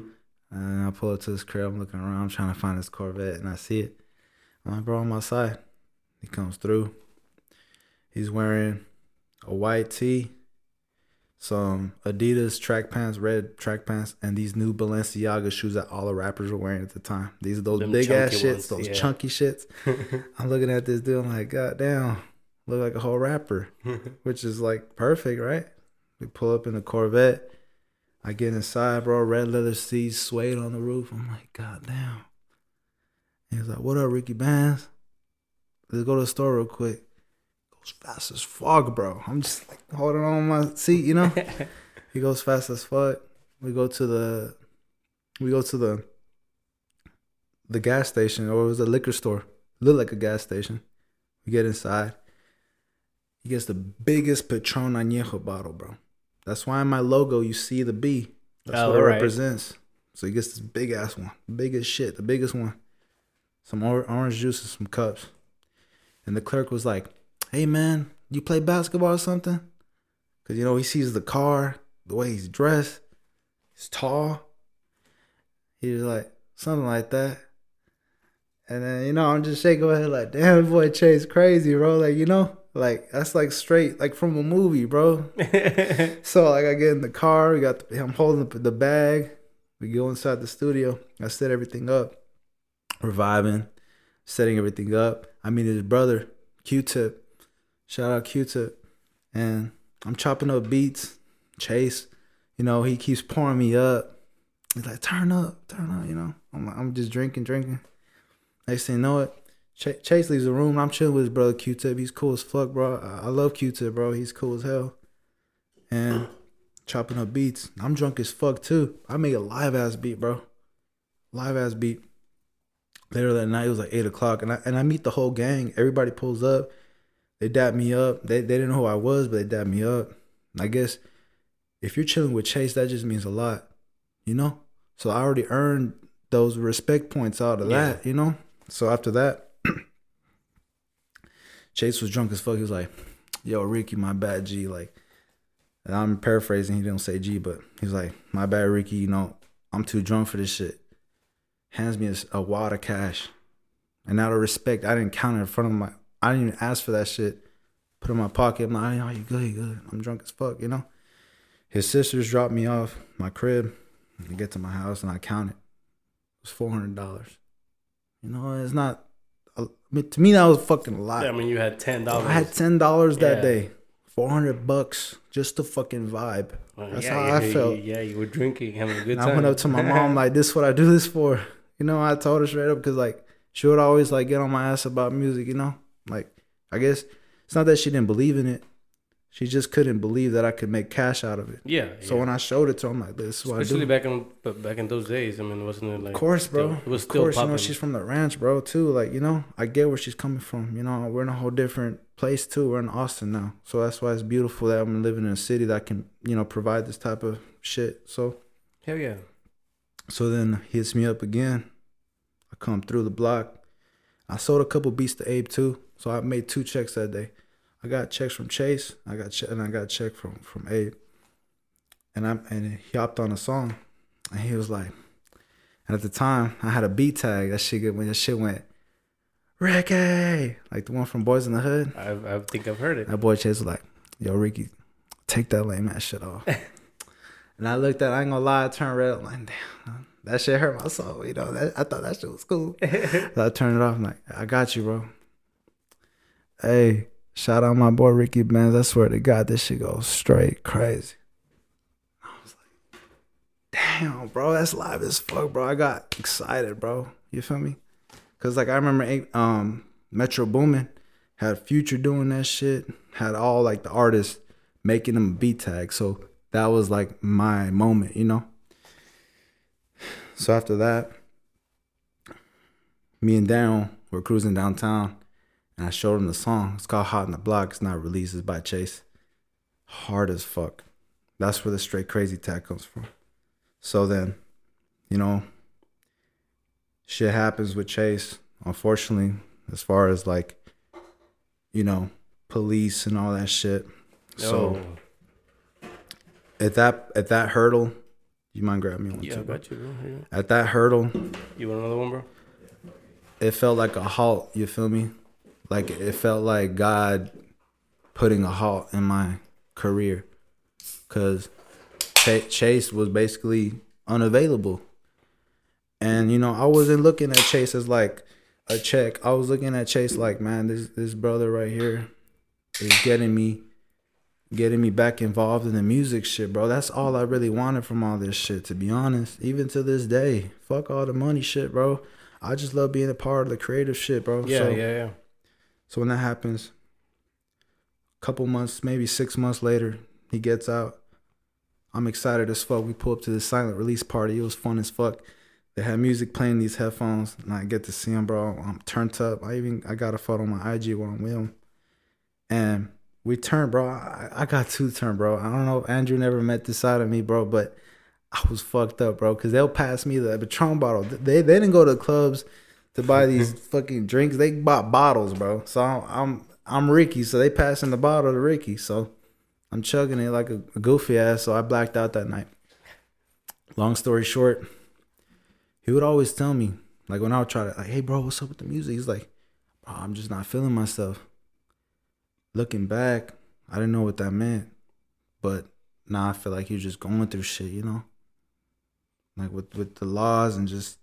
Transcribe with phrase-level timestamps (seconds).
[0.51, 1.67] And I pull up to this crib.
[1.67, 3.99] I'm looking around, I'm trying to find this Corvette, and I see it.
[4.65, 5.57] I'm like, bro, I'm outside.
[6.19, 6.93] He comes through.
[8.09, 8.85] He's wearing
[9.47, 10.31] a white tee,
[11.39, 16.13] some Adidas track pants, red track pants, and these new Balenciaga shoes that all the
[16.13, 17.31] rappers were wearing at the time.
[17.41, 18.93] These are those Them big ass shits, ones, those yeah.
[18.93, 19.65] chunky shits.
[20.37, 21.25] I'm looking at this dude.
[21.25, 22.17] I'm like, God damn,
[22.67, 23.69] look like a whole rapper,
[24.23, 25.65] which is like perfect, right?
[26.19, 27.49] We pull up in the Corvette.
[28.23, 29.21] I get inside, bro.
[29.21, 31.11] Red leather seats, suede on the roof.
[31.11, 32.25] I'm like, God damn.
[33.49, 34.87] And he's like, What up, Ricky Bands?
[35.91, 37.03] Let's go to the store real quick.
[37.73, 39.21] Goes fast as fuck, bro.
[39.27, 41.31] I'm just like holding on my seat, you know?
[42.13, 43.19] he goes fast as fuck.
[43.61, 44.55] We go to the
[45.39, 46.03] we go to the
[47.69, 49.45] the gas station or it was a liquor store.
[49.79, 50.81] Looked like a gas station.
[51.45, 52.13] We get inside.
[53.43, 55.97] He gets the biggest Patron Añejo bottle, bro.
[56.45, 58.29] That's why in my logo you see the B.
[58.65, 59.13] That's Oh, what it alright.
[59.15, 59.75] represents.
[60.15, 62.73] So he gets this big ass one, biggest shit, the biggest one.
[63.63, 65.27] Some or- orange juice and some cups.
[66.25, 67.05] And the clerk was like,
[67.51, 69.59] "Hey man, you play basketball or something?"
[70.45, 72.99] Cause you know he sees the car, the way he's dressed,
[73.73, 74.49] he's tall.
[75.79, 77.37] He was like something like that.
[78.69, 81.97] And then you know I'm just shaking my head like, "Damn, boy, Chase crazy, bro."
[81.97, 85.29] Like you know, like that's like straight like from a movie, bro.
[86.23, 89.31] So like I get in the car, we got the, I'm holding the, the bag.
[89.79, 90.99] We go inside the studio.
[91.19, 92.15] I set everything up.
[93.01, 93.65] We're
[94.25, 95.25] setting everything up.
[95.43, 96.29] I meet his brother,
[96.63, 97.43] Q-Tip.
[97.87, 98.85] Shout out Q-Tip.
[99.33, 99.71] And
[100.05, 101.17] I'm chopping up beats.
[101.59, 102.07] Chase,
[102.57, 104.19] you know, he keeps pouring me up.
[104.73, 106.33] He's like, turn up, turn up, you know.
[106.53, 107.79] I'm like, I'm just drinking, drinking.
[108.67, 109.33] Next thing you know it,
[109.81, 110.77] Ch- Chase leaves the room.
[110.77, 111.97] I'm chilling with his brother Q-Tip.
[111.97, 112.97] He's cool as fuck, bro.
[112.97, 114.11] I, I love Q-Tip, bro.
[114.11, 114.95] He's cool as hell.
[115.89, 116.27] And
[116.85, 117.71] chopping up beats.
[117.81, 118.99] I'm drunk as fuck too.
[119.09, 120.41] I make a live ass beat, bro.
[121.33, 122.01] Live ass beat.
[123.11, 125.31] Later that night, it was like eight o'clock, and I and I meet the whole
[125.31, 125.73] gang.
[125.75, 126.71] Everybody pulls up.
[127.41, 128.23] They dap me up.
[128.23, 130.13] They they didn't know who I was, but they dap me up.
[130.57, 130.97] I guess
[131.81, 133.67] if you're chilling with Chase, that just means a lot,
[134.25, 134.59] you know.
[134.97, 135.93] So I already earned
[136.29, 137.93] those respect points out of Yeah.
[137.93, 138.35] that, you know.
[138.69, 139.50] So after that,
[141.81, 142.57] Chase was drunk as fuck.
[142.57, 142.91] He was like,
[143.43, 144.93] "Yo, Ricky, my bad, G." Like,
[145.83, 146.75] and I'm paraphrasing.
[146.75, 148.97] He didn't say G, but he's like, "My bad, Ricky.
[148.97, 149.35] You know,
[149.73, 150.79] I'm too drunk for this shit."
[151.71, 153.29] Hands me a, a wad of cash,
[154.05, 155.89] and out of respect, I didn't count it in front of my.
[156.21, 157.47] I didn't even ask for that shit.
[157.99, 158.65] Put it in my pocket.
[158.65, 159.41] I'm like, "Oh, you good?
[159.41, 160.85] You good?" I'm drunk as fuck, you know.
[161.67, 163.73] His sisters dropped me off my crib.
[164.19, 165.55] I get to my house and I count it.
[165.55, 167.37] It was four hundred dollars.
[168.21, 169.03] You know, it's not.
[170.11, 171.25] To me, that was fucking a lot.
[171.25, 172.27] I mean, you had ten dollars.
[172.27, 173.41] I had ten dollars that Yeah.
[173.41, 173.69] day.
[174.05, 176.49] Four hundred bucks just to fucking vibe.
[176.77, 177.79] That's yeah, how yeah, I felt.
[177.79, 179.29] Yeah, you were drinking, having a good And time.
[179.29, 181.39] I went up to my mom like, "This is what I do this for."
[181.79, 184.49] You know, I told her straight up because like she would always like get on
[184.51, 185.47] my ass about music.
[185.47, 185.75] You know,
[186.09, 186.27] like
[186.71, 187.03] I guess
[187.45, 188.63] it's not that she didn't believe in it.
[189.33, 191.61] She just couldn't believe that I could make cash out of it.
[191.63, 191.87] yeah.
[192.01, 192.19] So yeah.
[192.19, 194.05] when I showed it to her, I'm like, "This is what especially I do." back
[194.05, 196.13] in back in those days, I mean, wasn't it like?
[196.13, 196.65] Of course, bro.
[196.65, 197.21] Still, it was still.
[197.21, 198.59] of course, you know she's from the ranch, bro.
[198.59, 200.75] Too, like you know, I get where she's coming from.
[200.75, 202.69] You know, we're in a whole different place too.
[202.71, 205.63] We're in Austin now, so that's why it's beautiful that I'm living in a city
[205.63, 208.09] that can, you know, provide this type of shit.
[208.09, 208.35] So,
[208.85, 209.15] Hell yeah.
[210.09, 211.71] so then he hits me up again.
[212.51, 213.63] I come through the block.
[214.27, 217.31] I sold a couple beats to Abe too, so I made two checks that day.
[217.83, 218.95] I got checks from Chase.
[219.07, 220.93] I got che- and I got a check from from Abe.
[222.15, 223.75] And I and he hopped on a song,
[224.31, 224.91] and he was like,
[225.87, 227.51] and at the time I had a beat tag.
[227.51, 228.63] That shit when that shit went,
[229.59, 231.93] Ricky, like the one from Boyz n the Hood.
[231.95, 233.07] I I think I've heard it.
[233.07, 233.83] That boy Chase was like,
[234.19, 234.69] "Yo, Ricky,
[235.27, 236.47] take that lame ass shit off."
[237.57, 239.13] and I looked at, I ain't gonna lie, I turned red.
[239.13, 241.25] I'm like, damn, that shit hurt my soul.
[241.25, 242.75] You know, that, I thought that shit was cool.
[242.81, 243.95] so I turned it off.
[243.95, 245.05] I'm like, I got you, bro.
[246.61, 248.75] Hey, shout out my boy Ricky Bands.
[248.75, 251.15] I swear to God, this shit goes straight crazy.
[252.23, 253.01] I was like,
[253.71, 255.67] damn, bro, that's live as fuck, bro.
[255.67, 257.09] I got excited, bro.
[257.31, 257.77] You feel me?
[258.39, 260.89] Cause like I remember, eh, um, Metro Boomin
[261.35, 262.85] had Future doing that shit.
[263.13, 264.39] Had all like the artists
[264.83, 265.93] making them a beat tag.
[265.93, 268.43] So that was like my moment, you know.
[270.35, 271.11] So after that,
[273.21, 275.15] me and Darren were cruising downtown,
[275.81, 276.73] and I showed him the song.
[276.75, 278.35] It's called "Hot in the Block." It's not released.
[278.35, 279.01] It's by Chase.
[279.85, 280.83] Hard as fuck.
[281.39, 283.07] That's where the straight crazy tag comes from.
[283.79, 284.35] So then,
[285.09, 285.41] you know,
[287.07, 288.37] shit happens with Chase.
[288.63, 289.33] Unfortunately,
[289.71, 290.55] as far as like,
[291.73, 292.11] you know,
[292.47, 293.87] police and all that shit.
[294.37, 294.79] So
[295.81, 295.89] oh,
[296.59, 297.91] at that at that hurdle,
[298.53, 299.41] you mind grabbing me one yeah, too?
[299.41, 299.57] bro?
[299.57, 300.11] got you, bro.
[300.11, 300.37] Yeah.
[300.37, 301.09] At that hurdle,
[301.57, 302.23] You want another one, bro?
[303.39, 304.51] it felt like a halt.
[304.53, 305.09] You feel me?
[305.71, 307.31] Like it felt like God
[308.13, 309.35] putting a halt in my
[309.73, 310.25] career
[311.07, 311.47] because
[312.49, 314.81] Chase was basically unavailable.
[316.01, 318.21] And you know, I wasn't looking at Chase as like
[318.67, 319.25] a check.
[319.25, 322.09] I was looking at Chase like, man, this this brother right here
[322.81, 323.61] is getting me
[324.53, 326.67] getting me back involved in the music shit, bro.
[326.67, 329.41] That's all I really wanted from all this shit, to be honest.
[329.41, 330.51] Even to this day.
[330.67, 332.01] Fuck all the money shit, bro.
[332.41, 334.45] I just love being a part of the creative shit, bro.
[334.45, 335.09] Yeah, so, yeah, yeah.
[335.91, 336.71] So when that happens,
[338.21, 339.99] a couple months, maybe six months later,
[340.31, 341.01] he gets out.
[341.93, 342.85] I'm excited as fuck.
[342.85, 344.39] We pull up to the silent release party.
[344.39, 345.21] It was fun as fuck.
[345.75, 348.57] They had music playing these headphones, and I get to see him, bro.
[348.65, 349.43] I'm turned up.
[349.43, 351.55] I even I got a photo on my IG while I'm with him,
[352.49, 352.87] and
[353.25, 353.89] we turned, bro.
[353.89, 355.39] I, I got two turned, bro.
[355.39, 357.77] I don't know if Andrew never met this side of me, bro, but
[358.31, 359.35] I was fucked up, bro.
[359.35, 361.03] Cause they'll pass me the Patron bottle.
[361.03, 362.45] They they didn't go to clubs
[362.95, 364.37] to buy these fucking drinks.
[364.37, 365.63] They bought bottles, bro.
[365.65, 368.77] So I'm I'm, I'm Ricky, so they passing the bottle to Ricky.
[368.77, 369.11] So
[369.71, 371.43] I'm chugging it like a, a goofy ass.
[371.43, 372.47] So I blacked out that night.
[373.77, 374.67] Long story short,
[375.81, 376.73] he would always tell me,
[377.07, 378.93] like when I would try to, like, hey, bro, what's up with the music?
[378.93, 379.29] He's like,
[379.85, 381.25] bro, I'm just not feeling myself.
[382.53, 383.33] Looking back,
[383.71, 384.69] I didn't know what that meant,
[385.41, 385.67] but
[386.07, 388.03] now I feel like you're just going through shit, you know,
[389.37, 390.97] like with with the laws and just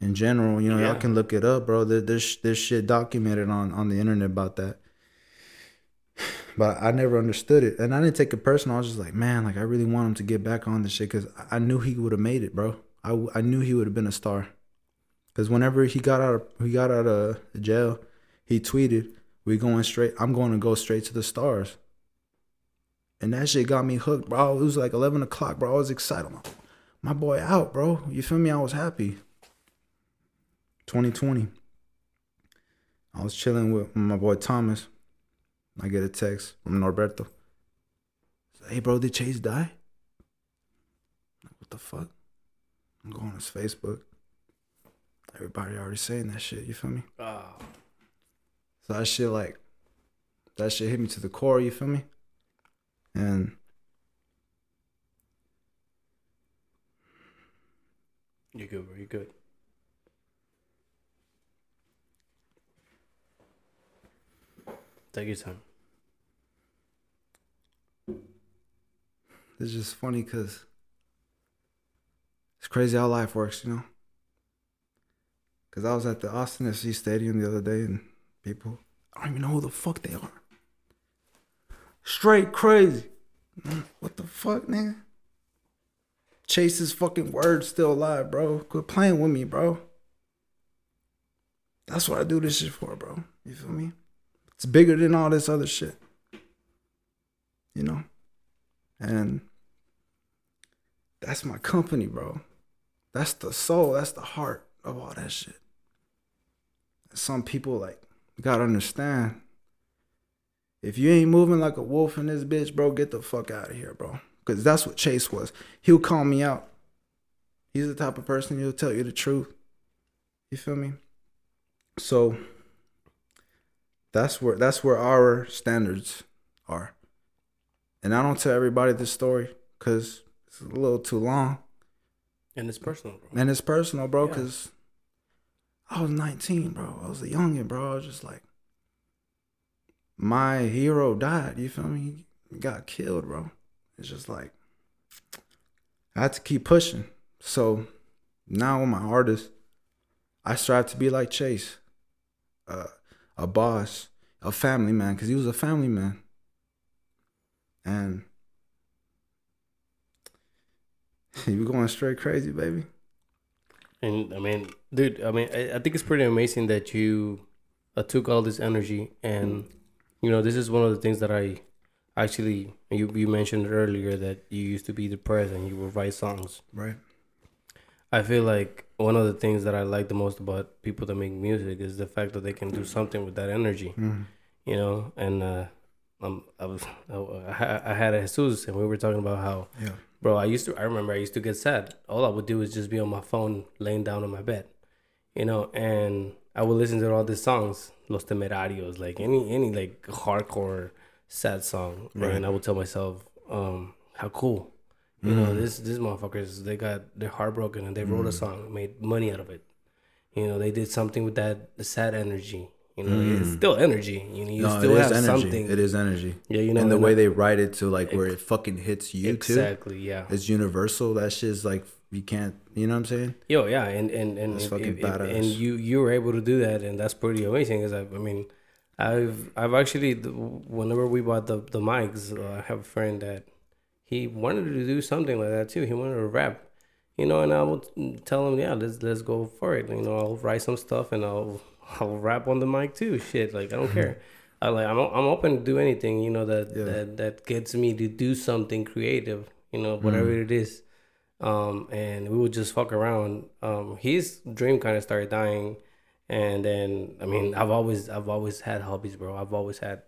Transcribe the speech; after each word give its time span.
in 0.00 0.14
general, 0.14 0.60
you 0.60 0.68
know, 0.68 0.78
yeah. 0.78 0.92
y'all 0.92 1.00
can 1.00 1.14
look 1.14 1.32
it 1.32 1.44
up, 1.44 1.66
bro. 1.66 1.84
There, 1.84 2.00
there's 2.00 2.36
there's 2.38 2.58
shit 2.58 2.86
documented 2.86 3.48
on 3.50 3.72
on 3.72 3.88
the 3.88 3.98
internet 3.98 4.26
about 4.26 4.56
that. 4.56 4.78
But 6.56 6.80
I 6.80 6.92
never 6.92 7.18
understood 7.18 7.64
it, 7.64 7.80
and 7.80 7.92
I 7.92 8.00
didn't 8.00 8.14
take 8.14 8.32
it 8.32 8.44
personal. 8.44 8.76
I 8.76 8.78
was 8.78 8.86
just 8.86 9.00
like, 9.00 9.12
man, 9.12 9.42
like 9.42 9.56
I 9.56 9.62
really 9.62 9.84
want 9.84 10.06
him 10.06 10.14
to 10.14 10.22
get 10.22 10.44
back 10.44 10.68
on 10.68 10.82
this 10.82 10.92
shit 10.92 11.10
because 11.10 11.26
I 11.50 11.58
knew 11.58 11.80
he 11.80 11.96
would 11.96 12.12
have 12.12 12.20
made 12.20 12.44
it, 12.44 12.54
bro. 12.54 12.76
I, 13.02 13.26
I 13.34 13.40
knew 13.40 13.58
he 13.58 13.74
would 13.74 13.88
have 13.88 13.94
been 13.94 14.06
a 14.06 14.12
star. 14.12 14.50
Cause 15.34 15.50
whenever 15.50 15.84
he 15.84 15.98
got 15.98 16.20
out 16.20 16.34
of 16.36 16.42
he 16.62 16.70
got 16.70 16.92
out 16.92 17.08
of 17.08 17.40
jail, 17.60 17.98
he 18.44 18.60
tweeted, 18.60 19.10
"We 19.44 19.56
going 19.56 19.82
straight. 19.82 20.14
I'm 20.20 20.32
going 20.32 20.52
to 20.52 20.58
go 20.58 20.76
straight 20.76 21.04
to 21.06 21.12
the 21.12 21.24
stars." 21.24 21.76
And 23.20 23.32
that 23.32 23.48
shit 23.48 23.66
got 23.66 23.84
me 23.84 23.96
hooked, 23.96 24.28
bro. 24.28 24.58
It 24.58 24.62
was 24.62 24.76
like 24.76 24.92
11 24.92 25.22
o'clock, 25.22 25.58
bro. 25.58 25.72
I 25.72 25.78
was 25.78 25.90
excited. 25.90 26.30
My, 26.30 26.40
my 27.00 27.12
boy 27.14 27.40
out, 27.40 27.72
bro. 27.72 28.00
You 28.08 28.22
feel 28.22 28.38
me? 28.38 28.50
I 28.50 28.56
was 28.56 28.72
happy. 28.72 29.18
2020. 30.94 31.48
I 33.14 33.24
was 33.24 33.34
chilling 33.34 33.72
with 33.72 33.96
my 33.96 34.16
boy 34.16 34.36
Thomas. 34.36 34.86
I 35.82 35.88
get 35.88 36.04
a 36.04 36.08
text 36.08 36.54
from 36.62 36.80
Norberto. 36.80 37.26
Hey, 38.68 38.78
bro, 38.78 39.00
did 39.00 39.12
Chase 39.12 39.40
die? 39.40 39.72
What 41.42 41.70
the 41.70 41.78
fuck? 41.78 42.10
I'm 43.02 43.10
going 43.10 43.26
on 43.26 43.34
his 43.34 43.50
Facebook. 43.50 44.02
Everybody 45.34 45.76
already 45.76 45.96
saying 45.96 46.28
that 46.28 46.40
shit. 46.40 46.64
You 46.64 46.74
feel 46.74 46.92
me? 46.92 47.02
Oh. 47.18 47.56
So 48.86 48.92
that 48.92 49.06
shit 49.06 49.30
like 49.30 49.58
that 50.58 50.72
shit 50.72 50.90
hit 50.90 51.00
me 51.00 51.08
to 51.08 51.18
the 51.18 51.28
core. 51.28 51.60
You 51.60 51.72
feel 51.72 51.88
me? 51.88 52.04
And 53.16 53.56
you're 58.52 58.68
good, 58.68 58.86
bro. 58.86 58.96
You're 58.96 59.06
good. 59.06 59.30
Take 65.14 65.28
your 65.28 65.36
time. 65.36 65.62
It's 69.60 69.70
just 69.70 69.94
funny 69.94 70.22
because 70.22 70.64
it's 72.58 72.66
crazy 72.66 72.98
how 72.98 73.06
life 73.06 73.36
works, 73.36 73.64
you 73.64 73.74
know. 73.74 73.84
Cause 75.70 75.84
I 75.84 75.94
was 75.94 76.04
at 76.04 76.20
the 76.20 76.30
Austin 76.30 76.66
FC 76.66 76.92
Stadium 76.92 77.40
the 77.40 77.46
other 77.46 77.60
day, 77.60 77.84
and 77.84 78.00
people, 78.42 78.80
I 79.14 79.20
don't 79.20 79.30
even 79.30 79.42
know 79.42 79.48
who 79.48 79.60
the 79.60 79.68
fuck 79.68 80.02
they 80.02 80.14
are. 80.14 80.42
Straight 82.02 82.52
crazy. 82.52 83.04
What 84.00 84.16
the 84.16 84.24
fuck, 84.24 84.68
man? 84.68 85.04
Chase's 86.48 86.92
fucking 86.92 87.30
word 87.30 87.64
still 87.64 87.92
alive, 87.92 88.32
bro. 88.32 88.58
Quit 88.58 88.88
playing 88.88 89.20
with 89.20 89.30
me, 89.30 89.44
bro. 89.44 89.78
That's 91.86 92.08
what 92.08 92.18
I 92.18 92.24
do 92.24 92.40
this 92.40 92.58
shit 92.58 92.72
for, 92.72 92.96
bro. 92.96 93.22
You 93.44 93.54
feel 93.54 93.70
me? 93.70 93.92
It's 94.64 94.70
bigger 94.70 94.96
than 94.96 95.14
all 95.14 95.28
this 95.28 95.50
other 95.50 95.66
shit. 95.66 95.94
You 97.74 97.82
know? 97.82 98.04
And 98.98 99.42
that's 101.20 101.44
my 101.44 101.58
company, 101.58 102.06
bro. 102.06 102.40
That's 103.12 103.34
the 103.34 103.52
soul. 103.52 103.92
That's 103.92 104.12
the 104.12 104.22
heart 104.22 104.66
of 104.82 104.96
all 104.96 105.12
that 105.12 105.30
shit. 105.30 105.60
Some 107.12 107.42
people 107.42 107.76
like 107.76 108.00
gotta 108.40 108.64
understand. 108.64 109.42
If 110.80 110.96
you 110.96 111.10
ain't 111.10 111.28
moving 111.28 111.60
like 111.60 111.76
a 111.76 111.82
wolf 111.82 112.16
in 112.16 112.24
this 112.24 112.44
bitch, 112.44 112.74
bro, 112.74 112.90
get 112.90 113.10
the 113.10 113.20
fuck 113.20 113.50
out 113.50 113.68
of 113.68 113.76
here, 113.76 113.92
bro. 113.92 114.18
Cause 114.46 114.64
that's 114.64 114.86
what 114.86 114.96
Chase 114.96 115.30
was. 115.30 115.52
He'll 115.82 115.98
call 115.98 116.24
me 116.24 116.42
out. 116.42 116.68
He's 117.74 117.86
the 117.86 117.94
type 117.94 118.16
of 118.16 118.24
person 118.24 118.58
he'll 118.58 118.72
tell 118.72 118.94
you 118.94 119.04
the 119.04 119.12
truth. 119.12 119.52
You 120.50 120.56
feel 120.56 120.76
me? 120.76 120.94
So 121.98 122.38
that's 124.14 124.40
where 124.40 124.56
that's 124.56 124.82
where 124.82 124.96
our 124.96 125.44
standards 125.46 126.22
are. 126.68 126.94
And 128.02 128.14
I 128.14 128.22
don't 128.22 128.38
tell 128.38 128.52
everybody 128.52 128.92
this 128.92 129.10
story 129.10 129.50
because 129.78 130.22
it's 130.46 130.60
a 130.60 130.64
little 130.64 131.00
too 131.00 131.18
long. 131.18 131.58
And 132.56 132.68
it's 132.68 132.78
personal, 132.78 133.18
bro. 133.18 133.40
And 133.40 133.50
it's 133.50 133.60
personal, 133.60 134.06
bro, 134.06 134.28
because 134.28 134.70
yeah. 135.90 135.98
I 135.98 136.02
was 136.02 136.10
19, 136.10 136.70
bro. 136.70 137.00
I 137.02 137.08
was 137.08 137.22
a 137.22 137.26
youngin', 137.26 137.66
bro. 137.66 137.92
I 137.92 137.94
was 137.96 138.04
just 138.04 138.22
like, 138.22 138.42
my 140.16 140.58
hero 140.58 141.14
died. 141.14 141.58
You 141.58 141.68
feel 141.68 141.84
me? 141.84 142.26
He 142.52 142.60
got 142.60 142.86
killed, 142.86 143.24
bro. 143.24 143.50
It's 143.98 144.08
just 144.08 144.28
like, 144.28 144.52
I 146.14 146.22
had 146.22 146.34
to 146.34 146.40
keep 146.40 146.64
pushing. 146.64 147.06
So 147.40 147.88
now 148.46 148.80
with 148.80 148.90
my 148.90 148.98
artist, 148.98 149.50
I 150.44 150.54
strive 150.54 150.86
to 150.88 150.96
be 150.96 151.10
like 151.10 151.30
Chase, 151.30 151.78
uh, 152.68 152.86
a 153.36 153.46
boss, 153.46 154.08
a 154.42 154.52
family 154.52 154.92
man, 154.92 155.14
because 155.14 155.28
he 155.28 155.34
was 155.34 155.46
a 155.46 155.52
family 155.52 155.88
man. 155.88 156.22
And 157.84 158.22
you 161.46 161.64
going 161.64 161.88
straight 161.88 162.18
crazy, 162.18 162.52
baby. 162.52 162.84
And 164.02 164.34
I 164.34 164.38
mean, 164.38 164.68
dude, 164.92 165.22
I 165.22 165.30
mean, 165.30 165.48
I, 165.54 165.74
I 165.74 165.78
think 165.78 165.94
it's 165.94 166.02
pretty 166.02 166.24
amazing 166.24 166.66
that 166.68 166.94
you 166.94 167.46
uh, 167.96 168.02
took 168.02 168.28
all 168.28 168.42
this 168.42 168.60
energy, 168.60 169.12
and 169.22 169.64
you 170.20 170.30
know, 170.30 170.42
this 170.42 170.56
is 170.56 170.70
one 170.70 170.82
of 170.82 170.90
the 170.90 171.00
things 171.00 171.20
that 171.20 171.30
I 171.30 171.60
actually 172.16 172.74
you 172.90 173.10
you 173.14 173.28
mentioned 173.28 173.66
earlier 173.66 174.16
that 174.16 174.44
you 174.50 174.62
used 174.62 174.86
to 174.86 174.92
be 174.92 175.08
depressed 175.08 175.52
and 175.52 175.68
you 175.68 175.76
would 175.76 175.96
write 175.96 176.14
songs. 176.14 176.62
Right. 176.72 176.96
I 178.12 178.22
feel 178.22 178.44
like 178.44 178.83
one 178.96 179.16
of 179.16 179.26
the 179.26 179.34
things 179.34 179.64
that 179.64 179.74
I 179.74 179.82
like 179.82 180.08
the 180.08 180.14
most 180.14 180.38
about 180.40 180.82
people 180.82 181.06
that 181.06 181.14
make 181.14 181.32
music 181.32 181.80
is 181.80 181.96
the 181.96 182.06
fact 182.06 182.32
that 182.32 182.42
they 182.44 182.52
can 182.52 182.68
do 182.68 182.84
something 182.84 183.24
with 183.24 183.34
that 183.34 183.50
energy. 183.50 183.92
Mm. 183.98 184.26
You 184.64 184.76
know, 184.76 185.12
and 185.16 185.42
uh, 185.42 185.64
um, 186.22 186.44
I 186.58 186.66
was 186.66 186.82
I, 187.10 187.80
I 187.84 187.94
had 187.94 188.14
a 188.14 188.20
Jesus, 188.22 188.66
and 188.66 188.76
we 188.76 188.86
were 188.86 188.96
talking 188.96 189.18
about 189.18 189.38
how 189.38 189.68
yeah 189.80 189.90
Bro, 190.24 190.38
I 190.38 190.46
used 190.46 190.64
to. 190.64 190.74
I 190.78 190.84
remember 190.84 191.12
I 191.12 191.16
used 191.16 191.34
to 191.34 191.40
get 191.40 191.54
sad. 191.54 191.96
All 192.08 192.24
I 192.24 192.30
would 192.30 192.46
do 192.46 192.62
is 192.62 192.72
just 192.72 192.88
be 192.88 192.98
on 192.98 193.10
my 193.10 193.20
phone, 193.20 193.64
laying 193.78 194.04
down 194.04 194.24
on 194.24 194.30
my 194.30 194.40
bed, 194.40 194.64
you 195.34 195.44
know, 195.44 195.68
and 195.74 196.32
I 196.56 196.62
would 196.62 196.78
listen 196.78 196.98
to 197.00 197.12
all 197.12 197.24
these 197.24 197.42
songs, 197.42 197.92
Los 198.08 198.24
Temerarios, 198.24 198.98
like 198.98 199.20
any 199.20 199.50
any 199.50 199.70
like 199.70 200.00
hardcore 200.06 200.92
sad 201.28 201.62
song, 201.62 202.08
right. 202.14 202.32
and 202.32 202.46
I 202.46 202.48
would 202.48 202.62
tell 202.62 202.74
myself, 202.74 203.22
um, 203.50 203.92
how 204.14 204.30
cool, 204.30 204.72
you 205.24 205.32
mm. 205.32 205.36
know, 205.36 205.54
this 205.54 205.78
this 205.78 205.98
motherfuckers 205.98 206.64
they 206.64 206.76
got 206.76 207.00
their 207.18 207.30
heartbroken 207.38 207.86
and 207.86 207.96
they 207.96 208.04
wrote 208.04 208.26
mm. 208.26 208.28
a 208.28 208.32
song, 208.42 208.72
made 208.72 208.92
money 209.14 209.32
out 209.32 209.40
of 209.40 209.48
it, 209.50 209.62
you 210.34 210.46
know, 210.48 210.58
they 210.58 210.70
did 210.70 210.88
something 210.98 211.22
with 211.24 211.36
that 211.42 211.56
the 211.76 211.84
sad 211.84 212.14
energy, 212.14 212.62
You 212.96 213.04
know, 213.04 213.18
it's 213.40 213.52
still 213.60 213.76
energy. 213.88 214.18
You 214.38 214.44
know, 214.44 214.52
you 214.58 214.62
Mm. 214.62 214.70
No, 214.70 214.78
still 214.78 214.96
have 215.02 215.12
energy. 215.12 215.26
something. 215.42 215.64
It 215.74 215.80
is 215.86 215.92
energy. 216.04 216.32
Yeah, 216.48 216.62
you 216.66 216.72
know, 216.74 216.80
and 216.82 216.90
the 216.96 216.98
way 217.06 217.12
they 217.14 217.26
write 217.40 217.58
it 217.66 217.72
to 217.80 217.84
like 217.98 218.08
where 218.16 218.28
it 218.34 218.40
fucking 218.40 218.78
hits 218.88 219.06
you 219.14 219.22
too. 219.32 219.52
exactly. 219.58 219.98
Yeah. 220.10 220.26
It's 220.34 220.46
universal. 220.58 221.08
That 221.20 221.30
shit's 221.32 221.64
like 221.64 221.84
you 222.16 222.22
can't. 222.22 222.54
You 222.78 222.86
know 222.86 222.94
what 222.94 222.98
I'm 222.98 223.04
saying? 223.14 223.34
Yo, 223.48 223.60
yeah, 223.66 223.86
and 223.98 224.06
and 224.20 224.30
and 224.42 224.50
if- 224.60 224.70
fucking 224.70 224.98
if- 224.98 225.04
if- 225.04 225.36
and 225.38 225.44
you 225.62 225.74
you 225.88 225.96
were 226.02 226.12
able 226.20 226.32
to 226.38 226.44
do 226.52 226.56
that, 226.66 226.82
and 226.86 226.94
that's 227.00 227.14
pretty 227.14 227.42
amazing. 227.50 227.76
Because 227.80 227.92
I, 228.00 228.02
I 228.18 228.20
mean, 228.28 228.40
I've 228.98 229.38
I've 229.56 229.74
actually 229.74 230.12
whenever 230.14 231.04
we 231.14 231.20
bought 231.20 231.46
the 231.50 231.58
the 231.76 231.80
mics, 231.80 232.22
uh, 232.30 232.58
I 232.58 232.60
have 232.70 232.80
a 232.86 232.88
friend 232.96 233.14
that 233.26 233.42
he 234.14 234.20
wanted 234.44 234.64
to 234.78 234.82
do 234.94 234.98
something 235.12 235.36
like 235.42 235.52
that 235.56 235.68
too. 235.74 235.82
He 235.90 235.94
wanted 236.00 236.16
to 236.22 236.26
rap, 236.38 236.54
you 237.20 237.26
know, 237.30 237.38
and 237.44 237.52
I 237.52 237.62
would 237.70 237.84
tell 238.30 238.42
him, 238.48 238.58
yeah, 238.64 238.74
let's 238.82 239.02
let's 239.08 239.22
go 239.32 239.38
for 239.58 239.70
it. 239.80 239.88
You 239.88 240.02
know, 240.06 240.16
I'll 240.22 240.36
write 240.46 240.62
some 240.68 240.76
stuff 240.86 241.06
and 241.14 241.22
I'll 241.30 241.60
I'll 242.00 242.18
rap 242.28 242.44
on 242.52 242.58
the 242.62 242.66
mic 242.76 242.90
too. 242.94 243.18
Shit, 243.28 243.48
like 243.58 243.68
I 243.72 243.76
don't 243.80 243.92
care. 244.00 244.14
I 244.62 244.68
like 244.76 244.86
I'm 244.92 244.98
I'm 244.98 245.28
open 245.34 245.50
to 245.58 245.62
do 245.72 245.76
anything. 245.86 246.14
You 246.26 246.30
know 246.36 246.46
that 246.52 246.66
Yeah. 246.76 246.84
that 246.90 247.06
that 247.20 247.34
gets 247.52 247.74
me 247.82 247.90
to 248.02 248.06
do 248.24 248.34
something 248.48 248.82
creative. 248.92 249.42
You 249.72 249.80
know, 249.84 249.94
whatever 250.04 250.30
Mm. 250.30 250.42
it 250.44 250.50
is 250.62 250.70
um, 251.40 251.88
and 251.90 252.28
we 252.32 252.36
would 252.38 252.52
just 252.52 252.72
fuck 252.78 252.92
around. 252.92 253.32
Um, 253.68 253.96
his 254.08 254.40
dream 254.60 254.78
kind 254.84 254.96
of 254.96 255.02
started 255.02 255.28
dying, 255.30 255.76
and 256.28 256.64
then 256.64 257.16
I 257.20 257.26
mean, 257.26 257.54
I've 257.60 257.70
always 257.78 258.08
I've 258.08 258.28
always 258.28 258.60
had 258.68 258.80
hobbies, 258.82 259.16
bro. 259.16 259.36
I've 259.36 259.52
always 259.60 259.78
had. 259.78 260.02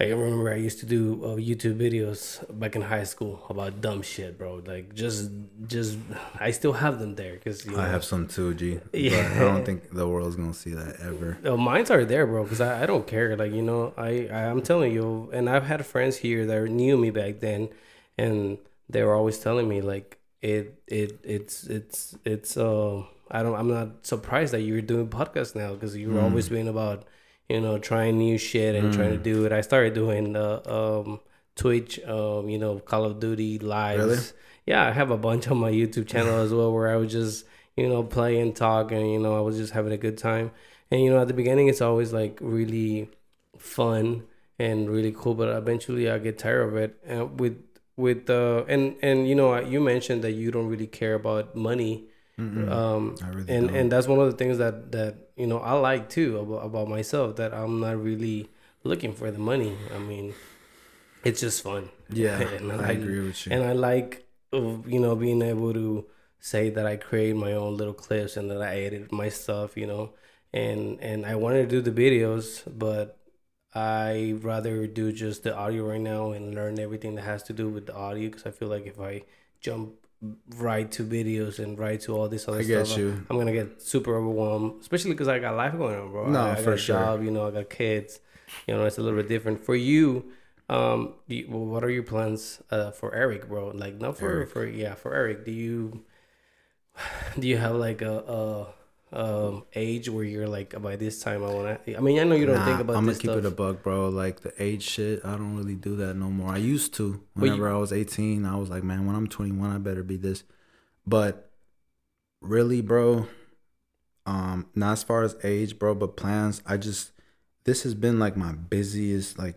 I 0.00 0.04
remember 0.10 0.52
I 0.52 0.56
used 0.56 0.78
to 0.80 0.86
do 0.86 1.24
uh, 1.24 1.28
YouTube 1.36 1.76
videos 1.76 2.38
back 2.56 2.76
in 2.76 2.82
high 2.82 3.02
school 3.02 3.44
about 3.50 3.80
dumb 3.80 4.02
shit, 4.02 4.38
bro. 4.38 4.62
Like 4.64 4.94
just 4.94 5.30
just 5.66 5.98
I 6.38 6.52
still 6.52 6.72
have 6.74 7.00
them 7.00 7.16
there 7.16 7.34
because 7.34 7.66
you 7.66 7.72
know, 7.72 7.80
I 7.82 7.88
have 7.88 8.04
some 8.04 8.28
too, 8.28 8.54
G. 8.54 8.78
But 8.92 9.00
Yeah. 9.00 9.28
I 9.34 9.38
don't 9.40 9.64
think 9.68 9.90
the 9.92 10.06
world's 10.06 10.36
gonna 10.36 10.54
see 10.54 10.72
that 10.74 11.00
ever. 11.00 11.38
Oh, 11.44 11.56
mine's 11.56 11.90
are 11.90 12.04
there, 12.04 12.26
bro. 12.28 12.44
Because 12.44 12.60
I, 12.60 12.84
I 12.84 12.86
don't 12.86 13.08
care. 13.08 13.36
Like 13.36 13.52
you 13.52 13.62
know, 13.62 13.92
I, 13.96 14.28
I 14.30 14.46
I'm 14.50 14.62
telling 14.62 14.92
you, 14.92 15.30
and 15.32 15.50
I've 15.50 15.64
had 15.66 15.84
friends 15.84 16.18
here 16.18 16.46
that 16.46 16.70
knew 16.70 16.96
me 16.96 17.10
back 17.10 17.40
then, 17.40 17.68
and 18.16 18.58
they 18.88 19.02
were 19.02 19.14
always 19.16 19.38
telling 19.40 19.68
me 19.68 19.80
like 19.80 20.18
it 20.42 20.80
it 20.86 21.18
it's 21.24 21.64
it's 21.64 22.16
it's 22.24 22.56
uh 22.56 23.02
I 23.32 23.42
don't 23.42 23.56
I'm 23.56 23.68
not 23.68 24.06
surprised 24.06 24.52
that 24.54 24.60
you're 24.62 24.80
doing 24.80 25.08
podcasts 25.08 25.56
now 25.56 25.74
because 25.74 25.96
you've 25.96 26.14
Mm. 26.14 26.22
always 26.22 26.48
being 26.48 26.68
about 26.68 27.02
you 27.48 27.60
know 27.60 27.78
trying 27.78 28.18
new 28.18 28.38
shit 28.38 28.74
and 28.74 28.92
trying 28.92 29.10
to 29.10 29.18
do 29.18 29.44
it. 29.44 29.52
I 29.52 29.60
started 29.62 29.94
doing 29.94 30.36
uh, 30.36 30.60
um 30.66 31.20
Twitch, 31.56 31.98
um 32.04 32.48
you 32.48 32.58
know 32.58 32.78
Call 32.78 33.04
of 33.04 33.20
Duty 33.20 33.58
lives. 33.58 34.04
Really? 34.04 34.18
Yeah, 34.66 34.86
I 34.86 34.92
have 34.92 35.10
a 35.10 35.16
bunch 35.16 35.48
on 35.48 35.56
my 35.58 35.70
YouTube 35.70 36.06
channel 36.06 36.40
as 36.40 36.52
well 36.52 36.72
where 36.72 36.88
I 36.88 36.96
would 36.96 37.08
just 37.10 37.44
you 37.76 37.88
know 37.88 38.02
play 38.02 38.38
and 38.40 38.54
talk 38.54 38.92
and 38.92 39.10
you 39.10 39.18
know 39.18 39.36
I 39.36 39.40
was 39.40 39.56
just 39.56 39.72
having 39.72 39.92
a 39.92 39.96
good 39.98 40.18
time. 40.18 40.50
And 40.90 41.02
you 41.02 41.10
know, 41.10 41.20
at 41.20 41.28
the 41.28 41.34
beginning, 41.34 41.68
it's 41.68 41.82
always 41.82 42.12
like 42.12 42.38
really 42.40 43.10
fun 43.58 44.24
and 44.58 44.88
really 44.88 45.12
cool, 45.16 45.34
but 45.34 45.48
eventually 45.48 46.10
I 46.10 46.18
get 46.18 46.38
tired 46.38 46.68
of 46.68 46.76
it. 46.76 46.98
And 47.04 47.38
with 47.38 47.62
with 47.96 48.30
uh 48.30 48.64
and 48.68 48.96
and 49.02 49.28
you 49.28 49.34
know, 49.34 49.58
you 49.58 49.80
mentioned 49.80 50.22
that 50.24 50.32
you 50.32 50.50
don't 50.50 50.66
really 50.68 50.86
care 50.86 51.14
about 51.14 51.54
money. 51.56 52.04
Um, 52.38 53.16
I 53.22 53.28
really 53.28 53.52
and 53.52 53.66
don't. 53.68 53.76
and 53.76 53.92
that's 53.92 54.06
one 54.06 54.20
of 54.20 54.30
the 54.30 54.36
things 54.36 54.58
that 54.58 54.92
that 54.92 55.27
you 55.38 55.46
know 55.46 55.58
I 55.58 55.72
like 55.74 56.08
too 56.08 56.38
about, 56.38 56.64
about 56.66 56.88
myself 56.88 57.36
that 57.36 57.54
I'm 57.54 57.80
not 57.80 58.02
really 58.02 58.48
looking 58.84 59.12
for 59.14 59.30
the 59.30 59.38
money. 59.38 59.76
I 59.94 59.98
mean, 59.98 60.34
it's 61.24 61.40
just 61.40 61.62
fun. 61.62 61.90
Yeah, 62.10 62.38
and 62.56 62.72
I 62.72 62.76
like- 62.76 62.98
agree 62.98 63.20
with 63.26 63.46
you. 63.46 63.52
And 63.52 63.64
I 63.64 63.72
like, 63.72 64.26
you 64.52 65.00
know, 65.00 65.14
being 65.16 65.42
able 65.42 65.72
to 65.74 66.06
say 66.40 66.70
that 66.70 66.86
I 66.86 66.96
create 66.96 67.36
my 67.36 67.52
own 67.52 67.76
little 67.76 67.94
clips 67.94 68.36
and 68.36 68.50
that 68.50 68.62
I 68.62 68.76
edit 68.82 69.10
my 69.12 69.28
stuff, 69.28 69.76
you 69.76 69.86
know, 69.86 70.14
and 70.52 71.00
and 71.00 71.26
I 71.26 71.34
wanted 71.34 71.68
to 71.68 71.80
do 71.82 71.90
the 71.90 71.90
videos, 72.02 72.62
but 72.66 73.18
I 73.74 74.34
rather 74.40 74.86
do 74.86 75.12
just 75.12 75.42
the 75.42 75.54
audio 75.54 75.84
right 75.88 76.00
now 76.00 76.32
and 76.32 76.54
learn 76.54 76.78
everything 76.80 77.14
that 77.16 77.22
has 77.22 77.42
to 77.44 77.52
do 77.52 77.68
with 77.68 77.86
the 77.86 77.94
audio 77.94 78.28
because 78.30 78.46
I 78.46 78.50
feel 78.50 78.68
like 78.68 78.86
if 78.86 78.98
I 79.00 79.22
jump 79.60 79.92
right 80.56 80.90
to 80.92 81.04
videos 81.04 81.58
and 81.58 81.78
write 81.78 82.00
to 82.02 82.16
all 82.16 82.28
this 82.28 82.48
other 82.48 82.58
I 82.58 82.62
get 82.62 82.86
stuff, 82.86 82.98
you. 82.98 83.26
I'm 83.30 83.38
gonna 83.38 83.52
get 83.52 83.80
super 83.80 84.16
overwhelmed, 84.16 84.80
especially 84.80 85.12
because 85.12 85.28
I 85.28 85.38
got 85.38 85.56
life 85.56 85.76
going 85.76 85.98
on, 85.98 86.10
bro. 86.10 86.28
No, 86.28 86.40
I, 86.40 86.52
I 86.52 86.54
for 86.56 86.64
got 86.64 86.72
a 86.72 86.76
sure. 86.78 86.96
job, 86.98 87.22
you 87.22 87.30
know, 87.30 87.46
I 87.46 87.50
got 87.52 87.70
kids, 87.70 88.20
you 88.66 88.74
know, 88.74 88.84
it's 88.84 88.98
a 88.98 89.02
little 89.02 89.18
bit 89.18 89.28
different 89.28 89.64
for 89.64 89.76
you. 89.76 90.32
Um, 90.68 91.14
do 91.28 91.36
you, 91.36 91.46
well, 91.48 91.64
what 91.64 91.84
are 91.84 91.90
your 91.90 92.02
plans 92.02 92.60
uh 92.70 92.90
for 92.90 93.14
Eric, 93.14 93.48
bro? 93.48 93.68
Like 93.68 94.00
not 94.00 94.18
for 94.18 94.30
Eric. 94.30 94.50
for 94.50 94.66
yeah 94.66 94.94
for 94.94 95.14
Eric. 95.14 95.44
Do 95.44 95.52
you 95.52 96.04
do 97.38 97.46
you 97.46 97.56
have 97.56 97.76
like 97.76 98.02
a, 98.02 98.18
a 98.18 98.74
um 99.10 99.64
age 99.74 100.08
where 100.10 100.24
you're 100.24 100.46
like 100.48 100.80
by 100.82 100.96
this 100.96 101.20
time 101.22 101.42
I 101.42 101.52
want 101.52 101.84
to? 101.84 101.96
I 101.96 102.00
mean, 102.00 102.18
I 102.18 102.24
know 102.24 102.34
you 102.34 102.46
don't 102.46 102.64
think 102.64 102.80
about 102.80 102.96
I'm 102.96 103.04
gonna 103.04 103.14
keep 103.16 103.30
stuff. 103.30 103.38
it 103.38 103.46
a 103.46 103.50
buck, 103.50 103.82
bro. 103.82 104.08
Like 104.08 104.40
the 104.40 104.52
age 104.62 104.82
shit, 104.82 105.24
I 105.24 105.32
don't 105.32 105.56
really 105.56 105.74
do 105.74 105.96
that 105.96 106.14
no 106.14 106.30
more. 106.30 106.52
I 106.52 106.58
used 106.58 106.94
to. 106.94 107.24
But 107.34 107.46
you- 107.46 107.52
Whenever 107.52 107.70
I 107.70 107.78
was 107.78 107.92
18, 107.92 108.44
I 108.44 108.56
was 108.56 108.68
like, 108.68 108.82
man, 108.82 109.06
when 109.06 109.16
I'm 109.16 109.26
21, 109.26 109.70
I 109.70 109.78
better 109.78 110.02
be 110.02 110.16
this. 110.16 110.44
But 111.06 111.50
really, 112.40 112.82
bro, 112.82 113.26
um, 114.26 114.66
not 114.74 114.92
as 114.92 115.02
far 115.02 115.22
as 115.22 115.36
age, 115.42 115.78
bro, 115.78 115.94
but 115.94 116.16
plans. 116.16 116.62
I 116.66 116.76
just 116.76 117.12
this 117.64 117.82
has 117.84 117.94
been 117.94 118.18
like 118.18 118.36
my 118.36 118.52
busiest, 118.52 119.38
like 119.38 119.56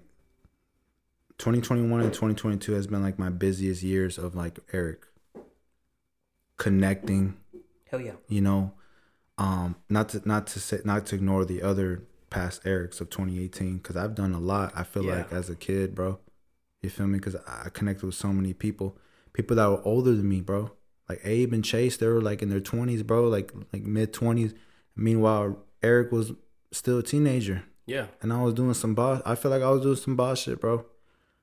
2021 1.37 2.01
and 2.01 2.13
2022 2.13 2.73
has 2.73 2.87
been 2.87 3.01
like 3.01 3.17
my 3.17 3.29
busiest 3.29 3.83
years 3.83 4.17
of 4.17 4.35
like 4.35 4.59
Eric 4.71 5.07
connecting 6.57 7.35
Hell 7.89 7.99
yeah. 7.99 8.11
you 8.27 8.41
know 8.41 8.73
um 9.41 9.75
not 9.89 10.09
to 10.09 10.21
not 10.27 10.43
to 10.47 10.59
say 10.59 10.79
not 10.85 11.05
to 11.07 11.15
ignore 11.15 11.43
the 11.45 11.61
other 11.61 11.89
past 12.29 12.63
erics 12.63 13.01
of 13.01 13.09
2018 13.09 13.77
because 13.77 13.95
i've 14.01 14.15
done 14.15 14.33
a 14.33 14.39
lot 14.39 14.71
i 14.75 14.83
feel 14.83 15.03
Yeah. 15.05 15.17
like 15.17 15.31
as 15.39 15.49
a 15.49 15.55
kid 15.55 15.95
bro 15.95 16.19
you 16.81 16.89
feel 16.89 17.07
me 17.07 17.17
because 17.19 17.35
i 17.47 17.69
connected 17.73 18.05
with 18.05 18.15
so 18.15 18.29
many 18.39 18.53
people 18.53 18.97
people 19.33 19.55
that 19.57 19.67
were 19.69 19.81
older 19.83 20.13
than 20.19 20.27
me 20.29 20.41
bro 20.41 20.71
like 21.09 21.19
abe 21.23 21.51
and 21.53 21.63
chase 21.71 21.97
they 21.97 22.07
were 22.07 22.21
like 22.29 22.41
in 22.41 22.49
their 22.49 22.61
20s 22.61 23.05
bro 23.05 23.27
like 23.27 23.51
like 23.73 23.83
mid 23.83 24.13
20s 24.13 24.53
meanwhile 24.95 25.57
eric 25.83 26.11
was 26.11 26.33
still 26.71 26.99
a 26.99 27.03
teenager 27.03 27.63
Yeah. 27.85 28.07
and 28.21 28.31
I 28.31 28.41
was 28.41 28.53
doing 28.53 28.73
some 28.73 28.93
boss. 28.95 29.21
I 29.25 29.35
feel 29.35 29.51
like 29.51 29.63
I 29.63 29.71
was 29.75 29.81
doing 29.81 29.97
some 29.97 30.15
boss 30.15 30.37
shit, 30.43 30.61
bro. 30.61 30.85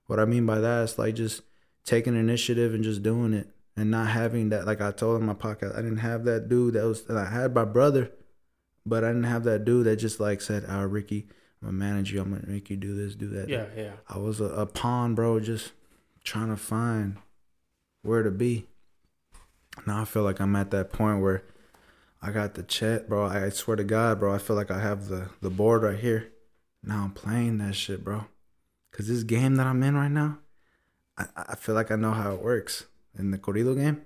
What 0.07 0.19
I 0.19 0.25
mean 0.25 0.47
by 0.47 0.59
that 0.61 0.85
is 0.85 0.99
like 0.99 1.15
just 1.17 1.43
taking 1.85 2.17
initiative 2.17 2.73
and 2.73 2.83
just 2.83 3.03
doing 3.03 3.35
it, 3.35 3.47
and 3.79 3.91
not 3.91 4.09
having 4.09 4.49
that. 4.51 4.67
Like 4.67 4.81
I 4.81 4.91
told 4.91 5.21
in 5.21 5.27
my 5.27 5.35
podcast, 5.35 5.75
I 5.79 5.83
didn't 5.83 5.99
have 5.99 6.25
that 6.25 6.49
dude 6.49 6.75
that 6.75 6.85
was. 6.85 7.05
And 7.09 7.19
I 7.19 7.27
had 7.27 7.55
my 7.55 7.65
brother, 7.65 8.11
but 8.85 9.05
I 9.05 9.09
didn't 9.09 9.25
have 9.25 9.45
that 9.45 9.65
dude 9.65 9.87
that 9.87 9.97
just 9.97 10.21
like 10.21 10.41
said, 10.41 10.65
"Ah, 10.69 10.83
Ricky, 10.83 11.29
I'm 11.63 11.69
gonna 11.69 11.79
manage 11.79 12.13
you. 12.13 12.21
I'm 12.21 12.31
gonna 12.31 12.49
make 12.49 12.71
you 12.71 12.77
do 12.77 12.95
this, 12.95 13.15
do 13.15 13.29
that." 13.29 13.49
Yeah. 13.49 13.67
Yeah. 13.77 13.93
I 14.09 14.19
was 14.19 14.41
a, 14.41 14.47
a 14.47 14.67
pawn, 14.67 15.15
bro, 15.15 15.41
just 15.41 15.73
trying 16.25 16.49
to 16.49 16.57
find 16.57 17.17
where 18.03 18.23
to 18.23 18.31
be. 18.31 18.67
Now 19.87 20.03
I 20.03 20.05
feel 20.05 20.23
like 20.23 20.41
I'm 20.41 20.57
at 20.57 20.71
that 20.73 20.93
point 20.93 21.23
where 21.23 21.45
I 22.21 22.33
got 22.33 22.55
the 22.55 22.65
chat, 22.65 23.09
bro. 23.09 23.27
I 23.27 23.49
swear 23.51 23.77
to 23.77 23.85
God, 23.85 24.19
bro, 24.19 24.35
I 24.35 24.39
feel 24.39 24.57
like 24.57 24.71
I 24.71 24.81
have 24.81 25.09
the, 25.09 25.31
the 25.41 25.51
board 25.51 25.83
right 25.83 25.99
here. 25.99 26.33
Now 26.83 27.05
I'm 27.05 27.13
playing 27.13 27.59
that 27.59 27.75
shit, 27.75 28.03
bro. 28.03 28.25
Cause 28.93 29.07
this 29.07 29.23
game 29.23 29.55
that 29.57 29.67
I'm 29.67 29.83
in 29.85 29.95
right 29.95 30.11
now, 30.11 30.39
I, 31.17 31.27
I 31.37 31.55
feel 31.55 31.77
like 31.77 31.93
I 31.93 31.97
know 31.97 32.13
how 32.13 32.33
it 32.33 32.43
works. 32.43 32.87
In 33.19 33.31
the 33.31 33.39
corrido 33.39 33.75
game, 33.77 34.03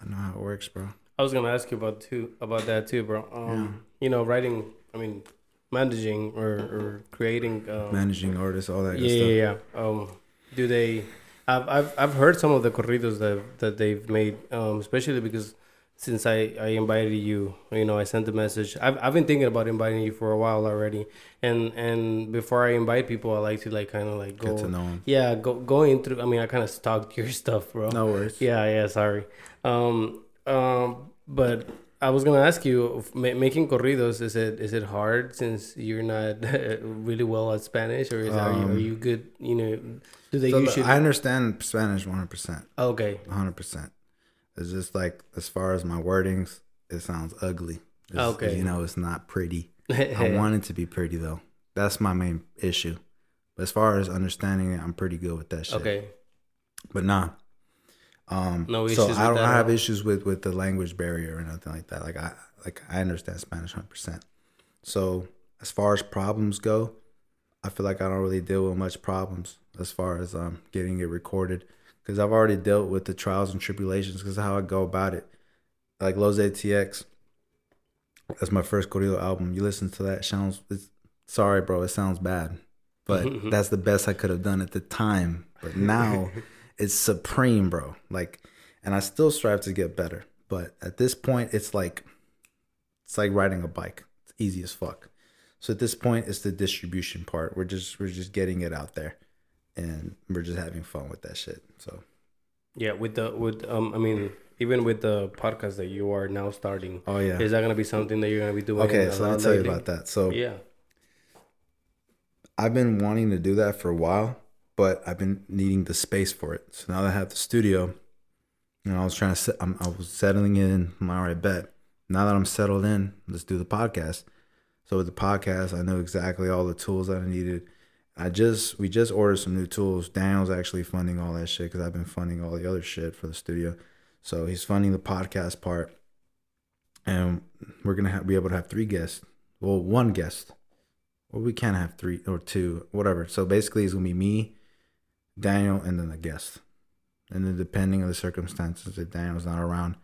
I 0.00 0.08
know 0.08 0.16
how 0.16 0.30
it 0.30 0.40
works, 0.40 0.68
bro. 0.68 0.88
I 1.18 1.22
was 1.22 1.32
gonna 1.32 1.48
ask 1.48 1.70
you 1.70 1.76
about 1.76 2.00
too 2.00 2.32
about 2.40 2.64
that 2.66 2.86
too, 2.86 3.02
bro. 3.02 3.28
Um, 3.32 3.84
you 4.00 4.08
know, 4.08 4.22
writing. 4.22 4.72
I 4.94 4.96
mean, 4.96 5.22
managing 5.70 6.32
or, 6.34 6.48
or 6.48 7.04
creating. 7.10 7.68
Um, 7.68 7.92
Managing 7.92 8.36
artists, 8.36 8.70
all 8.70 8.82
that 8.84 8.96
good 8.96 9.10
yeah, 9.10 9.16
stuff. 9.18 9.28
yeah, 9.74 9.82
yeah. 9.82 9.86
Um, 9.86 10.08
do 10.54 10.66
they? 10.66 11.04
I've 11.46 11.68
I've 11.68 11.94
I've 11.98 12.14
heard 12.14 12.38
some 12.38 12.52
of 12.52 12.62
the 12.62 12.70
corridos 12.70 13.18
that 13.18 13.42
that 13.58 13.76
they've 13.78 14.08
made, 14.08 14.36
um, 14.52 14.80
especially 14.80 15.20
because 15.20 15.54
since 16.00 16.26
I 16.26 16.54
I 16.60 16.68
invited 16.78 17.12
you, 17.30 17.54
you 17.72 17.84
know, 17.84 17.98
I 17.98 18.04
sent 18.04 18.24
the 18.26 18.32
message. 18.32 18.76
I've 18.80 18.96
I've 19.02 19.12
been 19.18 19.26
thinking 19.26 19.46
about 19.52 19.66
inviting 19.66 20.00
you 20.06 20.12
for 20.12 20.30
a 20.30 20.38
while 20.38 20.64
already, 20.64 21.06
and 21.42 21.72
and 21.74 22.30
before 22.32 22.60
I 22.68 22.70
invite 22.82 23.08
people, 23.08 23.34
I 23.34 23.40
like 23.50 23.60
to 23.66 23.70
like 23.70 23.90
kind 23.90 24.08
of 24.08 24.14
like 24.14 24.38
go. 24.38 24.54
Get 24.54 24.58
to 24.64 24.68
know 24.70 24.84
him. 24.90 25.02
Yeah, 25.04 25.34
go 25.34 25.54
going 25.58 26.02
through. 26.02 26.22
I 26.22 26.24
mean, 26.24 26.40
I 26.40 26.46
kind 26.46 26.62
of 26.62 26.70
stalked 26.70 27.16
your 27.18 27.28
stuff, 27.42 27.72
bro. 27.72 27.90
No 27.90 28.06
worries. 28.06 28.40
Yeah, 28.40 28.62
yeah, 28.64 28.86
sorry. 28.86 29.26
Um, 29.64 30.22
um, 30.46 31.10
but 31.26 31.68
I 32.00 32.10
was 32.10 32.22
gonna 32.22 32.46
ask 32.46 32.64
you, 32.64 33.02
ma- 33.12 33.34
making 33.34 33.66
corridos 33.66 34.22
is 34.22 34.36
it 34.36 34.60
is 34.60 34.72
it 34.72 34.84
hard 34.84 35.34
since 35.34 35.76
you're 35.76 36.06
not 36.06 36.36
really 37.08 37.24
well 37.34 37.52
at 37.52 37.62
Spanish, 37.66 38.12
or 38.14 38.20
is 38.20 38.30
are, 38.30 38.52
you, 38.54 38.66
are 38.70 38.72
Um, 38.72 38.78
you 38.78 38.94
good? 38.94 39.22
You 39.40 39.54
know, 39.56 39.70
do 40.30 40.38
they 40.38 40.52
So, 40.54 40.58
usually? 40.62 40.86
I 40.86 40.94
understand 40.96 41.58
Spanish 41.62 42.06
100%. 42.06 42.66
okay, 42.78 43.18
hundred 43.28 43.56
percent. 43.56 43.90
It's 44.58 44.70
just 44.70 44.94
like 44.94 45.22
as 45.36 45.48
far 45.48 45.72
as 45.72 45.84
my 45.84 46.00
wordings, 46.00 46.60
it 46.90 47.00
sounds 47.00 47.34
ugly. 47.40 47.80
It's, 48.10 48.18
Okay. 48.18 48.56
you 48.56 48.64
know, 48.64 48.82
it's 48.82 48.96
not 48.96 49.28
pretty. 49.28 49.70
I 49.90 50.30
want 50.34 50.54
it 50.54 50.62
to 50.64 50.72
be 50.74 50.84
pretty 50.86 51.16
though. 51.16 51.40
That's 51.74 52.00
my 52.00 52.12
main 52.12 52.42
issue. 52.56 52.96
But 53.56 53.64
as 53.64 53.70
far 53.70 53.98
as 53.98 54.08
understanding 54.08 54.72
it, 54.72 54.80
I'm 54.80 54.92
pretty 54.94 55.16
good 55.16 55.36
with 55.36 55.48
that 55.50 55.66
shit. 55.66 55.80
okay, 55.80 56.04
But 56.92 57.04
nah. 57.04 57.30
Um, 58.28 58.66
No 58.68 58.86
so 58.88 59.08
I 59.08 59.28
don't 59.28 59.38
have 59.38 59.70
issues 59.70 60.04
with 60.04 60.24
with 60.24 60.42
the 60.42 60.52
language 60.52 60.96
barrier 60.96 61.36
or 61.38 61.40
nothing 61.42 61.72
like 61.72 61.86
that. 61.88 62.02
Like 62.02 62.16
I 62.16 62.32
like 62.64 62.82
I 62.88 63.00
understand 63.00 63.40
Spanish 63.40 63.72
hundred 63.72 63.88
percent. 63.90 64.24
So 64.82 65.28
as 65.62 65.70
far 65.70 65.94
as 65.94 66.02
problems 66.02 66.58
go, 66.58 66.92
I 67.64 67.70
feel 67.70 67.84
like 67.84 68.00
I 68.02 68.08
don't 68.08 68.18
really 68.18 68.40
deal 68.42 68.68
with 68.68 68.76
much 68.76 69.00
problems 69.02 69.58
as 69.80 69.92
far 69.92 70.18
as 70.20 70.34
um 70.34 70.60
getting 70.72 70.98
it 71.00 71.04
recorded 71.08 71.64
because 72.08 72.18
I've 72.18 72.32
already 72.32 72.56
dealt 72.56 72.88
with 72.88 73.04
the 73.04 73.12
trials 73.12 73.52
and 73.52 73.60
tribulations 73.60 74.22
because 74.22 74.36
how 74.36 74.56
I 74.56 74.62
go 74.62 74.82
about 74.82 75.12
it. 75.12 75.26
Like 76.00 76.16
Los 76.16 76.38
ATX, 76.38 77.04
that's 78.30 78.50
my 78.50 78.62
first 78.62 78.88
Corrido 78.88 79.20
album. 79.20 79.52
You 79.52 79.62
listen 79.62 79.90
to 79.90 80.02
that, 80.04 80.24
sounds 80.24 80.62
it's 80.70 80.88
sorry, 81.26 81.60
bro, 81.60 81.82
it 81.82 81.88
sounds 81.88 82.18
bad, 82.18 82.56
but 83.04 83.26
that's 83.50 83.68
the 83.68 83.76
best 83.76 84.08
I 84.08 84.14
could 84.14 84.30
have 84.30 84.42
done 84.42 84.62
at 84.62 84.70
the 84.70 84.80
time. 84.80 85.48
But 85.62 85.76
now 85.76 86.30
it's 86.78 86.94
supreme, 86.94 87.68
bro. 87.68 87.96
Like, 88.08 88.40
and 88.82 88.94
I 88.94 89.00
still 89.00 89.30
strive 89.30 89.60
to 89.62 89.74
get 89.74 89.94
better, 89.94 90.24
but 90.48 90.76
at 90.80 90.96
this 90.96 91.14
point, 91.14 91.52
it's 91.52 91.74
like 91.74 92.06
it's 93.04 93.18
like 93.18 93.34
riding 93.34 93.62
a 93.62 93.68
bike. 93.68 94.04
It's 94.24 94.32
easy 94.38 94.62
as 94.62 94.72
fuck. 94.72 95.10
So 95.60 95.74
at 95.74 95.78
this 95.78 95.94
point, 95.94 96.26
it's 96.26 96.38
the 96.38 96.52
distribution 96.52 97.26
part. 97.26 97.54
We're 97.54 97.64
just 97.64 98.00
we're 98.00 98.08
just 98.08 98.32
getting 98.32 98.62
it 98.62 98.72
out 98.72 98.94
there, 98.94 99.18
and 99.76 100.16
we're 100.30 100.40
just 100.40 100.58
having 100.58 100.84
fun 100.84 101.10
with 101.10 101.20
that 101.20 101.36
shit. 101.36 101.67
So 101.78 102.02
Yeah, 102.76 102.92
with 102.92 103.14
the 103.14 103.34
with 103.34 103.64
um, 103.68 103.94
I 103.94 103.98
mean, 103.98 104.32
even 104.58 104.84
with 104.84 105.00
the 105.00 105.28
podcast 105.30 105.76
that 105.76 105.86
you 105.86 106.10
are 106.12 106.28
now 106.28 106.50
starting, 106.50 107.02
oh 107.06 107.18
yeah. 107.18 107.38
is 107.38 107.52
that 107.52 107.60
gonna 107.60 107.74
be 107.74 107.84
something 107.84 108.20
that 108.20 108.30
you're 108.30 108.40
gonna 108.40 108.52
be 108.52 108.62
doing? 108.62 108.82
Okay, 108.82 109.10
so 109.10 109.24
I'll 109.24 109.38
tell 109.38 109.54
you 109.54 109.60
about 109.60 109.86
that. 109.86 110.08
So 110.08 110.30
Yeah. 110.30 110.54
I've 112.60 112.74
been 112.74 112.98
wanting 112.98 113.30
to 113.30 113.38
do 113.38 113.54
that 113.54 113.80
for 113.80 113.88
a 113.88 113.94
while, 113.94 114.36
but 114.74 115.00
I've 115.06 115.18
been 115.18 115.44
needing 115.48 115.84
the 115.84 115.94
space 115.94 116.32
for 116.32 116.54
it. 116.54 116.74
So 116.74 116.92
now 116.92 117.02
that 117.02 117.08
I 117.08 117.12
have 117.12 117.28
the 117.28 117.36
studio, 117.36 117.94
you 118.84 118.92
know, 118.92 119.00
I 119.00 119.04
was 119.04 119.14
trying 119.14 119.30
to 119.30 119.36
set, 119.36 119.54
I'm, 119.60 119.76
I 119.80 119.86
was 119.86 120.08
settling 120.08 120.56
in. 120.56 120.92
I'm 121.00 121.08
all 121.08 121.22
right, 121.22 121.40
bet. 121.40 121.72
Now 122.08 122.24
that 122.24 122.34
I'm 122.34 122.44
settled 122.44 122.84
in, 122.84 123.14
let's 123.28 123.44
do 123.44 123.58
the 123.58 123.64
podcast. 123.64 124.24
So 124.84 124.96
with 124.96 125.06
the 125.06 125.12
podcast, 125.12 125.78
I 125.78 125.82
know 125.82 126.00
exactly 126.00 126.48
all 126.48 126.64
the 126.64 126.74
tools 126.74 127.06
that 127.06 127.18
I 127.18 127.26
needed. 127.26 127.68
I 128.18 128.30
just 128.30 128.78
we 128.80 128.88
just 128.88 129.12
ordered 129.12 129.36
some 129.36 129.54
new 129.54 129.66
tools. 129.66 130.08
Daniel's 130.08 130.50
actually 130.50 130.82
funding 130.82 131.20
all 131.20 131.32
that 131.34 131.46
shit 131.46 131.70
because 131.70 131.86
I've 131.86 131.92
been 131.92 132.04
funding 132.04 132.42
all 132.42 132.50
the 132.50 132.68
other 132.68 132.82
shit 132.82 133.14
for 133.14 133.28
the 133.28 133.34
studio. 133.34 133.76
So 134.22 134.46
he's 134.46 134.64
funding 134.64 134.90
the 134.90 134.98
podcast 134.98 135.60
part, 135.60 135.96
and 137.06 137.42
we're 137.84 137.94
gonna 137.94 138.10
have, 138.10 138.26
be 138.26 138.34
able 138.34 138.48
to 138.48 138.56
have 138.56 138.66
three 138.66 138.86
guests. 138.86 139.24
Well, 139.60 139.78
one 139.78 140.12
guest. 140.12 140.50
Well, 141.30 141.42
we 141.42 141.52
can 141.52 141.74
have 141.74 141.94
three 141.96 142.20
or 142.26 142.38
two, 142.40 142.88
whatever. 142.90 143.28
So 143.28 143.46
basically, 143.46 143.84
it's 143.84 143.94
gonna 143.94 144.04
be 144.04 144.14
me, 144.14 144.56
Daniel, 145.38 145.80
and 145.80 146.00
then 146.00 146.10
a 146.10 146.16
guest. 146.16 146.58
And 147.30 147.46
then 147.46 147.56
depending 147.56 148.02
on 148.02 148.08
the 148.08 148.14
circumstances, 148.14 148.98
if 148.98 149.10
Daniel's 149.10 149.46
not 149.46 149.60
around, 149.60 149.94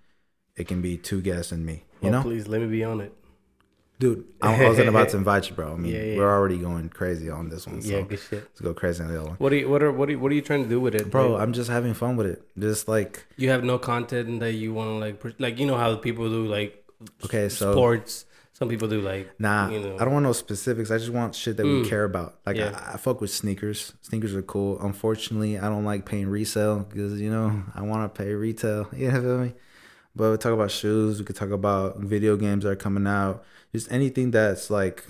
it 0.56 0.68
can 0.68 0.80
be 0.80 0.96
two 0.96 1.20
guests 1.20 1.50
and 1.50 1.66
me. 1.66 1.84
You 2.00 2.10
oh, 2.10 2.12
know, 2.12 2.22
please 2.22 2.46
let 2.46 2.60
me 2.60 2.68
be 2.68 2.84
on 2.84 3.00
it. 3.00 3.12
Dude. 3.98 4.24
I 4.42 4.54
I 4.64 4.68
wasn't 4.68 4.88
about 4.88 5.08
to 5.10 5.16
invite 5.16 5.48
you, 5.48 5.56
bro. 5.56 5.72
I 5.72 5.76
mean, 5.76 5.92
Yeah, 5.94 6.02
yeah. 6.02 6.18
we're 6.18 6.30
already 6.32 6.58
going 6.58 6.88
crazy 6.88 7.30
on 7.30 7.48
this 7.48 7.66
one. 7.66 7.80
So 7.82 7.88
Yeah, 7.88 8.02
good 8.02 8.18
shit. 8.18 8.42
let's 8.44 8.60
go 8.60 8.74
crazy 8.74 9.02
on 9.02 9.08
the 9.10 9.18
other 9.20 9.28
one. 9.30 9.36
What 9.38 9.52
are 9.52 9.56
you, 9.56 9.68
what 9.68 9.82
are 9.82 9.92
what 9.92 10.08
are 10.08 10.12
you, 10.12 10.18
what 10.20 10.30
are 10.32 10.34
you 10.34 10.42
trying 10.42 10.62
to 10.64 10.68
do 10.68 10.80
with 10.80 10.94
it, 10.94 11.10
Bro, 11.10 11.32
Like, 11.32 11.42
I'm 11.42 11.52
just 11.52 11.70
having 11.70 11.94
fun 11.94 12.16
with 12.16 12.26
it. 12.26 12.42
Just 12.58 12.88
like 12.88 13.26
you 13.36 13.50
have 13.50 13.64
no 13.64 13.78
content 13.78 14.40
that 14.40 14.52
you 14.54 14.74
want 14.74 14.88
to 14.90 14.94
like, 14.96 15.34
like 15.38 15.58
you 15.58 15.66
know 15.66 15.76
how 15.76 15.94
people 15.96 16.28
do 16.28 16.46
like 16.46 16.84
okay, 17.24 17.48
so 17.48 17.72
sports. 17.72 18.26
Some 18.56 18.68
people 18.68 18.86
do 18.86 19.00
like 19.00 19.28
Nah, 19.40 19.68
you 19.68 19.80
know. 19.80 19.96
I 19.98 20.04
don't 20.04 20.12
want 20.12 20.22
no 20.22 20.32
specifics. 20.32 20.92
I 20.92 20.98
just 20.98 21.10
want 21.10 21.34
shit 21.34 21.56
that 21.56 21.66
Mm. 21.66 21.82
we 21.82 21.88
care 21.88 22.04
about. 22.04 22.38
Like 22.46 22.56
Yeah. 22.56 22.70
I, 22.88 22.94
I 22.94 22.96
fuck 22.98 23.20
with 23.20 23.30
sneakers. 23.30 23.94
Sneakers 24.02 24.32
are 24.36 24.42
cool. 24.42 24.78
Unfortunately, 24.80 25.58
I 25.58 25.68
don't 25.68 25.84
like 25.84 26.06
paying 26.06 26.28
resale 26.28 26.78
because 26.88 27.20
you 27.20 27.30
know 27.30 27.64
I 27.74 27.82
want 27.82 28.02
to 28.14 28.22
pay 28.22 28.32
retail. 28.34 28.86
You 28.96 29.10
know 29.10 29.20
what 29.20 29.30
I 29.40 29.42
mean? 29.44 29.54
But 30.16 30.30
we 30.30 30.36
talk 30.36 30.52
about 30.52 30.70
shoes. 30.70 31.18
We 31.18 31.24
could 31.24 31.36
talk 31.36 31.50
about 31.50 31.98
video 31.98 32.36
games 32.36 32.64
that 32.64 32.70
are 32.70 32.76
coming 32.76 33.06
out. 33.06 33.44
Just 33.72 33.90
anything 33.90 34.30
that's 34.30 34.70
like 34.70 35.04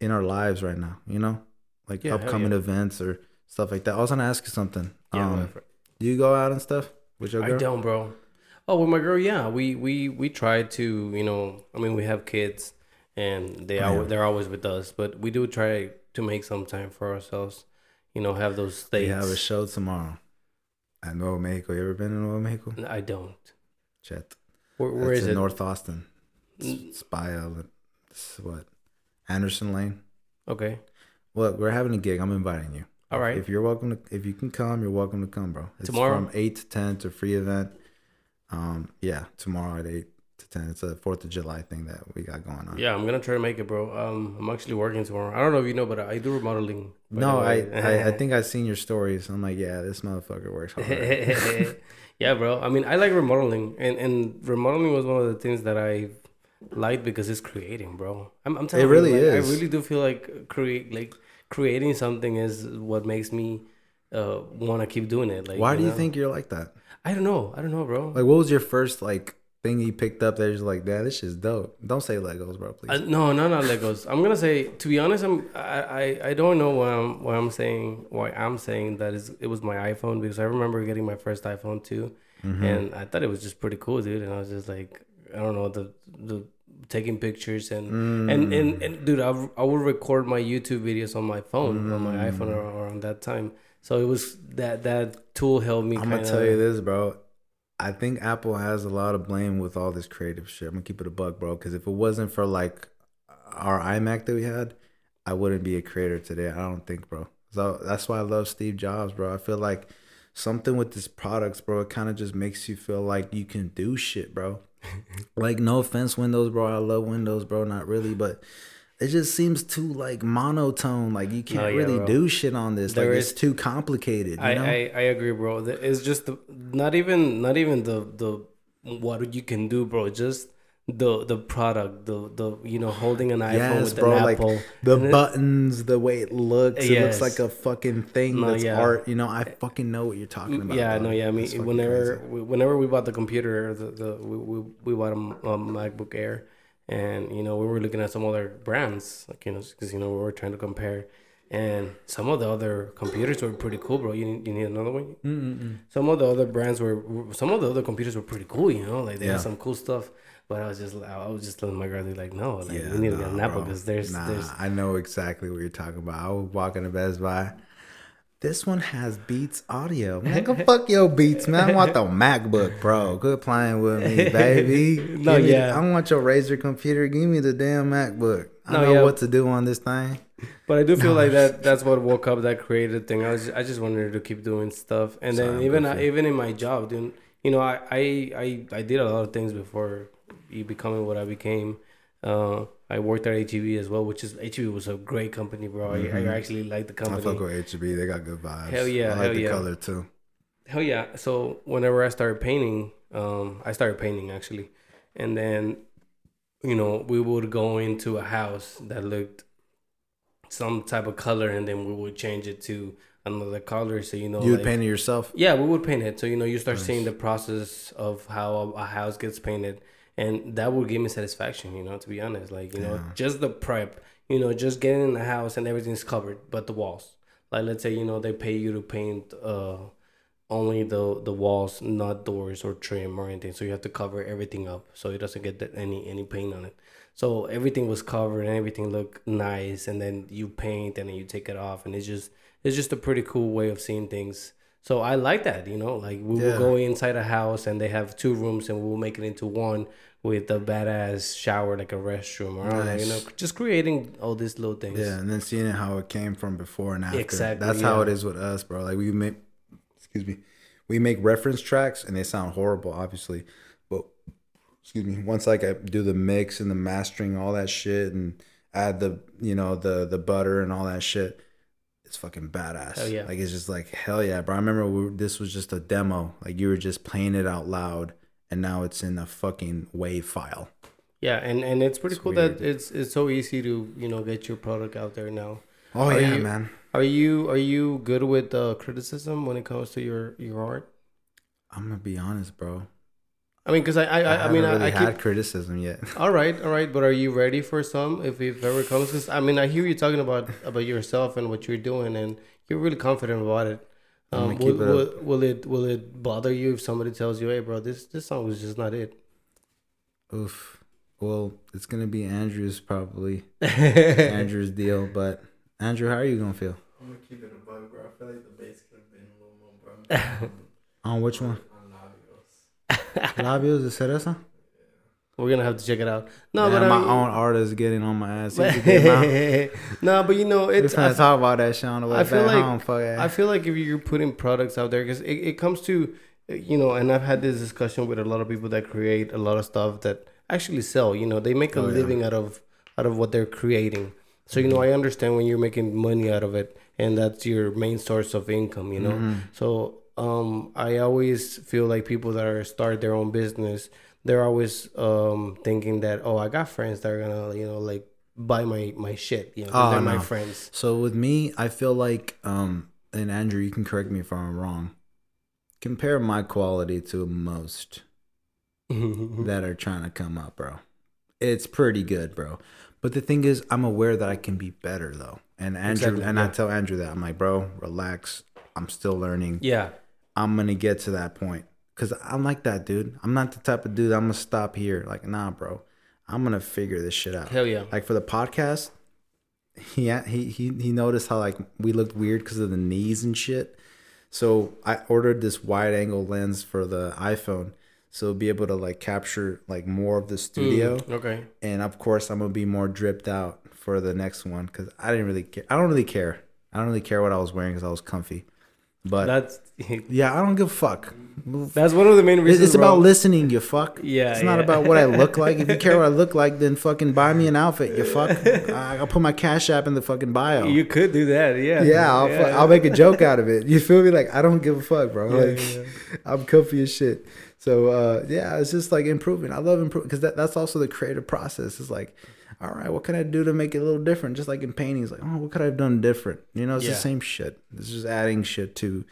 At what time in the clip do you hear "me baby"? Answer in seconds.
174.02-175.16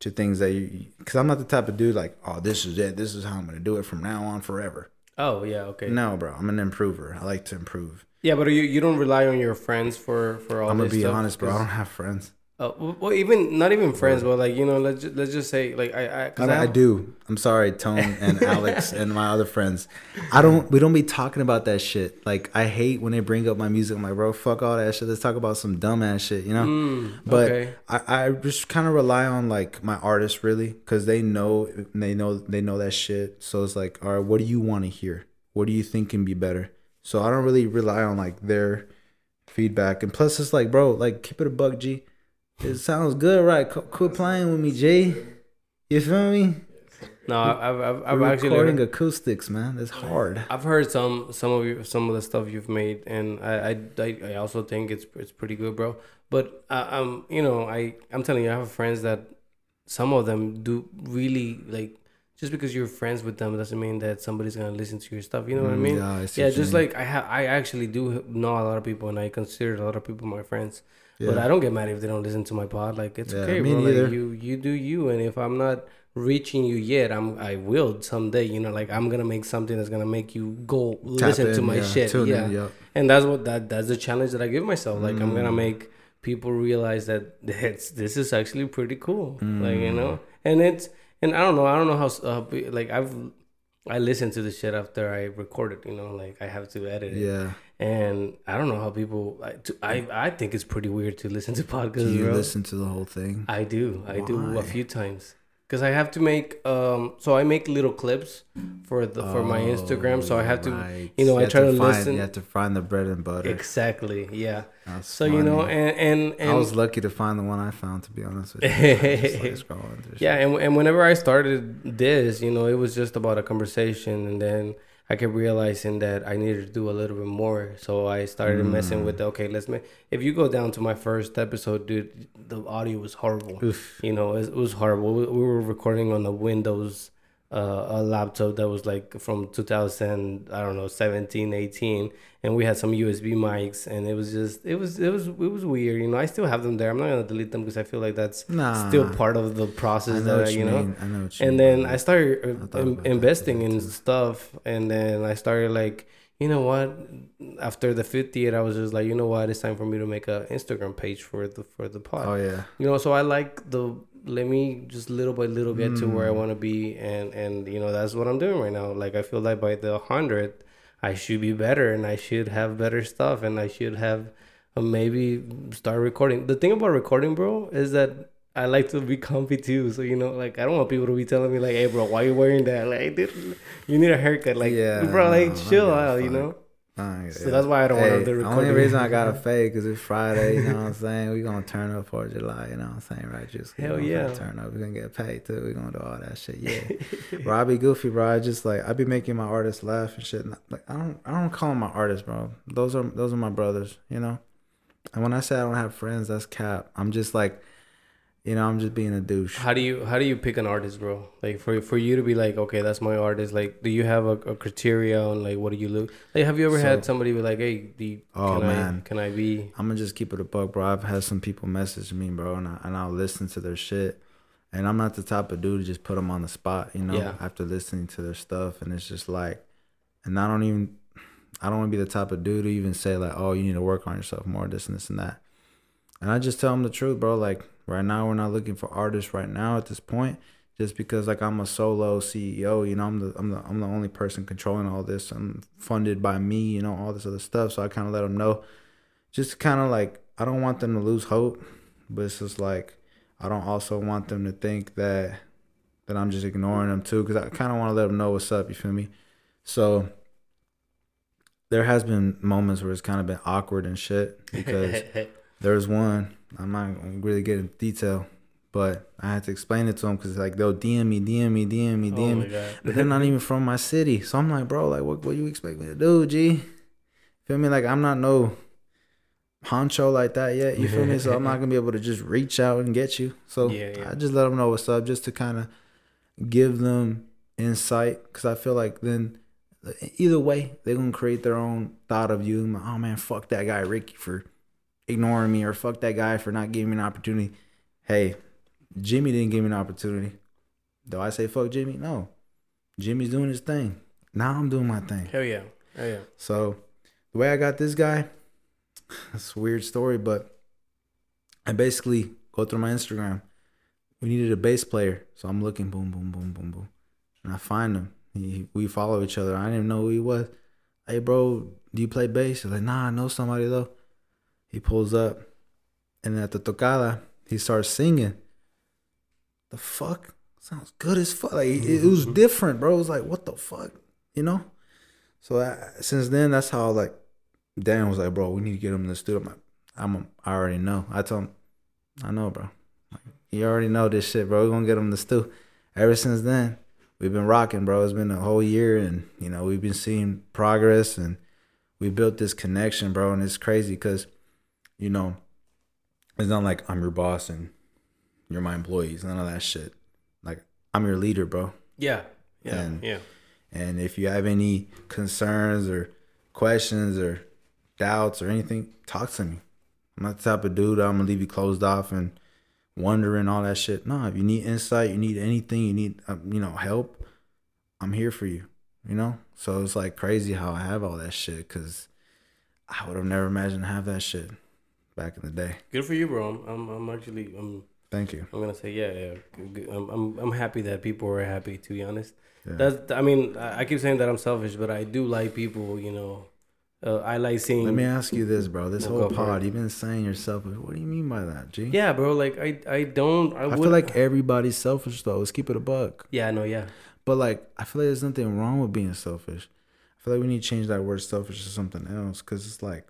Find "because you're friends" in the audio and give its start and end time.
62.50-63.22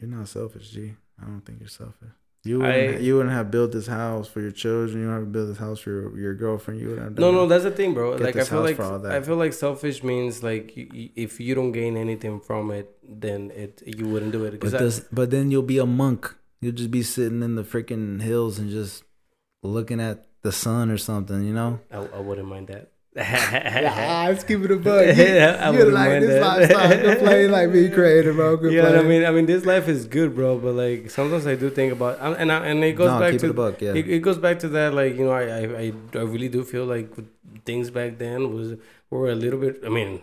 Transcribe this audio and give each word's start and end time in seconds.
you're 0.00 0.08
not 0.08 0.28
selfish, 0.28 0.70
G. 0.70 0.94
I 1.20 1.26
don't 1.26 1.40
think 1.42 1.60
you're 1.60 1.68
selfish. 1.68 2.10
You 2.44 2.58
wouldn't, 2.58 2.96
I- 2.96 2.98
you 2.98 3.16
wouldn't 3.16 3.34
have 3.34 3.50
built 3.52 3.70
this 3.70 3.86
house 3.86 4.26
for 4.28 4.40
your 4.40 4.50
children. 4.50 5.00
You 5.00 5.06
wouldn't 5.06 5.26
have 5.26 5.32
built 5.32 5.48
this 5.48 5.58
house 5.58 5.78
for 5.80 5.90
your, 5.90 6.18
your 6.18 6.34
girlfriend. 6.34 6.80
You 6.80 6.88
wouldn't 6.88 7.04
have 7.04 7.14
done 7.14 7.22
No, 7.22 7.30
no, 7.42 7.46
that's 7.46 7.62
the 7.64 7.70
thing, 7.70 7.94
bro. 7.94 8.12
Get 8.18 8.24
like 8.24 8.34
I 8.36 8.38
this 8.40 8.48
feel 8.48 8.58
house 8.58 8.66
like 8.66 8.76
for 8.76 8.82
all 8.84 8.98
that. 8.98 9.12
I 9.12 9.20
feel 9.20 9.36
like 9.36 9.52
selfish 9.52 10.02
means 10.02 10.42
like 10.42 10.76
you, 10.76 10.88
you, 10.92 11.10
if 11.14 11.38
you 11.38 11.54
don't 11.54 11.70
gain 11.72 11.96
anything 11.96 12.40
from 12.40 12.72
it, 12.72 12.90
then 13.08 13.52
it 13.52 13.82
you 13.86 14.08
wouldn't 14.08 14.32
do 14.32 14.44
it. 14.44 14.52
But, 14.52 14.60
Because 14.60 14.72
this, 14.72 15.08
but 15.12 15.30
then 15.30 15.50
you'll 15.52 15.62
be 15.62 15.78
a 15.78 15.86
monk. 15.86 16.34
You'll 16.60 16.72
just 16.74 16.90
be 16.90 17.02
sitting 17.04 17.42
in 17.42 17.54
the 17.54 17.62
freaking 17.64 18.20
hills 18.22 18.58
and 18.58 18.70
just 18.70 19.04
looking 19.62 20.00
at 20.00 20.26
the 20.42 20.50
sun 20.52 20.90
or 20.90 20.98
something, 20.98 21.44
you 21.44 21.52
know? 21.54 21.78
I, 21.92 21.98
I 21.98 22.18
wouldn't 22.18 22.48
mind 22.48 22.66
that. 22.68 22.91
Let's 23.14 24.44
keep 24.48 24.60
it 24.64 24.70
a 24.70 24.76
buck. 24.76 25.04
Yeah, 25.16 25.58
I 25.60 25.70
wouldn't 25.70 25.92
mind 25.92 26.24
that. 26.24 27.50
like 27.50 27.72
be 27.72 27.90
creative, 27.98 28.36
bro. 28.36 28.56
Good 28.56 28.72
Yeah, 28.72 28.88
I 28.88 29.02
mean, 29.02 29.24
I 29.24 29.30
mean, 29.30 29.44
this 29.44 29.66
life 29.66 29.86
is 29.86 30.06
good, 30.06 30.34
bro. 30.34 30.58
But 30.58 30.74
like, 30.74 31.10
sometimes 31.10 31.46
I 31.46 31.54
do 31.54 31.68
think 31.68 31.92
about, 31.92 32.18
and 32.20 32.36
and, 32.36 32.50
I, 32.50 32.66
and 32.66 32.82
it 32.82 32.92
goes 32.92 33.10
no, 33.10 33.20
back 33.20 33.38
to 33.38 33.50
it 33.50 33.52
buck, 33.54 33.82
yeah. 33.82 33.92
it, 33.92 34.08
it 34.08 34.18
goes 34.20 34.38
back 34.38 34.58
to 34.60 34.68
that. 34.68 34.94
Like, 34.94 35.16
you 35.16 35.26
know, 35.26 35.32
I, 35.32 35.42
I 35.42 35.60
I 35.60 35.92
I 36.14 36.22
really 36.22 36.48
do 36.48 36.64
feel 36.64 36.86
like 36.86 37.10
things 37.66 37.90
back 37.90 38.16
then 38.16 38.54
was 38.54 38.78
were 39.10 39.30
a 39.30 39.34
little 39.34 39.60
bit. 39.60 39.82
I 39.84 39.90
mean, 39.90 40.22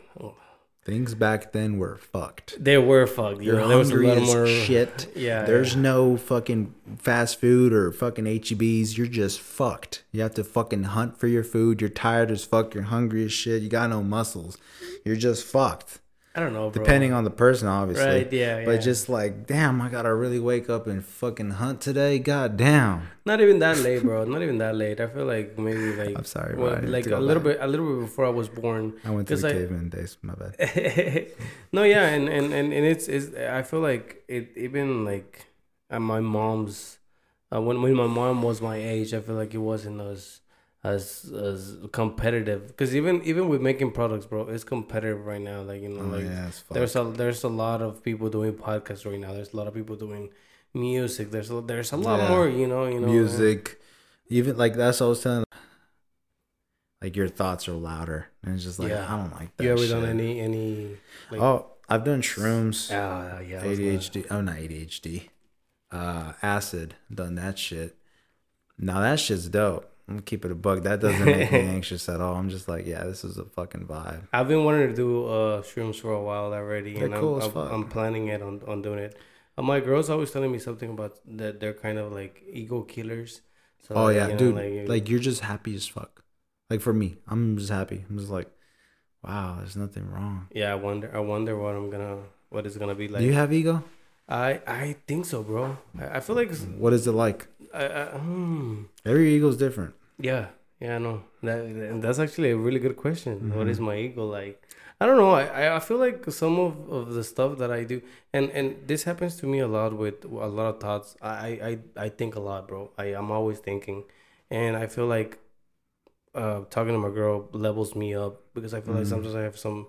Things 0.90 1.14
back 1.14 1.52
then 1.52 1.78
were 1.78 1.98
fucked. 1.98 2.58
they 2.64 2.78
were 2.80 3.06
fucked. 3.06 3.42
You 3.42 3.52
You're 3.52 3.60
know, 3.62 3.68
there 3.68 3.78
was 3.78 3.90
a 3.92 3.94
hungry 3.94 4.08
lot 4.08 4.18
as 4.18 4.28
more 4.34 4.48
shit. 4.48 5.08
Yeah, 5.16 5.44
There's 5.44 5.76
no 5.76 6.18
fucking 6.18 6.74
fast 6.98 7.40
food 7.40 7.74
or 7.74 7.92
fucking 7.92 8.26
HEBs. 8.26 8.98
You're 8.98 9.06
just 9.06 9.40
fucked. 9.40 10.04
You 10.12 10.22
have 10.22 10.34
to 10.34 10.44
fucking 10.44 10.84
hunt 10.86 11.16
for 11.20 11.28
your 11.28 11.44
food. 11.44 11.80
You're 11.80 11.92
tired 11.92 12.32
as 12.32 12.44
fuck. 12.44 12.74
You're 12.74 12.86
hungry 12.86 13.24
as 13.24 13.32
shit. 13.32 13.62
You 13.62 13.70
got 13.70 13.92
no 13.92 14.02
muscles. 14.02 14.58
You're 15.06 15.16
just 15.16 15.46
fucked. 15.46 16.00
I 16.36 16.40
don't 16.42 16.54
know, 16.54 16.70
bro. 16.70 16.84
Depending 16.84 17.12
on 17.12 17.24
the 17.24 17.32
person, 17.32 17.68
obviously. 17.68 18.06
Right, 18.06 18.32
yeah, 18.32 18.64
But 18.64 18.72
yeah. 18.76 18.78
just 18.78 19.10
like, 19.10 19.48
damn, 19.48 19.82
I 19.82 19.90
gotta 19.90 20.14
really 20.14 20.40
wake 20.40 20.70
up 20.70 20.86
and 20.88 21.04
fucking 21.04 21.52
hunt 21.52 21.82
today. 21.82 22.20
God 22.20 22.56
damn. 22.56 23.10
Not 23.26 23.42
even 23.42 23.60
that 23.60 23.80
late, 23.80 24.04
bro. 24.04 24.26
Not 24.26 24.42
even 24.44 24.60
that 24.60 24.76
late. 24.76 25.00
I 25.02 25.08
feel 25.08 25.26
like 25.26 25.58
maybe 25.58 25.94
like 25.96 26.16
I'm 26.16 26.26
sorry, 26.26 26.54
bro. 26.56 26.64
well, 26.66 26.82
like 26.84 27.08
a 27.08 27.18
little 27.20 27.42
bit, 27.42 27.58
a 27.60 27.68
little 27.68 27.96
bit 27.96 28.02
before 28.06 28.26
I 28.26 28.30
was 28.30 28.48
born. 28.48 28.94
I 29.04 29.10
went 29.10 29.28
to 29.30 29.36
the 29.38 29.48
I- 29.48 29.54
caveman 29.54 29.90
days. 29.90 30.18
My 30.22 30.36
bad. 30.36 31.32
no, 31.72 31.84
yeah, 31.84 32.06
and, 32.10 32.30
and, 32.30 32.54
and, 32.54 32.72
and 32.74 32.86
it's, 32.86 33.08
it's 33.08 33.36
I 33.36 33.64
feel 33.64 33.80
like 33.82 34.24
it 34.28 34.52
even 34.56 35.06
like 35.06 35.48
at 35.90 36.02
my 36.02 36.20
mom's 36.20 37.00
uh, 37.54 37.60
when 37.60 37.82
when 37.82 37.96
my 37.96 38.06
mom 38.08 38.44
was 38.44 38.62
my 38.62 38.78
age, 38.78 39.14
I 39.16 39.20
feel 39.22 39.36
like 39.36 39.56
it 39.56 39.58
wasn't 39.60 40.00
as 40.00 40.42
as 40.84 41.30
as 41.36 41.78
competitive 41.92 42.68
because 42.68 42.96
even 42.96 43.22
even 43.24 43.50
with 43.50 43.62
making 43.62 43.92
products, 43.92 44.26
bro, 44.26 44.48
it's 44.48 44.64
competitive 44.64 45.26
right 45.26 45.42
now. 45.42 45.62
Like 45.62 45.82
you 45.82 45.90
know, 45.90 46.02
Oh, 46.02 46.16
like 46.18 46.24
yeah, 46.24 46.50
there's 46.72 46.96
a 46.96 47.04
there's 47.04 47.44
a 47.44 47.50
lot 47.50 47.82
of 47.82 48.02
people 48.04 48.30
doing 48.30 48.54
podcasts 48.54 49.06
right 49.06 49.20
now. 49.20 49.34
There's 49.34 49.54
a 49.54 49.58
lot 49.58 49.68
of 49.68 49.74
people 49.74 49.96
doing 49.96 50.30
music. 50.74 51.32
There's 51.32 51.52
a, 51.52 51.62
there's 51.62 51.92
a 51.92 51.98
lot 51.98 52.20
Yeah. 52.20 52.30
more, 52.30 52.48
you 52.48 52.68
know, 52.68 52.86
you 52.88 53.00
know, 53.02 53.08
music, 53.08 53.80
even 54.30 54.58
like 54.58 54.76
that's 54.76 55.00
what 55.02 55.08
I 55.08 55.10
was 55.10 55.22
telling. 55.24 55.44
Like 57.02 57.16
your 57.16 57.30
thoughts 57.30 57.68
are 57.70 57.74
louder, 57.74 58.28
and 58.44 58.56
it's 58.56 58.64
just 58.64 58.80
like 58.80 58.90
Yeah. 58.90 59.06
I 59.14 59.18
don't 59.18 59.32
like 59.34 59.56
that. 59.58 59.64
You 59.64 59.72
ever 59.72 59.82
shit. 59.82 59.92
done 59.92 60.06
any 60.06 60.40
any? 60.42 60.98
Like, 61.32 61.42
Oh, 61.42 61.72
I've 61.88 62.04
done 62.04 62.22
shrooms, 62.22 62.90
Ah, 62.94 63.40
yeah, 63.40 63.66
was 63.66 63.80
gonna- 63.80 63.92
ADHD. 63.92 64.26
Oh, 64.30 64.42
not 64.42 64.58
ADHD. 64.58 65.30
Uh, 65.92 66.34
acid. 66.42 66.96
Done 67.14 67.36
that 67.36 67.58
shit. 67.58 67.98
Now 68.78 69.00
that 69.02 69.20
shit's 69.20 69.48
dope. 69.50 69.90
I'm 70.10 70.16
gonna 70.16 70.24
keep 70.24 70.44
it 70.44 70.52
a 70.52 70.56
bug. 70.56 70.84
That 70.84 71.02
doesn't 71.02 71.24
make 71.24 71.52
me 71.52 71.60
anxious 71.78 72.10
at 72.10 72.20
all. 72.20 72.34
I'm 72.34 72.50
just 72.50 72.68
like, 72.68 72.88
yeah, 72.88 73.04
this 73.04 73.24
is 73.24 73.38
a 73.38 73.46
fucking 73.46 73.86
vibe. 73.86 74.28
I've 74.34 74.48
been 74.48 74.64
wanting 74.66 74.88
to 74.90 74.96
do 74.96 75.26
uh 75.28 75.62
shrooms 75.62 75.98
for 76.02 76.12
a 76.12 76.22
while 76.22 76.52
already, 76.52 76.96
They're 76.96 77.06
and 77.06 77.14
cool 77.14 77.36
I'm, 77.36 77.42
as 77.42 77.46
I'm, 77.46 77.54
fuck. 77.54 77.72
I'm 77.72 77.88
planning 77.90 78.28
it 78.30 78.42
on 78.42 78.64
on 78.68 78.82
doing 78.82 78.98
it. 79.00 79.16
Uh, 79.56 79.62
my 79.62 79.80
girl's 79.80 80.10
always 80.10 80.32
telling 80.32 80.52
me 80.52 80.58
something 80.58 80.90
about 80.90 81.20
that 81.38 81.60
they're 81.60 81.74
kind 81.76 82.00
of 82.00 82.12
like 82.12 82.42
ego 82.52 82.82
killers. 82.82 83.42
So 83.88 83.94
Oh 83.96 84.06
like, 84.06 84.16
yeah, 84.16 84.28
you 84.30 84.34
know, 84.34 84.40
dude. 84.40 84.56
like, 84.56 84.90
Like, 84.90 85.10
you're 85.10 85.20
just 85.20 85.42
happy 85.42 85.76
as 85.76 85.86
fuck. 85.86 86.24
Like 86.72 86.82
for 86.82 86.94
me, 86.94 87.18
I'm 87.28 87.58
just 87.58 87.70
happy. 87.70 88.04
I'm 88.10 88.18
just 88.18 88.32
like, 88.32 88.50
wow, 89.24 89.58
there's 89.60 89.76
nothing 89.76 90.10
wrong. 90.10 90.48
yeah, 90.54 90.72
I 90.72 90.76
wonder. 90.76 91.12
I 91.14 91.20
wonder 91.20 91.56
what 91.58 91.76
I'm 91.76 91.90
gonna 91.92 92.18
what 92.50 92.66
it's 92.66 92.78
gonna 92.78 92.96
be 92.96 93.08
like. 93.08 93.22
Do 93.22 93.28
you 93.28 93.34
have 93.34 93.54
ego? 93.54 93.84
I 94.28 94.62
I 94.66 94.96
think 95.08 95.26
so, 95.26 95.44
bro. 95.44 95.78
I, 96.00 96.18
I 96.18 96.20
feel 96.20 96.36
like 96.36 96.52
What 96.78 96.94
is 96.94 97.06
it 97.08 97.12
like? 97.12 97.48
I, 97.74 97.86
I, 97.86 98.06
hmm. 98.18 98.84
Every 99.06 99.34
ego's 99.36 99.58
different. 99.58 99.94
Yeah, 100.20 100.48
yeah, 100.80 100.96
I 100.96 101.00
know. 101.00 101.24
That 101.44 101.60
and 101.62 102.04
that's 102.04 102.20
actually 102.20 102.52
a 102.52 102.58
really 102.58 102.80
good 102.80 102.98
question. 102.98 103.50
What 103.54 103.68
Mm-hmm. 103.68 103.70
is 103.70 103.80
my 103.80 103.96
ego 103.98 104.26
like? 104.26 104.62
I 105.02 105.06
don't 105.06 105.18
know. 105.18 105.32
I, 105.32 105.76
I- 105.78 105.80
feel 105.80 105.98
like 105.98 106.30
some 106.32 106.60
of, 106.60 106.90
of 106.90 107.14
the 107.14 107.24
stuff 107.24 107.58
that 107.60 107.72
I 107.72 107.84
do, 107.86 108.02
and 108.34 108.50
and 108.52 108.76
this 108.88 109.04
happens 109.04 109.38
to 109.38 109.48
me 109.48 109.60
a 109.60 109.68
lot 109.68 109.94
with 109.98 110.26
a 110.26 110.48
lot 110.48 110.76
of 110.76 110.80
thoughts. 110.82 111.16
I 111.22 111.80
I 111.98 112.06
I 112.06 112.10
think 112.10 112.36
a 112.36 112.40
lot, 112.40 112.68
bro. 112.68 112.92
I 112.98 113.06
I'm 113.16 113.32
always 113.32 113.60
thinking, 113.60 114.04
and 114.52 114.76
I 114.76 114.88
feel 114.88 115.08
like 115.08 115.40
uh 116.36 116.62
talking 116.70 116.94
to 116.94 117.00
my 117.00 117.10
girl 117.10 117.50
levels 117.54 117.96
me 117.96 118.14
up 118.16 118.42
because 118.54 118.74
I 118.74 118.82
feel 118.82 118.96
like 118.96 119.06
Mm. 119.06 119.08
sometimes 119.08 119.36
I 119.36 119.42
have 119.42 119.58
some. 119.58 119.88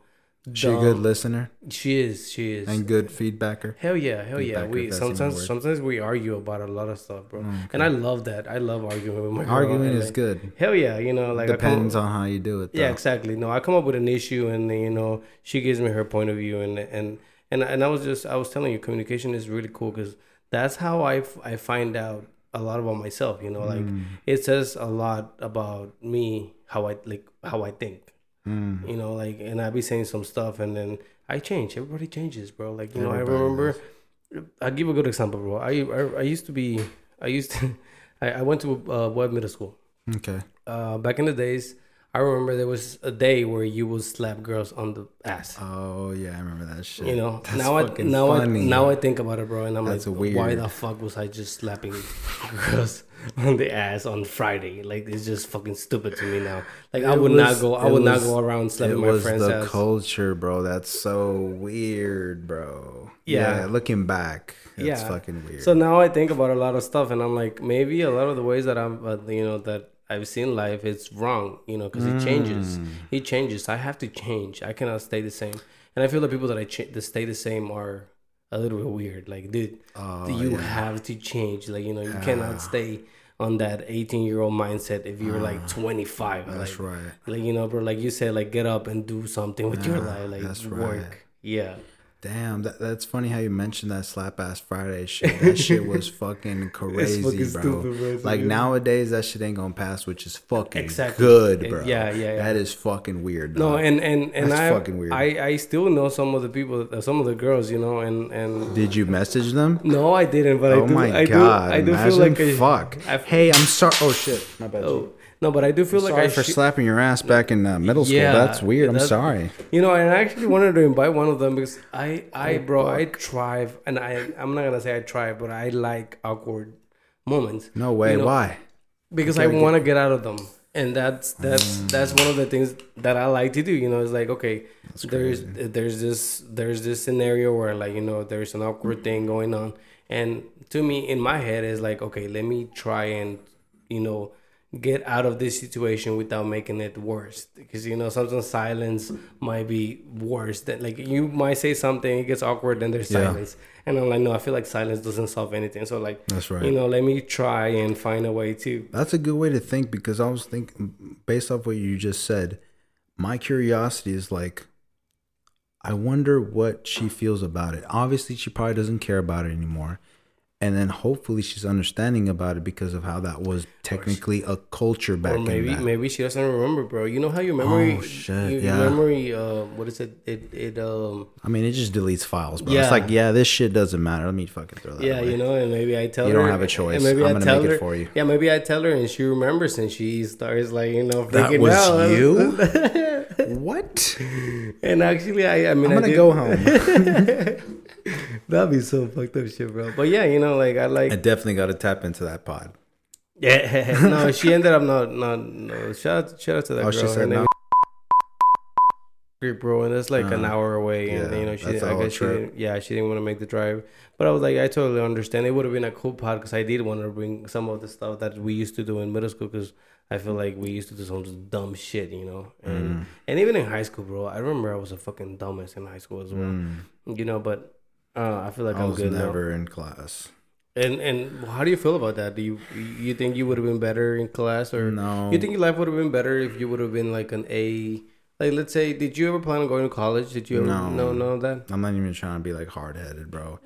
She 0.55 0.69
a 0.69 0.77
good 0.79 0.97
listener 0.99 1.51
She 1.69 2.01
is. 2.01 2.33
She 2.33 2.53
is. 2.55 2.69
and 2.69 2.87
good 2.87 3.09
feedbacker. 3.09 3.77
Hell 3.77 3.97
yeah, 3.97 4.23
hell 4.25 4.41
yeah. 4.41 4.63
Feedbacker, 4.63 4.71
We 4.71 4.85
if 4.85 4.91
that's 4.91 5.03
even 5.03 5.13
a 5.13 5.17
sometimes 5.17 5.47
sometimes 5.47 5.81
we 5.83 5.99
argue 6.01 6.37
about 6.37 6.63
a 6.63 6.67
lot 6.67 6.89
of 6.89 6.99
stuff, 6.99 7.29
bro. 7.29 7.45
Oh, 7.45 7.69
And 7.75 7.83
I 7.83 7.89
love 7.89 8.25
that. 8.25 8.49
I 8.49 8.57
love 8.57 8.85
arguing 8.85 9.23
with 9.23 9.33
my 9.33 9.45
girl. 9.45 9.53
Arguing 9.55 9.83
is 9.85 10.07
like, 10.07 10.15
good. 10.15 10.53
Hell 10.57 10.75
yeah, 10.75 10.97
you 10.99 11.13
know, 11.13 11.35
like 11.35 11.49
Depends 11.49 11.95
on 11.95 12.11
how 12.11 12.25
you 12.25 12.39
do 12.39 12.63
it. 12.63 12.73
Though. 12.73 12.81
yeah, 12.81 12.89
exactly. 12.91 13.37
No, 13.37 13.51
I 13.51 13.61
come 13.61 13.75
up 13.75 13.85
with 13.85 13.97
an 13.97 14.09
issue, 14.09 14.49
and 14.49 14.71
then, 14.71 14.81
you 14.81 14.91
know, 14.91 15.23
she 15.43 15.61
gives 15.61 15.79
me 15.79 15.89
her 15.91 16.05
point 16.05 16.31
of 16.31 16.37
view, 16.37 16.61
and 16.61 16.79
and 16.79 17.19
and 17.51 17.63
and 17.63 17.85
I 17.85 17.89
was 17.89 18.03
just 18.05 18.25
I 18.25 18.37
was 18.37 18.49
telling 18.49 18.73
you, 18.73 18.79
communication 18.79 19.35
is 19.35 19.49
really 19.51 19.69
cool 19.73 19.91
because 19.91 20.17
that's 20.51 20.77
how 20.77 21.03
I 21.03 21.17
f- 21.19 21.39
I 21.45 21.57
find 21.57 21.97
out 21.97 22.25
a 22.55 22.63
lot 22.63 22.81
about 22.81 22.97
myself. 22.97 23.43
You 23.43 23.51
know, 23.51 23.65
like 23.75 23.85
Mm, 23.85 24.05
it 24.27 24.43
says 24.43 24.75
a 24.75 24.87
lot 24.87 25.35
about 25.39 26.03
me, 26.03 26.55
how 26.67 26.87
I 26.89 26.97
like 27.05 27.29
how 27.45 27.63
I 27.63 27.73
think. 27.73 28.10
Mm. 28.47 28.89
You 28.89 28.97
know, 28.97 29.13
like, 29.13 29.39
and 29.41 29.61
I 29.61 29.71
be 29.71 29.83
saying 29.83 30.07
some 30.07 30.25
stuff, 30.25 30.61
and 30.61 30.77
then 30.77 30.99
I 31.29 31.39
change. 31.39 31.77
Everybody 31.77 32.07
changes, 32.07 32.51
bro. 32.51 32.73
Like, 32.73 32.95
you 32.95 33.03
know, 33.03 33.13
I 33.13 33.19
remember. 33.21 33.73
does. 33.73 33.81
I'll 34.63 34.71
give 34.71 34.89
a 34.89 34.93
good 34.93 35.07
example, 35.07 35.41
bro. 35.41 35.57
I 35.57 35.73
I, 35.83 36.01
I 36.21 36.23
used 36.23 36.47
to 36.47 36.53
be 36.53 36.81
I 37.21 37.27
used 37.27 37.51
to 37.53 37.77
I, 38.23 38.31
I 38.41 38.43
went 38.43 38.61
to 38.63 38.71
uh, 38.91 39.09
Webb 39.09 39.33
middle 39.33 39.49
school 39.51 39.77
Okay. 40.17 40.41
uh, 40.67 40.99
back 40.99 41.19
in 41.19 41.25
the 41.27 41.33
days, 41.33 41.75
I 42.13 42.19
remember 42.19 42.57
there 42.57 42.67
was 42.67 42.99
a 43.05 43.13
day 43.13 43.45
where 43.45 43.63
you 43.63 43.87
would 43.87 44.03
slap 44.03 44.43
girls 44.43 44.73
on 44.73 44.95
the 44.95 45.07
ass. 45.25 45.57
Oh 45.61 46.11
yeah, 46.11 46.35
I 46.37 46.41
remember 46.41 46.65
that 46.75 46.85
shit. 46.85 47.07
You 47.07 47.15
know, 47.17 47.41
That's 47.45 47.57
now 47.57 47.77
I 47.79 47.83
now 48.03 48.27
funny. 48.37 48.63
I 48.63 48.65
now 48.65 48.91
I 48.91 48.97
think 48.97 49.21
about 49.21 49.39
it, 49.39 49.47
bro, 49.47 49.65
and 49.67 49.79
I'm 49.79 49.85
That's 49.85 50.09
like, 50.09 50.35
why 50.35 50.55
the 50.57 50.69
fuck 50.69 51.01
was 51.01 51.17
I 51.17 51.29
just 51.29 51.61
slapping 51.61 51.95
girls 52.71 53.05
on 53.37 53.59
the 53.59 53.73
ass 53.73 54.07
on 54.07 54.25
Friday? 54.25 54.83
Like 54.83 55.07
it's 55.09 55.25
just 55.25 55.47
fucking 55.49 55.77
stupid 55.77 56.17
to 56.17 56.25
me 56.25 56.41
now. 56.41 56.65
Like 56.93 57.05
I 57.05 57.17
would 57.17 57.31
was- 57.31 57.41
not 57.41 57.61
go. 57.61 57.75
I 57.77 57.87
it 57.87 57.93
would 57.93 58.03
not 58.03 58.21
go 58.21 58.41
around 58.41 58.73
slapping 58.73 58.99
my 58.99 59.17
friends. 59.21 59.27
it 59.27 59.33
was 59.39 59.47
the 59.49 59.55
ass. 59.63 59.69
culture, 59.69 60.35
bro. 60.35 60.63
That's 60.63 60.91
so 60.91 61.33
weird, 61.37 62.47
bro. 62.49 63.11
Yeah. 63.25 63.67
looking 63.71 64.07
back, 64.07 64.57
it's 64.77 64.85
Yeah. 65.03 65.09
fucking 65.09 65.45
weird. 65.47 65.63
So 65.63 65.75
now 65.75 66.01
I 66.01 66.09
think 66.09 66.33
about 66.33 66.51
a 66.51 66.57
lot 66.57 66.75
of 66.75 66.83
stuff, 66.83 67.13
and 67.13 67.23
I'm 67.23 67.37
like, 67.37 67.63
maybe 67.63 68.01
a 68.01 68.11
lot 68.11 68.27
of 68.27 68.35
the 68.35 68.43
ways 68.43 68.65
that 68.65 68.77
I'm, 68.77 69.07
uh, 69.07 69.17
you 69.29 69.45
know, 69.45 69.59
that 69.59 69.90
I've 70.11 70.27
seen 70.29 70.57
life, 70.57 70.85
it's 70.85 71.13
wrong, 71.13 71.61
you 71.67 71.79
know, 71.79 71.89
because 71.89 72.07
it 72.13 72.19
changes. 72.29 72.79
Mm. 72.79 72.87
It 73.17 73.23
changes. 73.33 73.69
I 73.69 73.77
have 73.77 73.97
to 73.99 74.09
change. 74.09 74.63
I 74.71 74.73
cannot 74.73 75.01
stay 75.03 75.21
the 75.21 75.31
same. 75.43 75.55
And 75.95 76.01
I 76.05 76.09
feel 76.09 76.21
the 76.21 76.29
people 76.35 76.49
that 76.49 76.59
I 76.59 76.65
ch- 76.65 76.93
that 76.93 77.03
stay 77.03 77.25
the 77.25 77.35
same 77.49 77.71
are 77.71 78.09
a 78.53 78.59
little 78.59 78.79
bit 78.79 78.89
weird. 78.89 79.29
Like, 79.29 79.51
dude, 79.55 79.79
Oh, 79.97 80.29
you 80.43 80.51
yeah. 80.53 80.61
have 80.81 81.03
to 81.05 81.15
change. 81.33 81.69
Like, 81.75 81.85
you 81.89 81.95
know, 81.95 82.03
you 82.03 82.17
Yeah. 82.19 82.21
cannot 82.29 82.61
stay 82.61 83.01
on 83.39 83.57
that 83.59 83.79
18 83.87 84.23
year 84.29 84.41
old 84.41 84.53
mindset 84.53 85.07
if 85.07 85.21
you're 85.21 85.41
like 85.51 85.61
25. 85.69 86.45
Ah, 86.49 86.55
That's 86.59 86.79
like, 86.79 86.89
right. 86.91 87.13
Like, 87.27 87.43
you 87.43 87.53
know, 87.53 87.67
bro, 87.69 87.81
like 87.91 87.99
you 87.99 88.11
said, 88.11 88.35
like 88.35 88.51
get 88.53 88.67
up 88.67 88.87
and 88.87 89.07
do 89.07 89.27
something 89.27 89.71
with 89.71 89.87
your 89.87 90.01
life, 90.01 90.29
like 90.31 90.43
that's 90.43 90.67
work. 90.67 90.81
right. 90.93 91.13
Yeah. 91.43 91.77
Damn, 92.23 92.61
that, 92.65 92.79
that's 92.79 93.07
funny 93.07 93.29
how 93.29 93.39
you 93.39 93.49
mentioned 93.49 93.91
that 93.93 94.05
slap 94.05 94.39
ass 94.41 94.61
Friday 94.61 95.07
shit. 95.07 95.41
That 95.41 95.57
shit 95.57 95.87
was 95.87 96.07
fucking 96.23 96.69
crazy, 96.69 97.23
fucking 97.23 97.51
bro. 97.51 97.63
stupid. 97.83 98.25
Like 98.25 98.41
nowadays, 98.43 99.09
that 99.09 99.25
shit 99.25 99.41
ain't 99.41 99.57
gonna 99.57 99.73
pass, 99.73 100.07
which 100.07 100.27
is 100.27 100.37
fucking 100.37 100.83
Exactly. 100.85 101.25
good, 101.25 101.69
bro. 101.71 101.83
yeah, 101.85 102.11
yeah, 102.11 102.35
yeah. 102.35 102.37
That 102.43 102.57
is 102.57 102.75
fucking 102.75 103.23
weird. 103.23 103.57
No, 103.57 103.71
dog. 103.77 103.85
and 103.87 104.01
and 104.03 104.35
and 104.35 104.51
That's 104.51 104.61
I 104.61 104.69
fucking 104.71 104.99
weird. 104.99 105.13
I 105.13 105.47
I 105.47 105.57
still 105.57 105.89
know 105.89 106.11
some 106.11 106.35
of 106.35 106.43
the 106.43 106.51
people, 106.51 106.87
uh, 106.93 107.01
some 107.01 107.21
of 107.21 107.25
the 107.27 107.35
girls, 107.35 107.71
you 107.71 107.79
know, 107.79 108.01
and 108.01 108.31
and 108.33 108.75
did 108.75 108.95
you 108.95 109.07
message 109.07 109.53
them? 109.53 109.81
no, 109.83 110.13
I 110.13 110.27
didn't, 110.27 110.59
but 110.59 110.73
I 110.73 110.77
oh 110.77 110.87
do. 110.87 110.93
my 110.95 111.21
I 111.21 111.25
god! 111.25 111.69
do. 111.71 111.75
I 111.75 111.81
do 111.81 111.97
feel 111.97 112.19
like 112.19 112.39
I, 112.39 112.55
fuck. 112.55 112.99
I- 113.09 113.17
hey, 113.17 113.49
I'm 113.49 113.65
sorry. 113.65 113.95
Oh 114.03 114.13
shit, 114.13 114.47
my 114.59 114.69
bad. 114.69 114.85
Oh, 114.85 115.09
no, 115.43 115.51
but 115.51 115.65
I 115.65 115.71
do 115.71 115.85
feel 115.85 116.01
like 116.01 116.11
sorry 116.13 116.25
I 116.25 116.29
for 116.29 116.43
should- 116.43 116.55
slapping 116.55 116.85
your 116.85 117.01
ass 117.01 117.23
back 117.23 117.51
in 117.51 117.65
uh, 117.67 117.79
middle 117.79 118.05
school. 118.05 118.17
Yeah, 118.17 118.33
That's 118.33 118.63
weird. 118.63 118.89
I'm 118.89 118.95
that's- 118.95 119.09
sorry. 119.09 119.51
You 119.73 119.81
know, 119.83 119.95
and 119.95 120.11
I 120.11 120.17
actually 120.21 120.47
wanted 120.47 120.75
to 120.75 120.83
invite 120.83 121.15
one 121.15 121.29
of 121.29 121.39
them 121.39 121.55
because 121.55 121.79
I, 121.93 122.25
I, 122.33 122.57
Oh, 122.57 122.59
bro, 122.61 122.87
I 122.89 123.07
thrive, 123.07 123.79
and 123.87 123.99
I, 123.99 124.29
I'm 124.39 124.55
not 124.55 124.65
gonna 124.65 124.81
say 124.81 124.95
I 124.97 125.03
thrive, 125.03 125.39
but 125.39 125.51
I 125.51 125.69
like 125.71 126.19
awkward 126.25 126.75
moments 127.27 127.71
No 127.75 127.93
way. 127.93 128.13
You 128.13 128.19
know, 128.19 128.27
Why? 128.27 128.59
because 129.15 129.39
I 129.39 129.47
want 129.47 129.75
to 129.77 129.81
get 129.81 129.97
out 129.97 130.13
of 130.13 130.23
them, 130.23 130.39
and 130.75 130.95
that's 130.95 131.33
that's 131.35 131.79
that's 131.93 132.13
one 132.13 132.29
of 132.29 132.37
the 132.37 132.47
things 132.47 132.75
that 132.99 133.17
I 133.17 133.27
like 133.27 133.53
to 133.55 133.63
do. 133.63 133.73
You 133.73 133.89
know, 133.89 134.01
it's 134.03 134.13
like 134.13 134.29
okay, 134.31 134.67
there's 135.05 135.43
there's 135.45 136.01
this 136.01 136.45
there's 136.49 136.85
this 136.85 137.03
scenario 137.03 137.53
where 137.55 137.75
like 137.75 137.95
you 137.95 138.01
know 138.03 138.23
there's 138.25 138.55
an 138.55 138.63
awkward 138.63 139.03
thing 139.03 139.27
going 139.27 139.53
on, 139.55 139.73
and 140.09 140.43
to 140.71 140.83
me 140.83 141.09
in 141.09 141.19
my 141.19 141.39
head 141.39 141.65
is 141.65 141.81
like 141.81 142.03
okay, 142.03 142.29
let 142.29 142.45
me 142.45 142.69
try 142.75 143.05
and 143.07 143.39
you 143.89 144.01
know 144.01 144.31
get 144.79 145.03
out 145.05 145.27
of 145.27 145.39
this 145.41 145.59
situation 145.59 146.17
without 146.17 146.47
making 146.47 146.81
it 146.81 146.97
worse 146.97 147.47
because 147.57 147.85
you 147.85 147.97
know 147.97 148.09
sometimes 148.09 148.47
silence 148.47 149.11
might 149.41 149.67
be 149.67 150.01
worse 150.07 150.61
than 150.61 150.81
like 150.81 150.97
you 150.97 151.27
might 151.27 151.55
say 151.59 151.75
something 151.75 152.19
it 152.21 152.25
gets 152.25 152.41
awkward 152.41 152.79
then 152.79 152.93
there's 152.93 153.11
Yeah. 153.11 153.25
silence 153.25 153.57
and 153.85 153.99
i'm 153.99 154.09
like 154.09 154.21
no 154.21 154.31
i 154.31 154.39
feel 154.39 154.55
like 154.55 154.67
silence 154.67 155.01
doesn't 155.01 155.27
solve 155.27 155.55
anything 155.55 155.87
so 155.87 155.99
like 155.99 156.25
That's 156.29 156.53
right. 156.53 156.65
you 156.65 156.71
know 156.71 156.87
let 156.87 157.03
me 157.03 157.21
try 157.21 157.67
and 157.69 157.99
find 157.99 158.25
a 158.27 158.31
way 158.31 158.55
to 158.55 158.87
That's 158.93 159.13
a 159.13 159.19
good 159.19 159.35
way 159.35 159.51
to 159.51 159.59
think 159.59 159.91
because 159.91 160.21
I 160.21 160.29
was 160.31 160.45
thinking, 160.47 161.17
based 161.27 161.51
off 161.51 161.67
what 161.67 161.75
you 161.77 161.97
just 161.99 162.25
said, 162.25 162.61
my 163.17 163.39
curiosity 163.39 164.13
is 164.15 164.31
like, 164.31 164.67
I 165.83 165.95
wonder 165.95 166.41
what 166.41 166.87
she 166.87 167.09
feels 167.09 167.43
about 167.43 167.75
it. 167.75 167.85
Obviously, 167.89 168.37
she 168.37 168.51
probably 168.51 168.75
doesn't 168.75 168.99
care 169.01 169.19
about 169.19 169.47
it 169.47 169.53
anymore. 169.53 169.99
And 170.63 170.77
then 170.77 170.91
hopefully 170.91 171.41
she's 171.41 171.65
understanding 171.65 172.29
about 172.29 172.59
it 172.59 172.65
because 172.65 172.93
of 172.93 173.03
how 173.03 173.19
that 173.21 173.41
was 173.41 173.67
technically 173.83 174.43
a 174.43 174.57
culture 174.59 175.17
back 175.17 175.37
or 175.37 175.39
maybe 175.39 175.69
that. 175.73 175.81
maybe 175.83 176.07
she 176.11 176.23
doesn't 176.23 176.43
remember 176.57 176.83
bro 176.85 177.07
you 177.07 177.19
know 177.19 177.31
how 177.31 177.41
your 177.41 177.55
memory 177.55 177.97
Oh, 177.97 178.03
shit, 178.03 178.53
your 178.53 178.61
yeah. 178.61 178.77
memory 178.79 179.33
uh 179.33 179.65
what 179.77 179.89
is 179.89 180.01
it 180.01 180.19
it 180.27 180.53
it 180.53 180.79
um 180.79 181.29
I 181.43 181.49
mean, 181.49 181.65
it 181.65 181.73
just 181.73 181.95
deletes 181.95 182.23
files, 182.27 182.61
bro. 182.61 182.75
Yeah. 182.75 182.83
It's 182.83 182.91
like, 182.91 183.09
yeah, 183.09 183.33
this 183.33 183.49
shit 183.49 183.73
doesn't 183.73 184.03
matter. 184.03 184.27
Let 184.27 184.35
me 184.35 184.45
fucking 184.45 184.79
throw 184.81 184.97
that 184.97 185.03
yeah 185.03 185.21
away. 185.21 185.31
you 185.31 185.39
know 185.39 185.55
and 185.55 185.71
maybe 185.73 185.97
i 185.97 186.07
tell 186.09 186.29
You 186.29 186.35
her 186.35 186.41
don't 186.43 186.51
have 186.51 186.61
a 186.61 186.67
choice. 186.67 187.03
maybe 187.03 187.23
I'm 187.23 187.29
I 187.29 187.33
gonna 187.33 187.45
tell 187.47 187.63
make 187.63 187.71
it 187.71 187.73
her- 187.73 187.79
for 187.79 187.95
you. 187.97 188.09
yeah 188.15 188.25
maybe 188.25 188.53
i 188.53 188.59
tell 188.59 188.83
her 188.83 188.91
and 188.93 189.09
she 189.09 189.23
remembers 189.25 189.79
and 189.79 189.91
she 189.91 190.25
starts 190.25 190.71
like 190.73 190.93
you 190.93 191.05
know 191.05 191.25
That 191.31 191.51
freaking 191.51 191.61
was 191.61 191.73
out. 191.73 192.11
you? 192.21 193.57
what? 193.67 193.97
and 194.83 195.03
actually 195.03 195.47
i 195.47 195.71
i 195.71 195.75
mean 195.75 195.87
I'm 195.91 195.95
gonna 195.95 196.07
did- 196.09 196.17
go 196.17 196.33
home. 196.33 197.87
that'd 198.49 198.71
be 198.71 198.81
so 198.81 199.07
fucked 199.09 199.37
up 199.37 199.47
shit 199.49 199.73
bro 199.73 199.93
but 199.97 200.09
yeah 200.09 200.25
you 200.25 200.39
know 200.39 200.57
like 200.57 200.77
i 200.77 200.87
like 200.87 201.13
I 201.13 201.17
definitely 201.17 201.55
got 201.55 201.67
to 201.67 201.75
tap 201.75 202.05
into 202.05 202.25
that 202.25 202.45
pod. 202.45 202.73
Yeah, 203.43 203.99
no, 204.03 204.31
she 204.33 204.53
ended 204.53 204.71
up 204.73 204.83
not 204.83 205.15
not 205.15 205.39
no. 205.43 205.95
Shout 205.95 206.33
out, 206.33 206.41
shout 206.41 206.57
out 206.57 206.65
to 206.67 206.75
that 206.75 206.81
Oh, 206.85 206.91
girl. 206.91 207.01
she 207.01 207.07
said 207.09 207.29
name 207.31 207.47
no. 209.43 209.55
bro, 209.55 209.85
and 209.85 209.95
that's 209.95 210.11
like 210.11 210.27
an 210.31 210.45
Uh, 210.45 210.49
hour 210.49 210.75
away, 210.75 211.09
and 211.09 211.33
yeah, 211.33 211.39
you 211.39 211.47
know 211.47 211.57
she. 211.57 211.65
that's 211.65 211.83
a 211.83 211.87
I 211.87 211.91
whole 211.95 212.03
guess 212.03 212.13
she 212.13 212.27
didn't, 212.27 212.59
yeah, 212.59 212.79
she 212.81 212.95
didn't 212.95 213.09
want 213.09 213.17
to 213.17 213.23
make 213.23 213.39
the 213.39 213.47
drive. 213.47 213.83
But 214.19 214.27
I 214.27 214.31
was 214.31 214.43
like, 214.43 214.59
I 214.59 214.69
totally 214.69 215.01
understand. 215.01 215.47
It 215.47 215.53
would 215.53 215.65
have 215.65 215.73
been 215.73 215.85
a 215.85 215.91
cool 215.91 216.13
pod 216.13 216.39
because 216.41 216.53
I 216.53 216.63
did 216.63 216.83
want 216.83 217.01
to 217.01 217.09
bring 217.09 217.49
some 217.49 217.71
of 217.71 217.81
the 217.81 217.89
stuff 217.89 218.19
that 218.19 218.37
we 218.37 218.53
used 218.53 218.75
to 218.77 218.85
do 218.85 219.01
in 219.01 219.11
middle 219.11 219.31
school 219.31 219.49
because 219.49 219.73
I 220.11 220.19
feel 220.19 220.35
like 220.35 220.57
we 220.59 220.71
used 220.71 220.89
to 220.89 220.95
do 220.95 221.05
some 221.05 221.47
dumb 221.49 221.73
shit, 221.73 222.11
you 222.11 222.27
know. 222.27 222.53
And 222.63 222.85
Mm. 222.91 223.05
and 223.29 223.39
even 223.39 223.57
in 223.57 223.65
high 223.65 223.85
school, 223.85 224.05
bro, 224.05 224.27
I 224.27 224.37
remember 224.39 224.71
I 224.71 224.77
was 224.77 224.93
a 224.93 224.99
fucking 224.99 225.39
dumbest 225.39 225.79
in 225.79 225.87
high 225.87 225.99
school 226.05 226.21
as 226.21 226.35
well. 226.35 226.45
Mm. 226.51 226.75
You 227.07 227.25
know, 227.25 227.39
but. 227.39 227.75
Uh, 228.17 228.41
I 228.47 228.51
feel 228.51 228.65
like 228.65 228.77
I 228.77 228.85
I'm 228.85 228.91
was 228.91 228.99
good 228.99 229.13
now. 229.13 229.27
never 229.27 229.51
in 229.53 229.69
class. 229.69 230.29
And 230.77 231.01
and 231.01 231.45
how 231.49 231.65
do 231.65 231.71
you 231.71 231.77
feel 231.77 231.97
about 231.97 232.15
that? 232.17 232.35
Do 232.37 232.43
you 232.43 232.59
you 232.77 233.15
think 233.15 233.37
you 233.37 233.47
would 233.47 233.59
have 233.59 233.67
been 233.67 233.81
better 233.81 234.17
in 234.17 234.29
class, 234.29 234.73
or 234.73 234.91
No. 234.91 235.31
you 235.33 235.39
think 235.39 235.53
your 235.53 235.61
life 235.61 235.77
would 235.77 235.89
have 235.89 235.97
been 235.97 236.11
better 236.11 236.39
if 236.39 236.61
you 236.61 236.69
would 236.69 236.81
have 236.81 236.93
been 236.93 237.11
like 237.13 237.33
an 237.33 237.45
A? 237.51 238.03
Like, 238.39 238.53
let's 238.53 238.73
say, 238.73 238.93
did 238.95 239.19
you 239.19 239.29
ever 239.29 239.41
plan 239.41 239.61
on 239.61 239.69
going 239.69 239.83
to 239.89 239.95
college? 239.95 240.33
Did 240.33 240.49
you 240.49 240.59
ever 240.59 240.67
No. 240.67 240.89
know 240.91 241.13
know 241.13 241.39
that? 241.39 241.67
I'm 241.71 241.81
not 241.81 241.95
even 241.95 242.13
trying 242.15 242.39
to 242.39 242.43
be 242.43 242.53
like 242.53 242.69
hard 242.69 242.97
headed, 242.97 243.31
bro. 243.31 243.59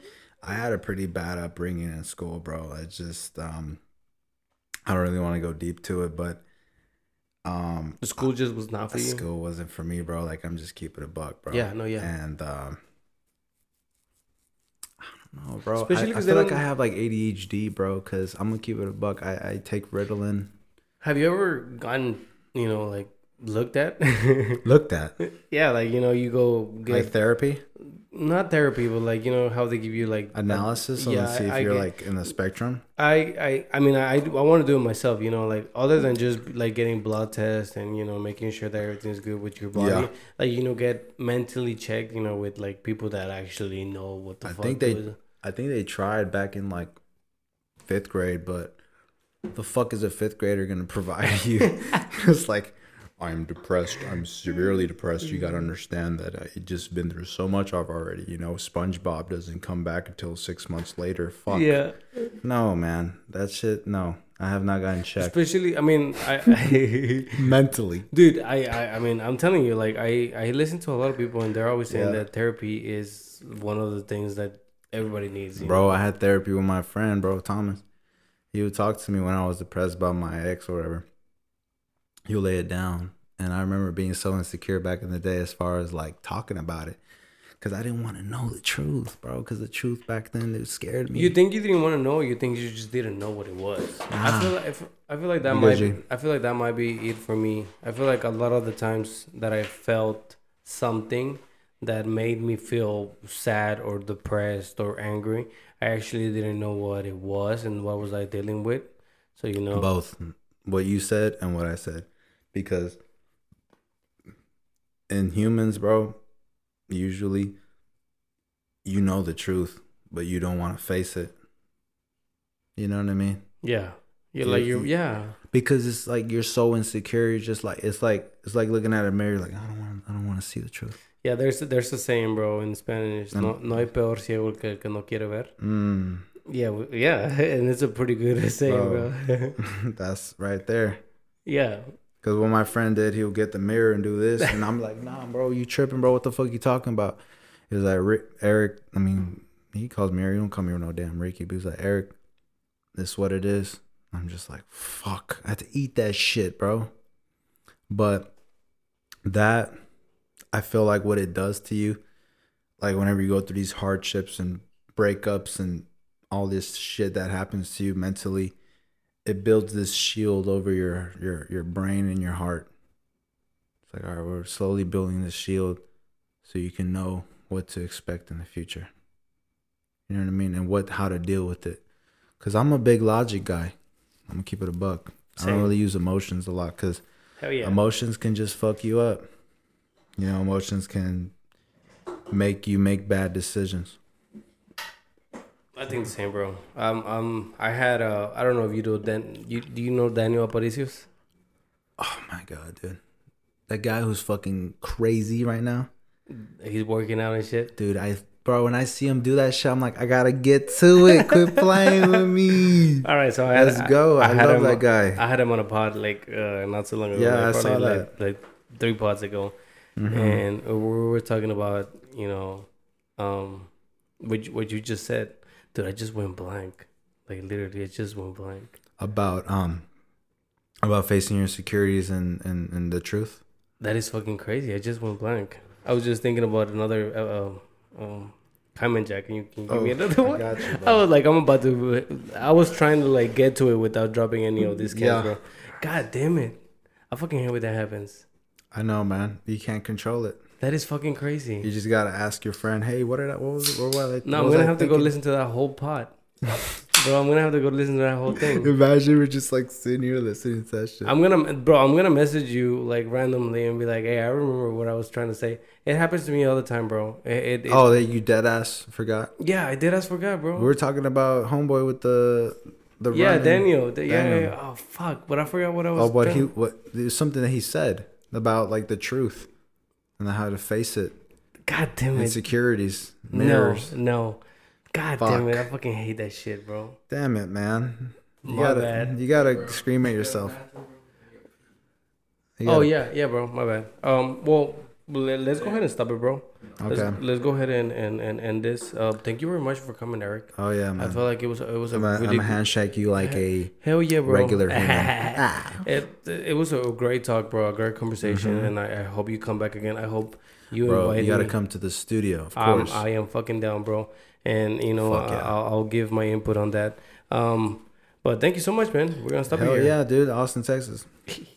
I 0.43 0.55
had 0.55 0.73
a 0.73 0.79
pretty 0.79 1.07
bad 1.07 1.39
upbringing 1.39 1.89
in 1.93 2.05
school, 2.05 2.41
bro. 2.41 2.73
It's 2.73 2.97
just 2.97 3.39
um 3.39 3.79
I 4.87 4.95
don't 4.95 5.03
really 5.03 5.19
want 5.19 5.35
to 5.37 5.41
go 5.41 5.53
deep 5.53 5.83
to 5.85 6.03
it, 6.05 6.17
but 6.17 6.43
um 7.45 7.99
The 8.01 8.07
school 8.07 8.33
just 8.33 8.55
was 8.55 8.71
not 8.71 8.91
for 8.93 8.99
you. 8.99 9.17
school 9.17 9.41
wasn't 9.41 9.71
for 9.71 9.85
me, 9.85 10.01
bro. 10.01 10.25
Like 10.25 10.45
I'm 10.45 10.57
just 10.57 10.75
keeping 10.75 11.05
a 11.05 11.07
buck, 11.09 11.43
bro. 11.43 11.55
Yeah, 11.55 11.73
no, 11.73 11.85
yeah. 11.85 12.01
And 12.01 12.41
um 12.43 12.79
I 12.79 12.79
know, 15.37 15.61
bro. 15.65 15.83
Especially 15.83 16.09
I, 16.09 16.11
I 16.11 16.15
'cause 16.15 16.27
feel 16.27 16.37
like 16.37 16.53
I 16.53 16.59
have 16.59 16.79
like 16.79 16.93
ADHD, 16.93 17.69
bro, 17.75 18.01
cuz 18.01 18.35
I'm 18.39 18.49
going 18.49 18.61
to 18.61 18.65
keep 18.65 18.79
it 18.81 18.89
a 18.89 18.93
buck. 18.93 19.23
I 19.23 19.33
I 19.53 19.61
take 19.65 19.91
Ritalin. 19.91 20.49
Have 21.01 21.19
you 21.19 21.27
ever 21.33 21.61
gotten 21.61 22.21
you 22.55 22.69
know 22.69 22.87
like 22.87 23.09
looked 23.43 23.77
at? 23.77 24.01
Looked 24.67 24.93
at 24.93 25.19
yeah, 25.51 25.71
like 25.71 25.91
you 25.91 26.01
know 26.01 26.13
you 26.13 26.31
go 26.31 26.65
get 26.85 26.93
like 26.95 27.07
therapy, 27.13 27.61
not 28.11 28.51
therapy, 28.51 28.87
but 28.89 29.01
like 29.03 29.25
you 29.27 29.31
know 29.33 29.49
how 29.51 29.67
they 29.67 29.77
give 29.77 29.93
you 29.93 30.07
like 30.07 30.31
analysis, 30.35 31.05
yeah, 31.05 31.13
yeah, 31.13 31.27
see 31.27 31.45
if 31.45 31.53
I 31.53 31.59
you're 31.59 31.75
get- 31.75 31.81
like 31.81 32.03
in 32.03 32.15
the 32.15 32.25
spectrum. 32.25 32.81
I 32.97 33.15
I 33.49 33.67
I 33.75 33.81
mean 33.81 33.97
I 33.97 34.15
I 34.15 34.45
want 34.51 34.63
to 34.65 34.67
do 34.73 34.77
it 34.77 34.85
myself, 34.93 35.21
you 35.21 35.31
know, 35.31 35.47
like 35.47 35.69
other 35.75 36.01
than 36.01 36.17
just 36.17 36.39
like 36.55 36.75
getting 36.75 37.03
blood 37.03 37.33
tests 37.33 37.77
and 37.77 37.99
you 37.99 38.05
know 38.05 38.19
making 38.19 38.51
sure 38.53 38.69
that 38.71 38.81
everything's 38.81 39.21
good 39.21 39.41
with 39.43 39.61
your 39.61 39.71
body, 39.71 39.91
Yeah. 39.91 40.09
like 40.39 40.51
you 40.51 40.63
know 40.63 40.75
get 40.75 41.19
mentally 41.19 41.75
checked, 41.75 42.15
you 42.15 42.23
know, 42.23 42.37
with 42.37 42.57
like 42.59 42.83
people 42.83 43.09
that 43.11 43.29
actually 43.31 43.85
know 43.85 44.15
what 44.15 44.41
the 44.41 44.49
I 44.49 44.53
fuck. 44.53 44.65
think 44.65 44.79
they- 44.81 44.95
was- 44.95 45.15
I 45.45 45.51
think 45.51 45.69
they 45.69 45.85
tried 45.85 46.31
back 46.33 46.57
in 46.57 46.69
like 46.71 46.89
fifth 47.85 48.09
grade, 48.09 48.45
but 48.45 48.77
the 49.43 49.63
fuck 49.63 49.93
is 49.93 50.03
a 50.03 50.11
fifth 50.11 50.39
grader 50.39 50.67
gonna 50.67 50.85
provide 50.99 51.45
you? 51.45 51.61
it's 52.27 52.49
like 52.49 52.75
I'm 53.21 53.45
depressed. 53.45 53.99
I'm 54.11 54.27
severely 54.27 54.87
depressed. 54.87 55.27
You 55.27 55.39
gotta 55.39 55.57
understand 55.57 56.19
that 56.19 56.35
uh, 56.35 56.45
I 56.57 56.59
just 56.61 56.95
been 56.95 57.11
through 57.11 57.27
so 57.27 57.47
much 57.47 57.73
I've 57.73 57.89
already. 57.89 58.25
You 58.27 58.39
know, 58.39 58.55
SpongeBob 58.55 59.29
doesn't 59.31 59.61
come 59.61 59.85
back 59.85 60.09
until 60.09 60.35
six 60.37 60.69
months 60.69 60.99
later. 60.99 61.31
Fuck. 61.31 61.61
Yeah, 61.61 61.93
No, 62.43 62.75
man, 62.75 63.19
that 63.29 63.51
shit. 63.53 63.87
No, 63.87 64.17
I 64.41 64.49
have 64.49 64.65
not 64.65 64.81
gotten 64.81 65.05
checked 65.05 65.29
especially 65.29 65.77
I 65.79 65.81
mean 65.81 66.15
I, 66.27 66.41
I 66.47 67.27
mentally. 67.41 68.05
dude 68.13 68.41
I, 68.41 68.65
I 68.65 68.97
I 68.97 68.99
mean 68.99 69.21
I'm 69.21 69.37
telling 69.37 69.65
you 69.65 69.75
like 69.77 69.97
I 69.97 70.33
I 70.37 70.51
listen 70.51 70.81
to 70.81 70.91
a 70.93 70.99
lot 70.99 71.09
of 71.11 71.17
people 71.17 71.43
and 71.43 71.55
they're 71.55 71.69
always 71.69 71.91
saying 71.91 72.07
Yeah. 72.13 72.19
that 72.25 72.33
therapy 72.33 72.79
is 72.79 73.41
one 73.61 73.79
of 73.79 73.93
the 73.93 74.01
things 74.03 74.35
that 74.35 74.59
everybody 74.95 75.29
needs. 75.29 75.61
you? 75.61 75.67
Bro, 75.67 75.91
I 75.91 75.99
had 76.01 76.21
therapy 76.21 76.53
with 76.53 76.65
my 76.65 76.83
friend, 76.83 77.21
bro, 77.21 77.41
Thomas. 77.41 77.83
He 78.53 78.63
would 78.63 78.75
talk 78.75 78.99
to 78.99 79.11
me 79.11 79.21
when 79.21 79.35
I 79.35 79.47
was 79.47 79.59
depressed 79.59 79.97
about 79.97 80.15
my 80.15 80.41
ex 80.41 80.69
or 80.69 80.77
whatever. 80.77 81.07
He 82.27 82.35
would 82.35 82.45
lay 82.45 82.59
it 82.59 82.69
down. 82.69 83.13
And 83.39 83.53
I 83.53 83.61
remember 83.61 83.91
being 83.91 84.15
so 84.15 84.35
insecure 84.35 84.79
back 84.79 85.03
in 85.03 85.11
the 85.11 85.19
day 85.19 85.39
as 85.39 85.53
far 85.53 85.79
as 85.79 85.93
like 85.93 86.23
talking 86.23 86.57
about 86.57 86.89
it. 86.89 86.99
because 87.59 87.73
I 87.73 87.83
didn't 87.83 88.03
want 88.05 88.17
to 88.19 88.23
know 88.23 88.49
the 88.49 88.61
truth, 88.61 89.19
bro. 89.21 89.39
Because 89.39 89.59
the 89.59 89.69
truth 89.69 90.07
back 90.07 90.31
then 90.33 90.55
it 90.55 90.67
scared 90.69 91.11
me. 91.11 91.19
You 91.21 91.31
think 91.31 91.53
you 91.53 91.61
didn't 91.61 91.83
want 91.83 91.95
to 91.95 92.03
know? 92.03 92.21
You 92.21 92.37
think 92.37 92.59
you 92.59 92.71
just 92.71 92.93
didn't 92.93 93.19
know 93.19 93.31
what 93.31 93.47
it 93.49 93.57
was? 93.57 94.01
I 94.11 94.41
feel 94.41 94.53
like 94.53 94.67
I 95.09 95.17
feel 95.17 95.29
like 95.29 95.43
that 95.43 95.55
might. 95.55 95.81
I 96.11 96.17
feel 96.17 96.31
like 96.31 96.43
that 96.43 96.55
might 96.55 96.77
be 96.77 97.09
it 97.11 97.17
for 97.17 97.35
me. 97.35 97.67
I 97.83 97.91
feel 97.91 98.07
like 98.07 98.23
a 98.23 98.29
lot 98.29 98.53
of 98.53 98.67
the 98.67 98.73
times 98.73 99.27
that 99.35 99.53
I 99.53 99.63
felt 99.63 100.37
something 100.63 101.39
that 101.87 102.07
made 102.07 102.41
me 102.43 102.57
feel 102.57 103.17
sad 103.27 103.81
or 103.81 103.99
depressed 103.99 104.81
or 104.81 105.01
angry, 105.01 105.47
I 105.81 105.87
actually 105.87 106.33
didn't 106.33 106.59
know 106.61 106.73
what 106.73 107.07
it 107.07 107.17
was 107.17 107.65
and 107.65 107.85
what 107.85 107.99
was 107.99 108.13
I 108.13 108.25
dealing 108.25 108.63
with. 108.63 108.83
So 109.35 109.49
you 109.49 109.61
know, 109.61 109.81
both 109.81 110.17
what 110.65 110.85
you 110.85 111.01
said 111.01 111.37
and 111.41 111.55
what 111.55 111.67
I 111.67 111.75
said, 111.75 112.07
because 112.53 112.97
in 115.11 115.33
humans, 115.33 115.79
bro, 115.79 116.17
usually 116.89 117.55
you 118.85 119.01
know 119.01 119.23
the 119.23 119.35
truth, 119.35 119.81
but 120.11 120.27
you 120.27 120.41
don't 120.41 120.59
want 120.59 120.79
to 120.79 120.83
face 120.83 121.17
it. 121.17 121.35
You 122.77 122.89
know 122.89 122.99
what 122.99 123.09
I 123.11 123.15
mean? 123.15 123.43
yeah, 123.63 123.93
you're 124.33 124.47
like 124.47 124.65
you- 124.65 124.85
yeah. 124.85 125.33
because 125.53 125.87
it's 125.87 126.07
like 126.07 126.31
you're 126.31 126.43
so 126.43 126.75
insecure. 126.77 127.29
You're 127.31 127.39
just 127.39 127.65
like 127.65 127.79
it's 127.79 128.03
like 128.03 128.33
it's 128.45 128.55
like 128.55 128.69
looking 128.69 128.93
at 128.93 129.05
a 129.05 129.13
mirror. 129.13 129.39
Like 129.39 129.55
I 129.55 129.67
don't 129.67 129.81
want, 129.81 130.03
I 130.09 130.13
don't 130.13 130.27
want 130.27 130.41
to 130.41 130.47
see 130.47 130.61
the 130.61 130.69
truth. 130.69 131.01
Yeah, 131.25 131.35
there's 131.37 131.61
there's 131.61 131.93
a 131.93 131.99
saying, 131.99 132.35
bro, 132.35 132.61
in 132.61 132.75
Spanish. 132.75 133.33
No, 133.35 133.55
Mm. 133.55 133.63
no 133.63 133.77
hay 133.77 133.87
peor 133.87 134.17
ciego 134.19 134.53
que 134.53 134.71
el 134.73 134.77
que 134.77 134.91
no 134.91 135.03
quiere 135.03 135.27
ver. 135.27 135.49
Mm, 135.61 136.19
Yeah, 136.51 136.71
yeah, 136.93 137.41
and 137.41 137.69
it's 137.71 137.81
a 137.83 137.89
pretty 137.89 138.15
good 138.15 138.51
saying, 138.61 138.89
bro. 138.91 139.13
that's 139.97 140.35
right 140.39 140.67
there. 140.67 140.99
yeah, 141.47 141.81
Because 142.21 142.39
what 142.39 142.49
my 142.51 142.65
friend 142.65 142.95
did, 142.97 143.15
he'll 143.15 143.31
get 143.31 143.53
the 143.53 143.59
mirror 143.59 143.93
and 143.93 144.03
do 144.03 144.19
this, 144.21 144.43
and 144.43 144.63
I'm 144.65 144.81
like, 144.81 145.03
Nah, 145.03 145.25
bro, 145.27 145.51
you 145.51 145.65
tripping, 145.65 146.01
bro? 146.03 146.13
What 146.13 146.23
the 146.25 146.33
fuck 146.33 146.53
you 146.53 146.59
talking 146.59 146.93
about? 146.93 147.19
He 147.71 147.77
was 147.77 147.85
like, 147.85 148.21
Eric. 148.43 148.81
I 148.95 148.99
mean, 148.99 149.45
he 149.73 149.89
calls 149.89 150.13
me 150.13 150.23
Eric. 150.23 150.35
He 150.37 150.41
don't 150.41 150.51
call 150.51 150.65
me 150.65 150.77
no 150.77 150.93
damn 150.93 151.19
Ricky. 151.19 151.45
But 151.47 151.55
he's 151.57 151.65
like, 151.65 151.81
Eric, 151.83 152.11
this 152.95 153.13
is 153.13 153.19
what 153.19 153.33
it 153.33 153.45
is. 153.47 153.81
I'm 154.13 154.29
just 154.29 154.49
like, 154.51 154.63
fuck. 154.69 155.41
I 155.45 155.49
had 155.51 155.59
to 155.61 155.67
eat 155.73 155.95
that 155.97 156.15
shit, 156.15 156.59
bro. 156.59 156.91
But 157.91 158.35
that, 159.25 159.73
I 160.55 160.61
feel 160.61 160.85
like 160.85 161.05
what 161.05 161.19
it 161.19 161.35
does 161.35 161.59
to 161.63 161.75
you, 161.75 162.01
like 162.81 162.95
whenever 162.97 163.21
you 163.21 163.29
go 163.29 163.41
through 163.41 163.57
these 163.57 163.73
hardships 163.73 164.39
and 164.39 164.61
breakups 164.97 165.59
and 165.59 165.85
all 166.31 166.47
this 166.47 166.77
shit 166.77 167.13
that 167.15 167.33
happens 167.33 167.75
to 167.77 167.83
you 167.83 167.93
mentally, 167.97 168.53
it 169.27 169.43
builds 169.43 169.75
this 169.75 169.93
shield 169.93 170.47
over 170.47 170.71
your 170.71 171.13
your 171.21 171.49
your 171.51 171.65
brain 171.65 172.09
and 172.09 172.23
your 172.23 172.35
heart. 172.35 172.71
It's 173.83 173.95
like, 173.95 174.05
all 174.05 174.15
right, 174.15 174.25
we're 174.25 174.45
slowly 174.45 174.85
building 174.85 175.25
this 175.25 175.35
shield 175.35 175.81
so 176.45 176.61
you 176.61 176.71
can 176.71 176.93
know 176.93 177.25
what 177.49 177.67
to 177.69 177.81
expect 177.81 178.31
in 178.31 178.39
the 178.39 178.45
future. 178.45 178.91
You 180.09 180.15
know 180.15 180.23
what 180.23 180.29
I 180.29 180.33
mean? 180.33 180.55
And 180.55 180.69
what 180.69 180.91
how 180.91 181.09
to 181.09 181.19
deal 181.19 181.47
with 181.47 181.67
it. 181.67 181.83
Cause 182.39 182.55
I'm 182.55 182.73
a 182.73 182.79
big 182.79 183.03
logic 183.03 183.43
guy. 183.43 183.75
I'm 184.29 184.37
gonna 184.37 184.45
keep 184.45 184.63
it 184.63 184.69
a 184.69 184.73
buck. 184.73 185.11
I 185.43 185.47
don't 185.47 185.63
really 185.63 185.77
use 185.77 185.97
emotions 185.97 186.47
a 186.47 186.53
lot 186.53 186.77
because 186.77 187.03
yeah. 187.43 187.67
emotions 187.67 188.17
can 188.17 188.37
just 188.37 188.55
fuck 188.55 188.85
you 188.85 189.01
up. 189.01 189.25
You 190.17 190.31
know, 190.31 190.41
emotions 190.41 190.87
can 190.87 191.33
make 192.31 192.67
you 192.67 192.79
make 192.79 193.09
bad 193.09 193.33
decisions. 193.33 193.99
I 195.77 195.87
think 195.87 196.05
the 196.05 196.11
same, 196.11 196.31
bro. 196.31 196.57
Um, 196.77 197.05
um, 197.07 197.55
I 197.59 197.71
had 197.71 198.01
uh, 198.01 198.31
I 198.35 198.45
don't 198.45 198.55
know 198.55 198.65
if 198.69 198.75
you 198.77 198.83
do. 198.83 198.99
Dan, 198.99 199.45
you 199.49 199.61
do 199.61 199.83
you 199.83 199.91
know 199.91 200.09
Daniel 200.09 200.47
Aparicios? 200.47 201.07
Oh 201.99 202.19
my 202.31 202.43
god, 202.47 202.79
dude. 202.81 202.99
That 203.69 203.79
guy 203.79 204.03
who's 204.03 204.21
fucking 204.21 204.75
crazy 204.81 205.45
right 205.45 205.63
now. 205.63 205.89
He's 206.63 206.85
working 206.85 207.21
out 207.21 207.35
and 207.35 207.45
shit. 207.45 207.77
Dude, 207.77 207.97
I 207.97 208.17
bro, 208.45 208.65
when 208.65 208.75
I 208.75 208.85
see 208.85 209.09
him 209.09 209.21
do 209.21 209.37
that 209.37 209.55
shit, 209.55 209.73
I'm 209.73 209.81
like, 209.81 210.01
I 210.01 210.07
gotta 210.07 210.31
get 210.31 210.69
to 210.79 211.07
it. 211.07 211.29
Quit 211.29 211.57
playing 211.65 212.11
with 212.11 212.29
me. 212.29 213.03
All 213.05 213.17
right, 213.17 213.35
so 213.35 213.47
I 213.47 213.55
had, 213.55 213.67
Let's 213.67 213.83
go. 213.91 214.21
I, 214.21 214.29
had 214.29 214.47
love 214.47 214.57
him- 214.57 214.63
that 214.65 214.79
guy. 214.79 215.17
I 215.19 215.27
had 215.27 215.41
him 215.41 215.51
on 215.51 215.59
a 215.59 215.65
pod 215.65 215.97
like 215.97 216.29
uh, 216.29 216.67
not 216.67 216.87
so 216.87 216.99
long 216.99 217.13
ago. 217.13 217.21
Yeah, 217.21 217.47
like, 217.47 217.57
I 217.57 217.61
saw 217.61 217.79
that. 217.81 218.21
Like, 218.21 218.21
like 218.21 218.45
three 218.79 218.95
pods 218.95 219.23
ago, 219.23 219.53
Mhm. 219.97 220.17
and 220.17 220.63
we 220.67 220.73
were 220.75 221.21
talking 221.21 221.51
about 221.51 221.91
you 222.17 222.29
know, 222.29 222.67
um, 223.19 223.69
what 224.19 224.45
you, 224.47 224.53
what 224.53 224.71
you 224.71 224.81
just 224.81 225.05
said, 225.07 225.35
dude. 225.75 225.87
I 225.87 225.93
just 225.93 226.15
went 226.15 226.37
blank. 226.37 226.87
Like 227.29 227.43
literally, 227.43 227.83
it 227.83 227.93
just 227.93 228.17
went 228.17 228.35
blank. 228.37 228.81
About 229.01 229.49
um 229.51 229.83
about 230.83 231.07
facing 231.07 231.39
your 231.39 231.49
securities 231.49 232.11
and, 232.11 232.45
and, 232.45 232.71
and 232.73 232.93
the 232.93 233.01
truth. 233.01 233.43
That 233.81 233.97
is 233.97 234.09
fucking 234.11 234.37
crazy. 234.39 234.75
I 234.75 234.79
just 234.79 235.01
went 235.01 235.19
blank. 235.19 235.59
I 235.87 235.93
was 235.93 236.05
just 236.05 236.23
thinking 236.23 236.45
about 236.45 236.69
another 236.69 237.13
uh, 237.17 237.47
um, 237.47 237.61
um, 237.99 238.33
comment, 238.75 239.09
Jack. 239.09 239.27
Can 239.27 239.35
you, 239.37 239.45
can 239.53 239.63
you 239.65 239.69
give 239.71 239.83
me 239.83 239.91
another 239.93 240.23
one? 240.31 240.39
got 240.39 240.59
you, 240.59 240.79
I 240.87 240.93
was 240.93 241.09
like, 241.11 241.25
I'm 241.25 241.37
about 241.39 241.63
to. 241.63 242.05
I 242.37 242.53
was 242.53 242.71
trying 242.77 243.01
to 243.01 243.07
like 243.07 243.35
get 243.35 243.57
to 243.57 243.71
it 243.71 243.77
without 243.77 244.13
dropping 244.13 244.45
any 244.45 244.63
of 244.65 244.79
this, 244.79 244.95
Yeah. 244.95 245.23
bro. 245.23 245.39
God 245.81 246.11
damn 246.11 246.39
it! 246.39 246.61
I 247.11 247.17
fucking 247.17 247.39
hate 247.39 247.51
when 247.51 247.63
that 247.63 247.75
happens. 247.75 248.27
I 248.77 248.83
know, 248.83 249.05
man. 249.05 249.39
You 249.47 249.59
can't 249.59 249.85
control 249.85 250.25
it. 250.27 250.41
That 250.61 250.73
is 250.75 250.85
fucking 250.85 251.15
crazy. 251.15 251.57
You 251.57 251.71
just 251.71 251.89
gotta 251.89 252.11
ask 252.11 252.45
your 252.45 252.55
friend, 252.55 252.83
hey, 252.85 253.05
what 253.05 253.19
did 253.19 253.31
I 253.31 253.37
what 253.37 253.53
was 253.55 253.79
it? 253.79 253.83
What, 253.83 253.95
was 253.95 254.23
I, 254.23 254.23
No, 254.25 254.45
I'm 254.45 254.51
gonna 254.51 254.63
I 254.63 254.67
have 254.67 254.79
to 254.79 254.87
go 254.87 254.97
listen 254.97 255.21
to 255.23 255.31
that 255.33 255.47
whole 255.49 255.69
pot. 255.69 256.13
bro. 256.41 257.21
I'm 257.21 257.29
gonna 257.29 257.41
have 257.43 257.53
to 257.53 257.61
go 257.61 257.69
listen 257.69 257.97
to 257.97 258.03
that 258.03 258.17
whole 258.17 258.33
thing. 258.35 258.65
Imagine 258.67 259.19
we're 259.19 259.27
just 259.27 259.53
like 259.53 259.71
sitting 259.71 260.03
here 260.03 260.19
listening 260.19 260.65
to 260.65 260.71
that 260.81 260.87
shit. 260.89 261.07
I'm 261.07 261.21
gonna, 261.23 261.53
bro. 261.55 261.85
I'm 261.85 261.95
gonna 261.95 262.11
message 262.11 262.49
you 262.49 262.81
like 262.81 263.05
randomly 263.09 263.67
and 263.67 263.79
be 263.79 263.85
like, 263.85 264.05
"Hey, 264.05 264.21
I 264.21 264.27
remember 264.29 264.73
what 264.73 264.89
I 264.89 264.95
was 264.95 265.11
trying 265.11 265.29
to 265.29 265.35
say." 265.35 265.61
It 265.85 265.97
happens 265.97 266.25
to 266.27 266.33
me 266.33 266.45
all 266.45 266.57
the 266.57 266.63
time, 266.63 266.89
bro. 266.89 267.19
It, 267.25 267.33
it, 267.33 267.67
it- 267.67 267.73
oh, 267.73 267.91
that 267.91 268.05
you 268.05 268.21
dead 268.21 268.47
ass 268.47 268.87
forgot. 268.91 269.33
yeah, 269.39 269.67
I 269.69 269.75
did. 269.75 269.93
I 269.95 270.01
forgot, 270.01 270.41
bro. 270.41 270.57
We 270.57 270.65
were 270.65 270.75
talking 270.75 271.05
about 271.07 271.47
homeboy 271.51 271.85
with 271.87 272.01
the 272.01 272.57
the 273.01 273.13
yeah, 273.13 273.37
Daniel. 273.39 273.93
The- 273.93 274.07
yeah, 274.07 274.29
yeah, 274.29 274.41
yeah. 274.41 274.59
Oh 274.61 274.75
fuck! 274.75 275.27
But 275.27 275.39
I 275.39 275.45
forgot 275.45 275.75
what 275.75 275.87
I 275.87 275.91
was. 275.91 276.09
Oh, 276.11 276.13
what 276.13 276.33
he 276.33 276.41
what 276.41 276.95
there's 276.95 277.17
something 277.17 277.43
that 277.43 277.51
he 277.51 277.61
said 277.61 278.07
about 278.35 278.71
like 278.71 278.89
the 278.89 278.97
truth 278.97 279.49
and 280.19 280.29
how 280.29 280.51
to 280.51 280.59
face 280.59 280.97
it, 280.97 281.13
God 281.67 281.91
damn 281.97 282.19
it! 282.19 282.23
insecurities, 282.23 283.13
No, 283.31 283.45
mirrors. 283.45 283.93
no. 283.93 284.41
God 284.93 285.19
damn 285.19 285.49
it! 285.49 285.57
I 285.57 285.65
fucking 285.65 285.93
hate 285.95 286.19
that 286.19 286.33
shit, 286.33 286.67
bro. 286.67 286.97
Damn 287.09 287.37
it, 287.37 287.47
man! 287.49 288.15
You 288.45 288.55
My 288.55 288.63
gotta 288.63 288.81
bad. 288.81 289.19
you 289.19 289.27
gotta 289.27 289.69
scream 289.69 290.05
at 290.07 290.13
yourself. 290.13 290.53
You 292.59 292.69
Oh 292.69 292.75
gotta- 292.77 292.87
yeah, 292.87 293.09
yeah, 293.13 293.27
bro. 293.27 293.47
My 293.49 293.65
bad. 293.65 293.87
Um, 294.03 294.45
well, 294.45 294.75
let, 295.09 295.41
let's 295.41 295.61
go 295.61 295.67
ahead 295.67 295.83
and 295.83 295.91
stop 295.91 296.11
it, 296.11 296.21
bro. 296.21 296.43
Let's, 296.81 297.01
let's 297.23 297.41
go 297.41 297.51
ahead 297.51 297.69
and 297.71 297.93
and 297.93 298.21
and 298.21 298.41
end 298.41 298.65
this. 298.65 298.93
Uh, 298.95 299.13
thank 299.13 299.41
you 299.43 299.49
very 299.49 299.61
much 299.61 299.79
for 299.79 299.93
coming, 299.95 300.23
Eric. 300.23 300.53
Oh 300.59 300.71
yeah, 300.71 300.93
man. 300.93 301.07
I 301.07 301.11
felt 301.13 301.27
like 301.27 301.43
it 301.43 301.47
was 301.47 301.61
it 301.61 301.79
was 301.79 301.93
a 301.93 301.97
I'm 301.97 302.03
gonna, 302.03 302.15
really 302.21 302.27
I'm 302.31 302.37
gonna 302.39 302.49
handshake 302.49 302.97
you 302.97 303.11
like 303.11 303.35
a 303.35 303.71
hell 303.81 304.03
yeah, 304.03 304.21
bro. 304.21 304.33
regular 304.35 304.69
human. 304.79 304.91
Ah. 305.39 305.73
it 305.87 306.09
it 306.27 306.57
was 306.57 306.73
a 306.73 306.81
great 306.93 307.25
talk, 307.25 307.51
bro. 307.51 307.69
A 307.69 307.73
great 307.73 307.95
conversation, 307.97 308.61
Mhm. 308.61 308.67
and 308.67 308.81
I, 308.81 309.01
I 309.01 309.03
hope 309.05 309.29
you 309.31 309.39
come 309.39 309.59
back 309.59 309.75
again. 309.77 309.97
I 309.97 310.07
hope 310.07 310.37
you 310.71 310.87
Bro, 310.87 311.11
invite 311.11 311.25
you 311.25 311.31
gotta 311.31 311.45
me. 311.45 311.51
come 311.51 311.67
to 311.69 311.79
the 311.79 311.91
studio, 311.91 312.47
of 312.47 312.57
Um, 312.59 312.79
course. 312.79 312.93
I 312.93 313.11
am 313.11 313.27
fucking 313.29 313.61
down, 313.61 313.83
bro. 313.85 314.09
And 314.45 314.83
you 314.83 314.93
know, 314.95 315.15
yeah. 315.15 315.41
I'll, 315.51 315.65
I'll 315.71 315.85
give 315.85 316.11
my 316.11 316.27
input 316.27 316.57
on 316.57 316.71
that. 316.73 316.99
Um, 317.31 317.81
but 318.23 318.41
thank 318.41 318.57
you 318.57 318.61
so 318.63 318.73
much, 318.73 318.93
man. 318.93 319.15
We're 319.23 319.31
gonna 319.31 319.45
stop 319.45 319.61
Hell 319.61 319.75
here. 319.75 319.85
yeah, 319.85 320.05
dude! 320.05 320.29
Austin, 320.29 320.63
Texas. 320.63 321.07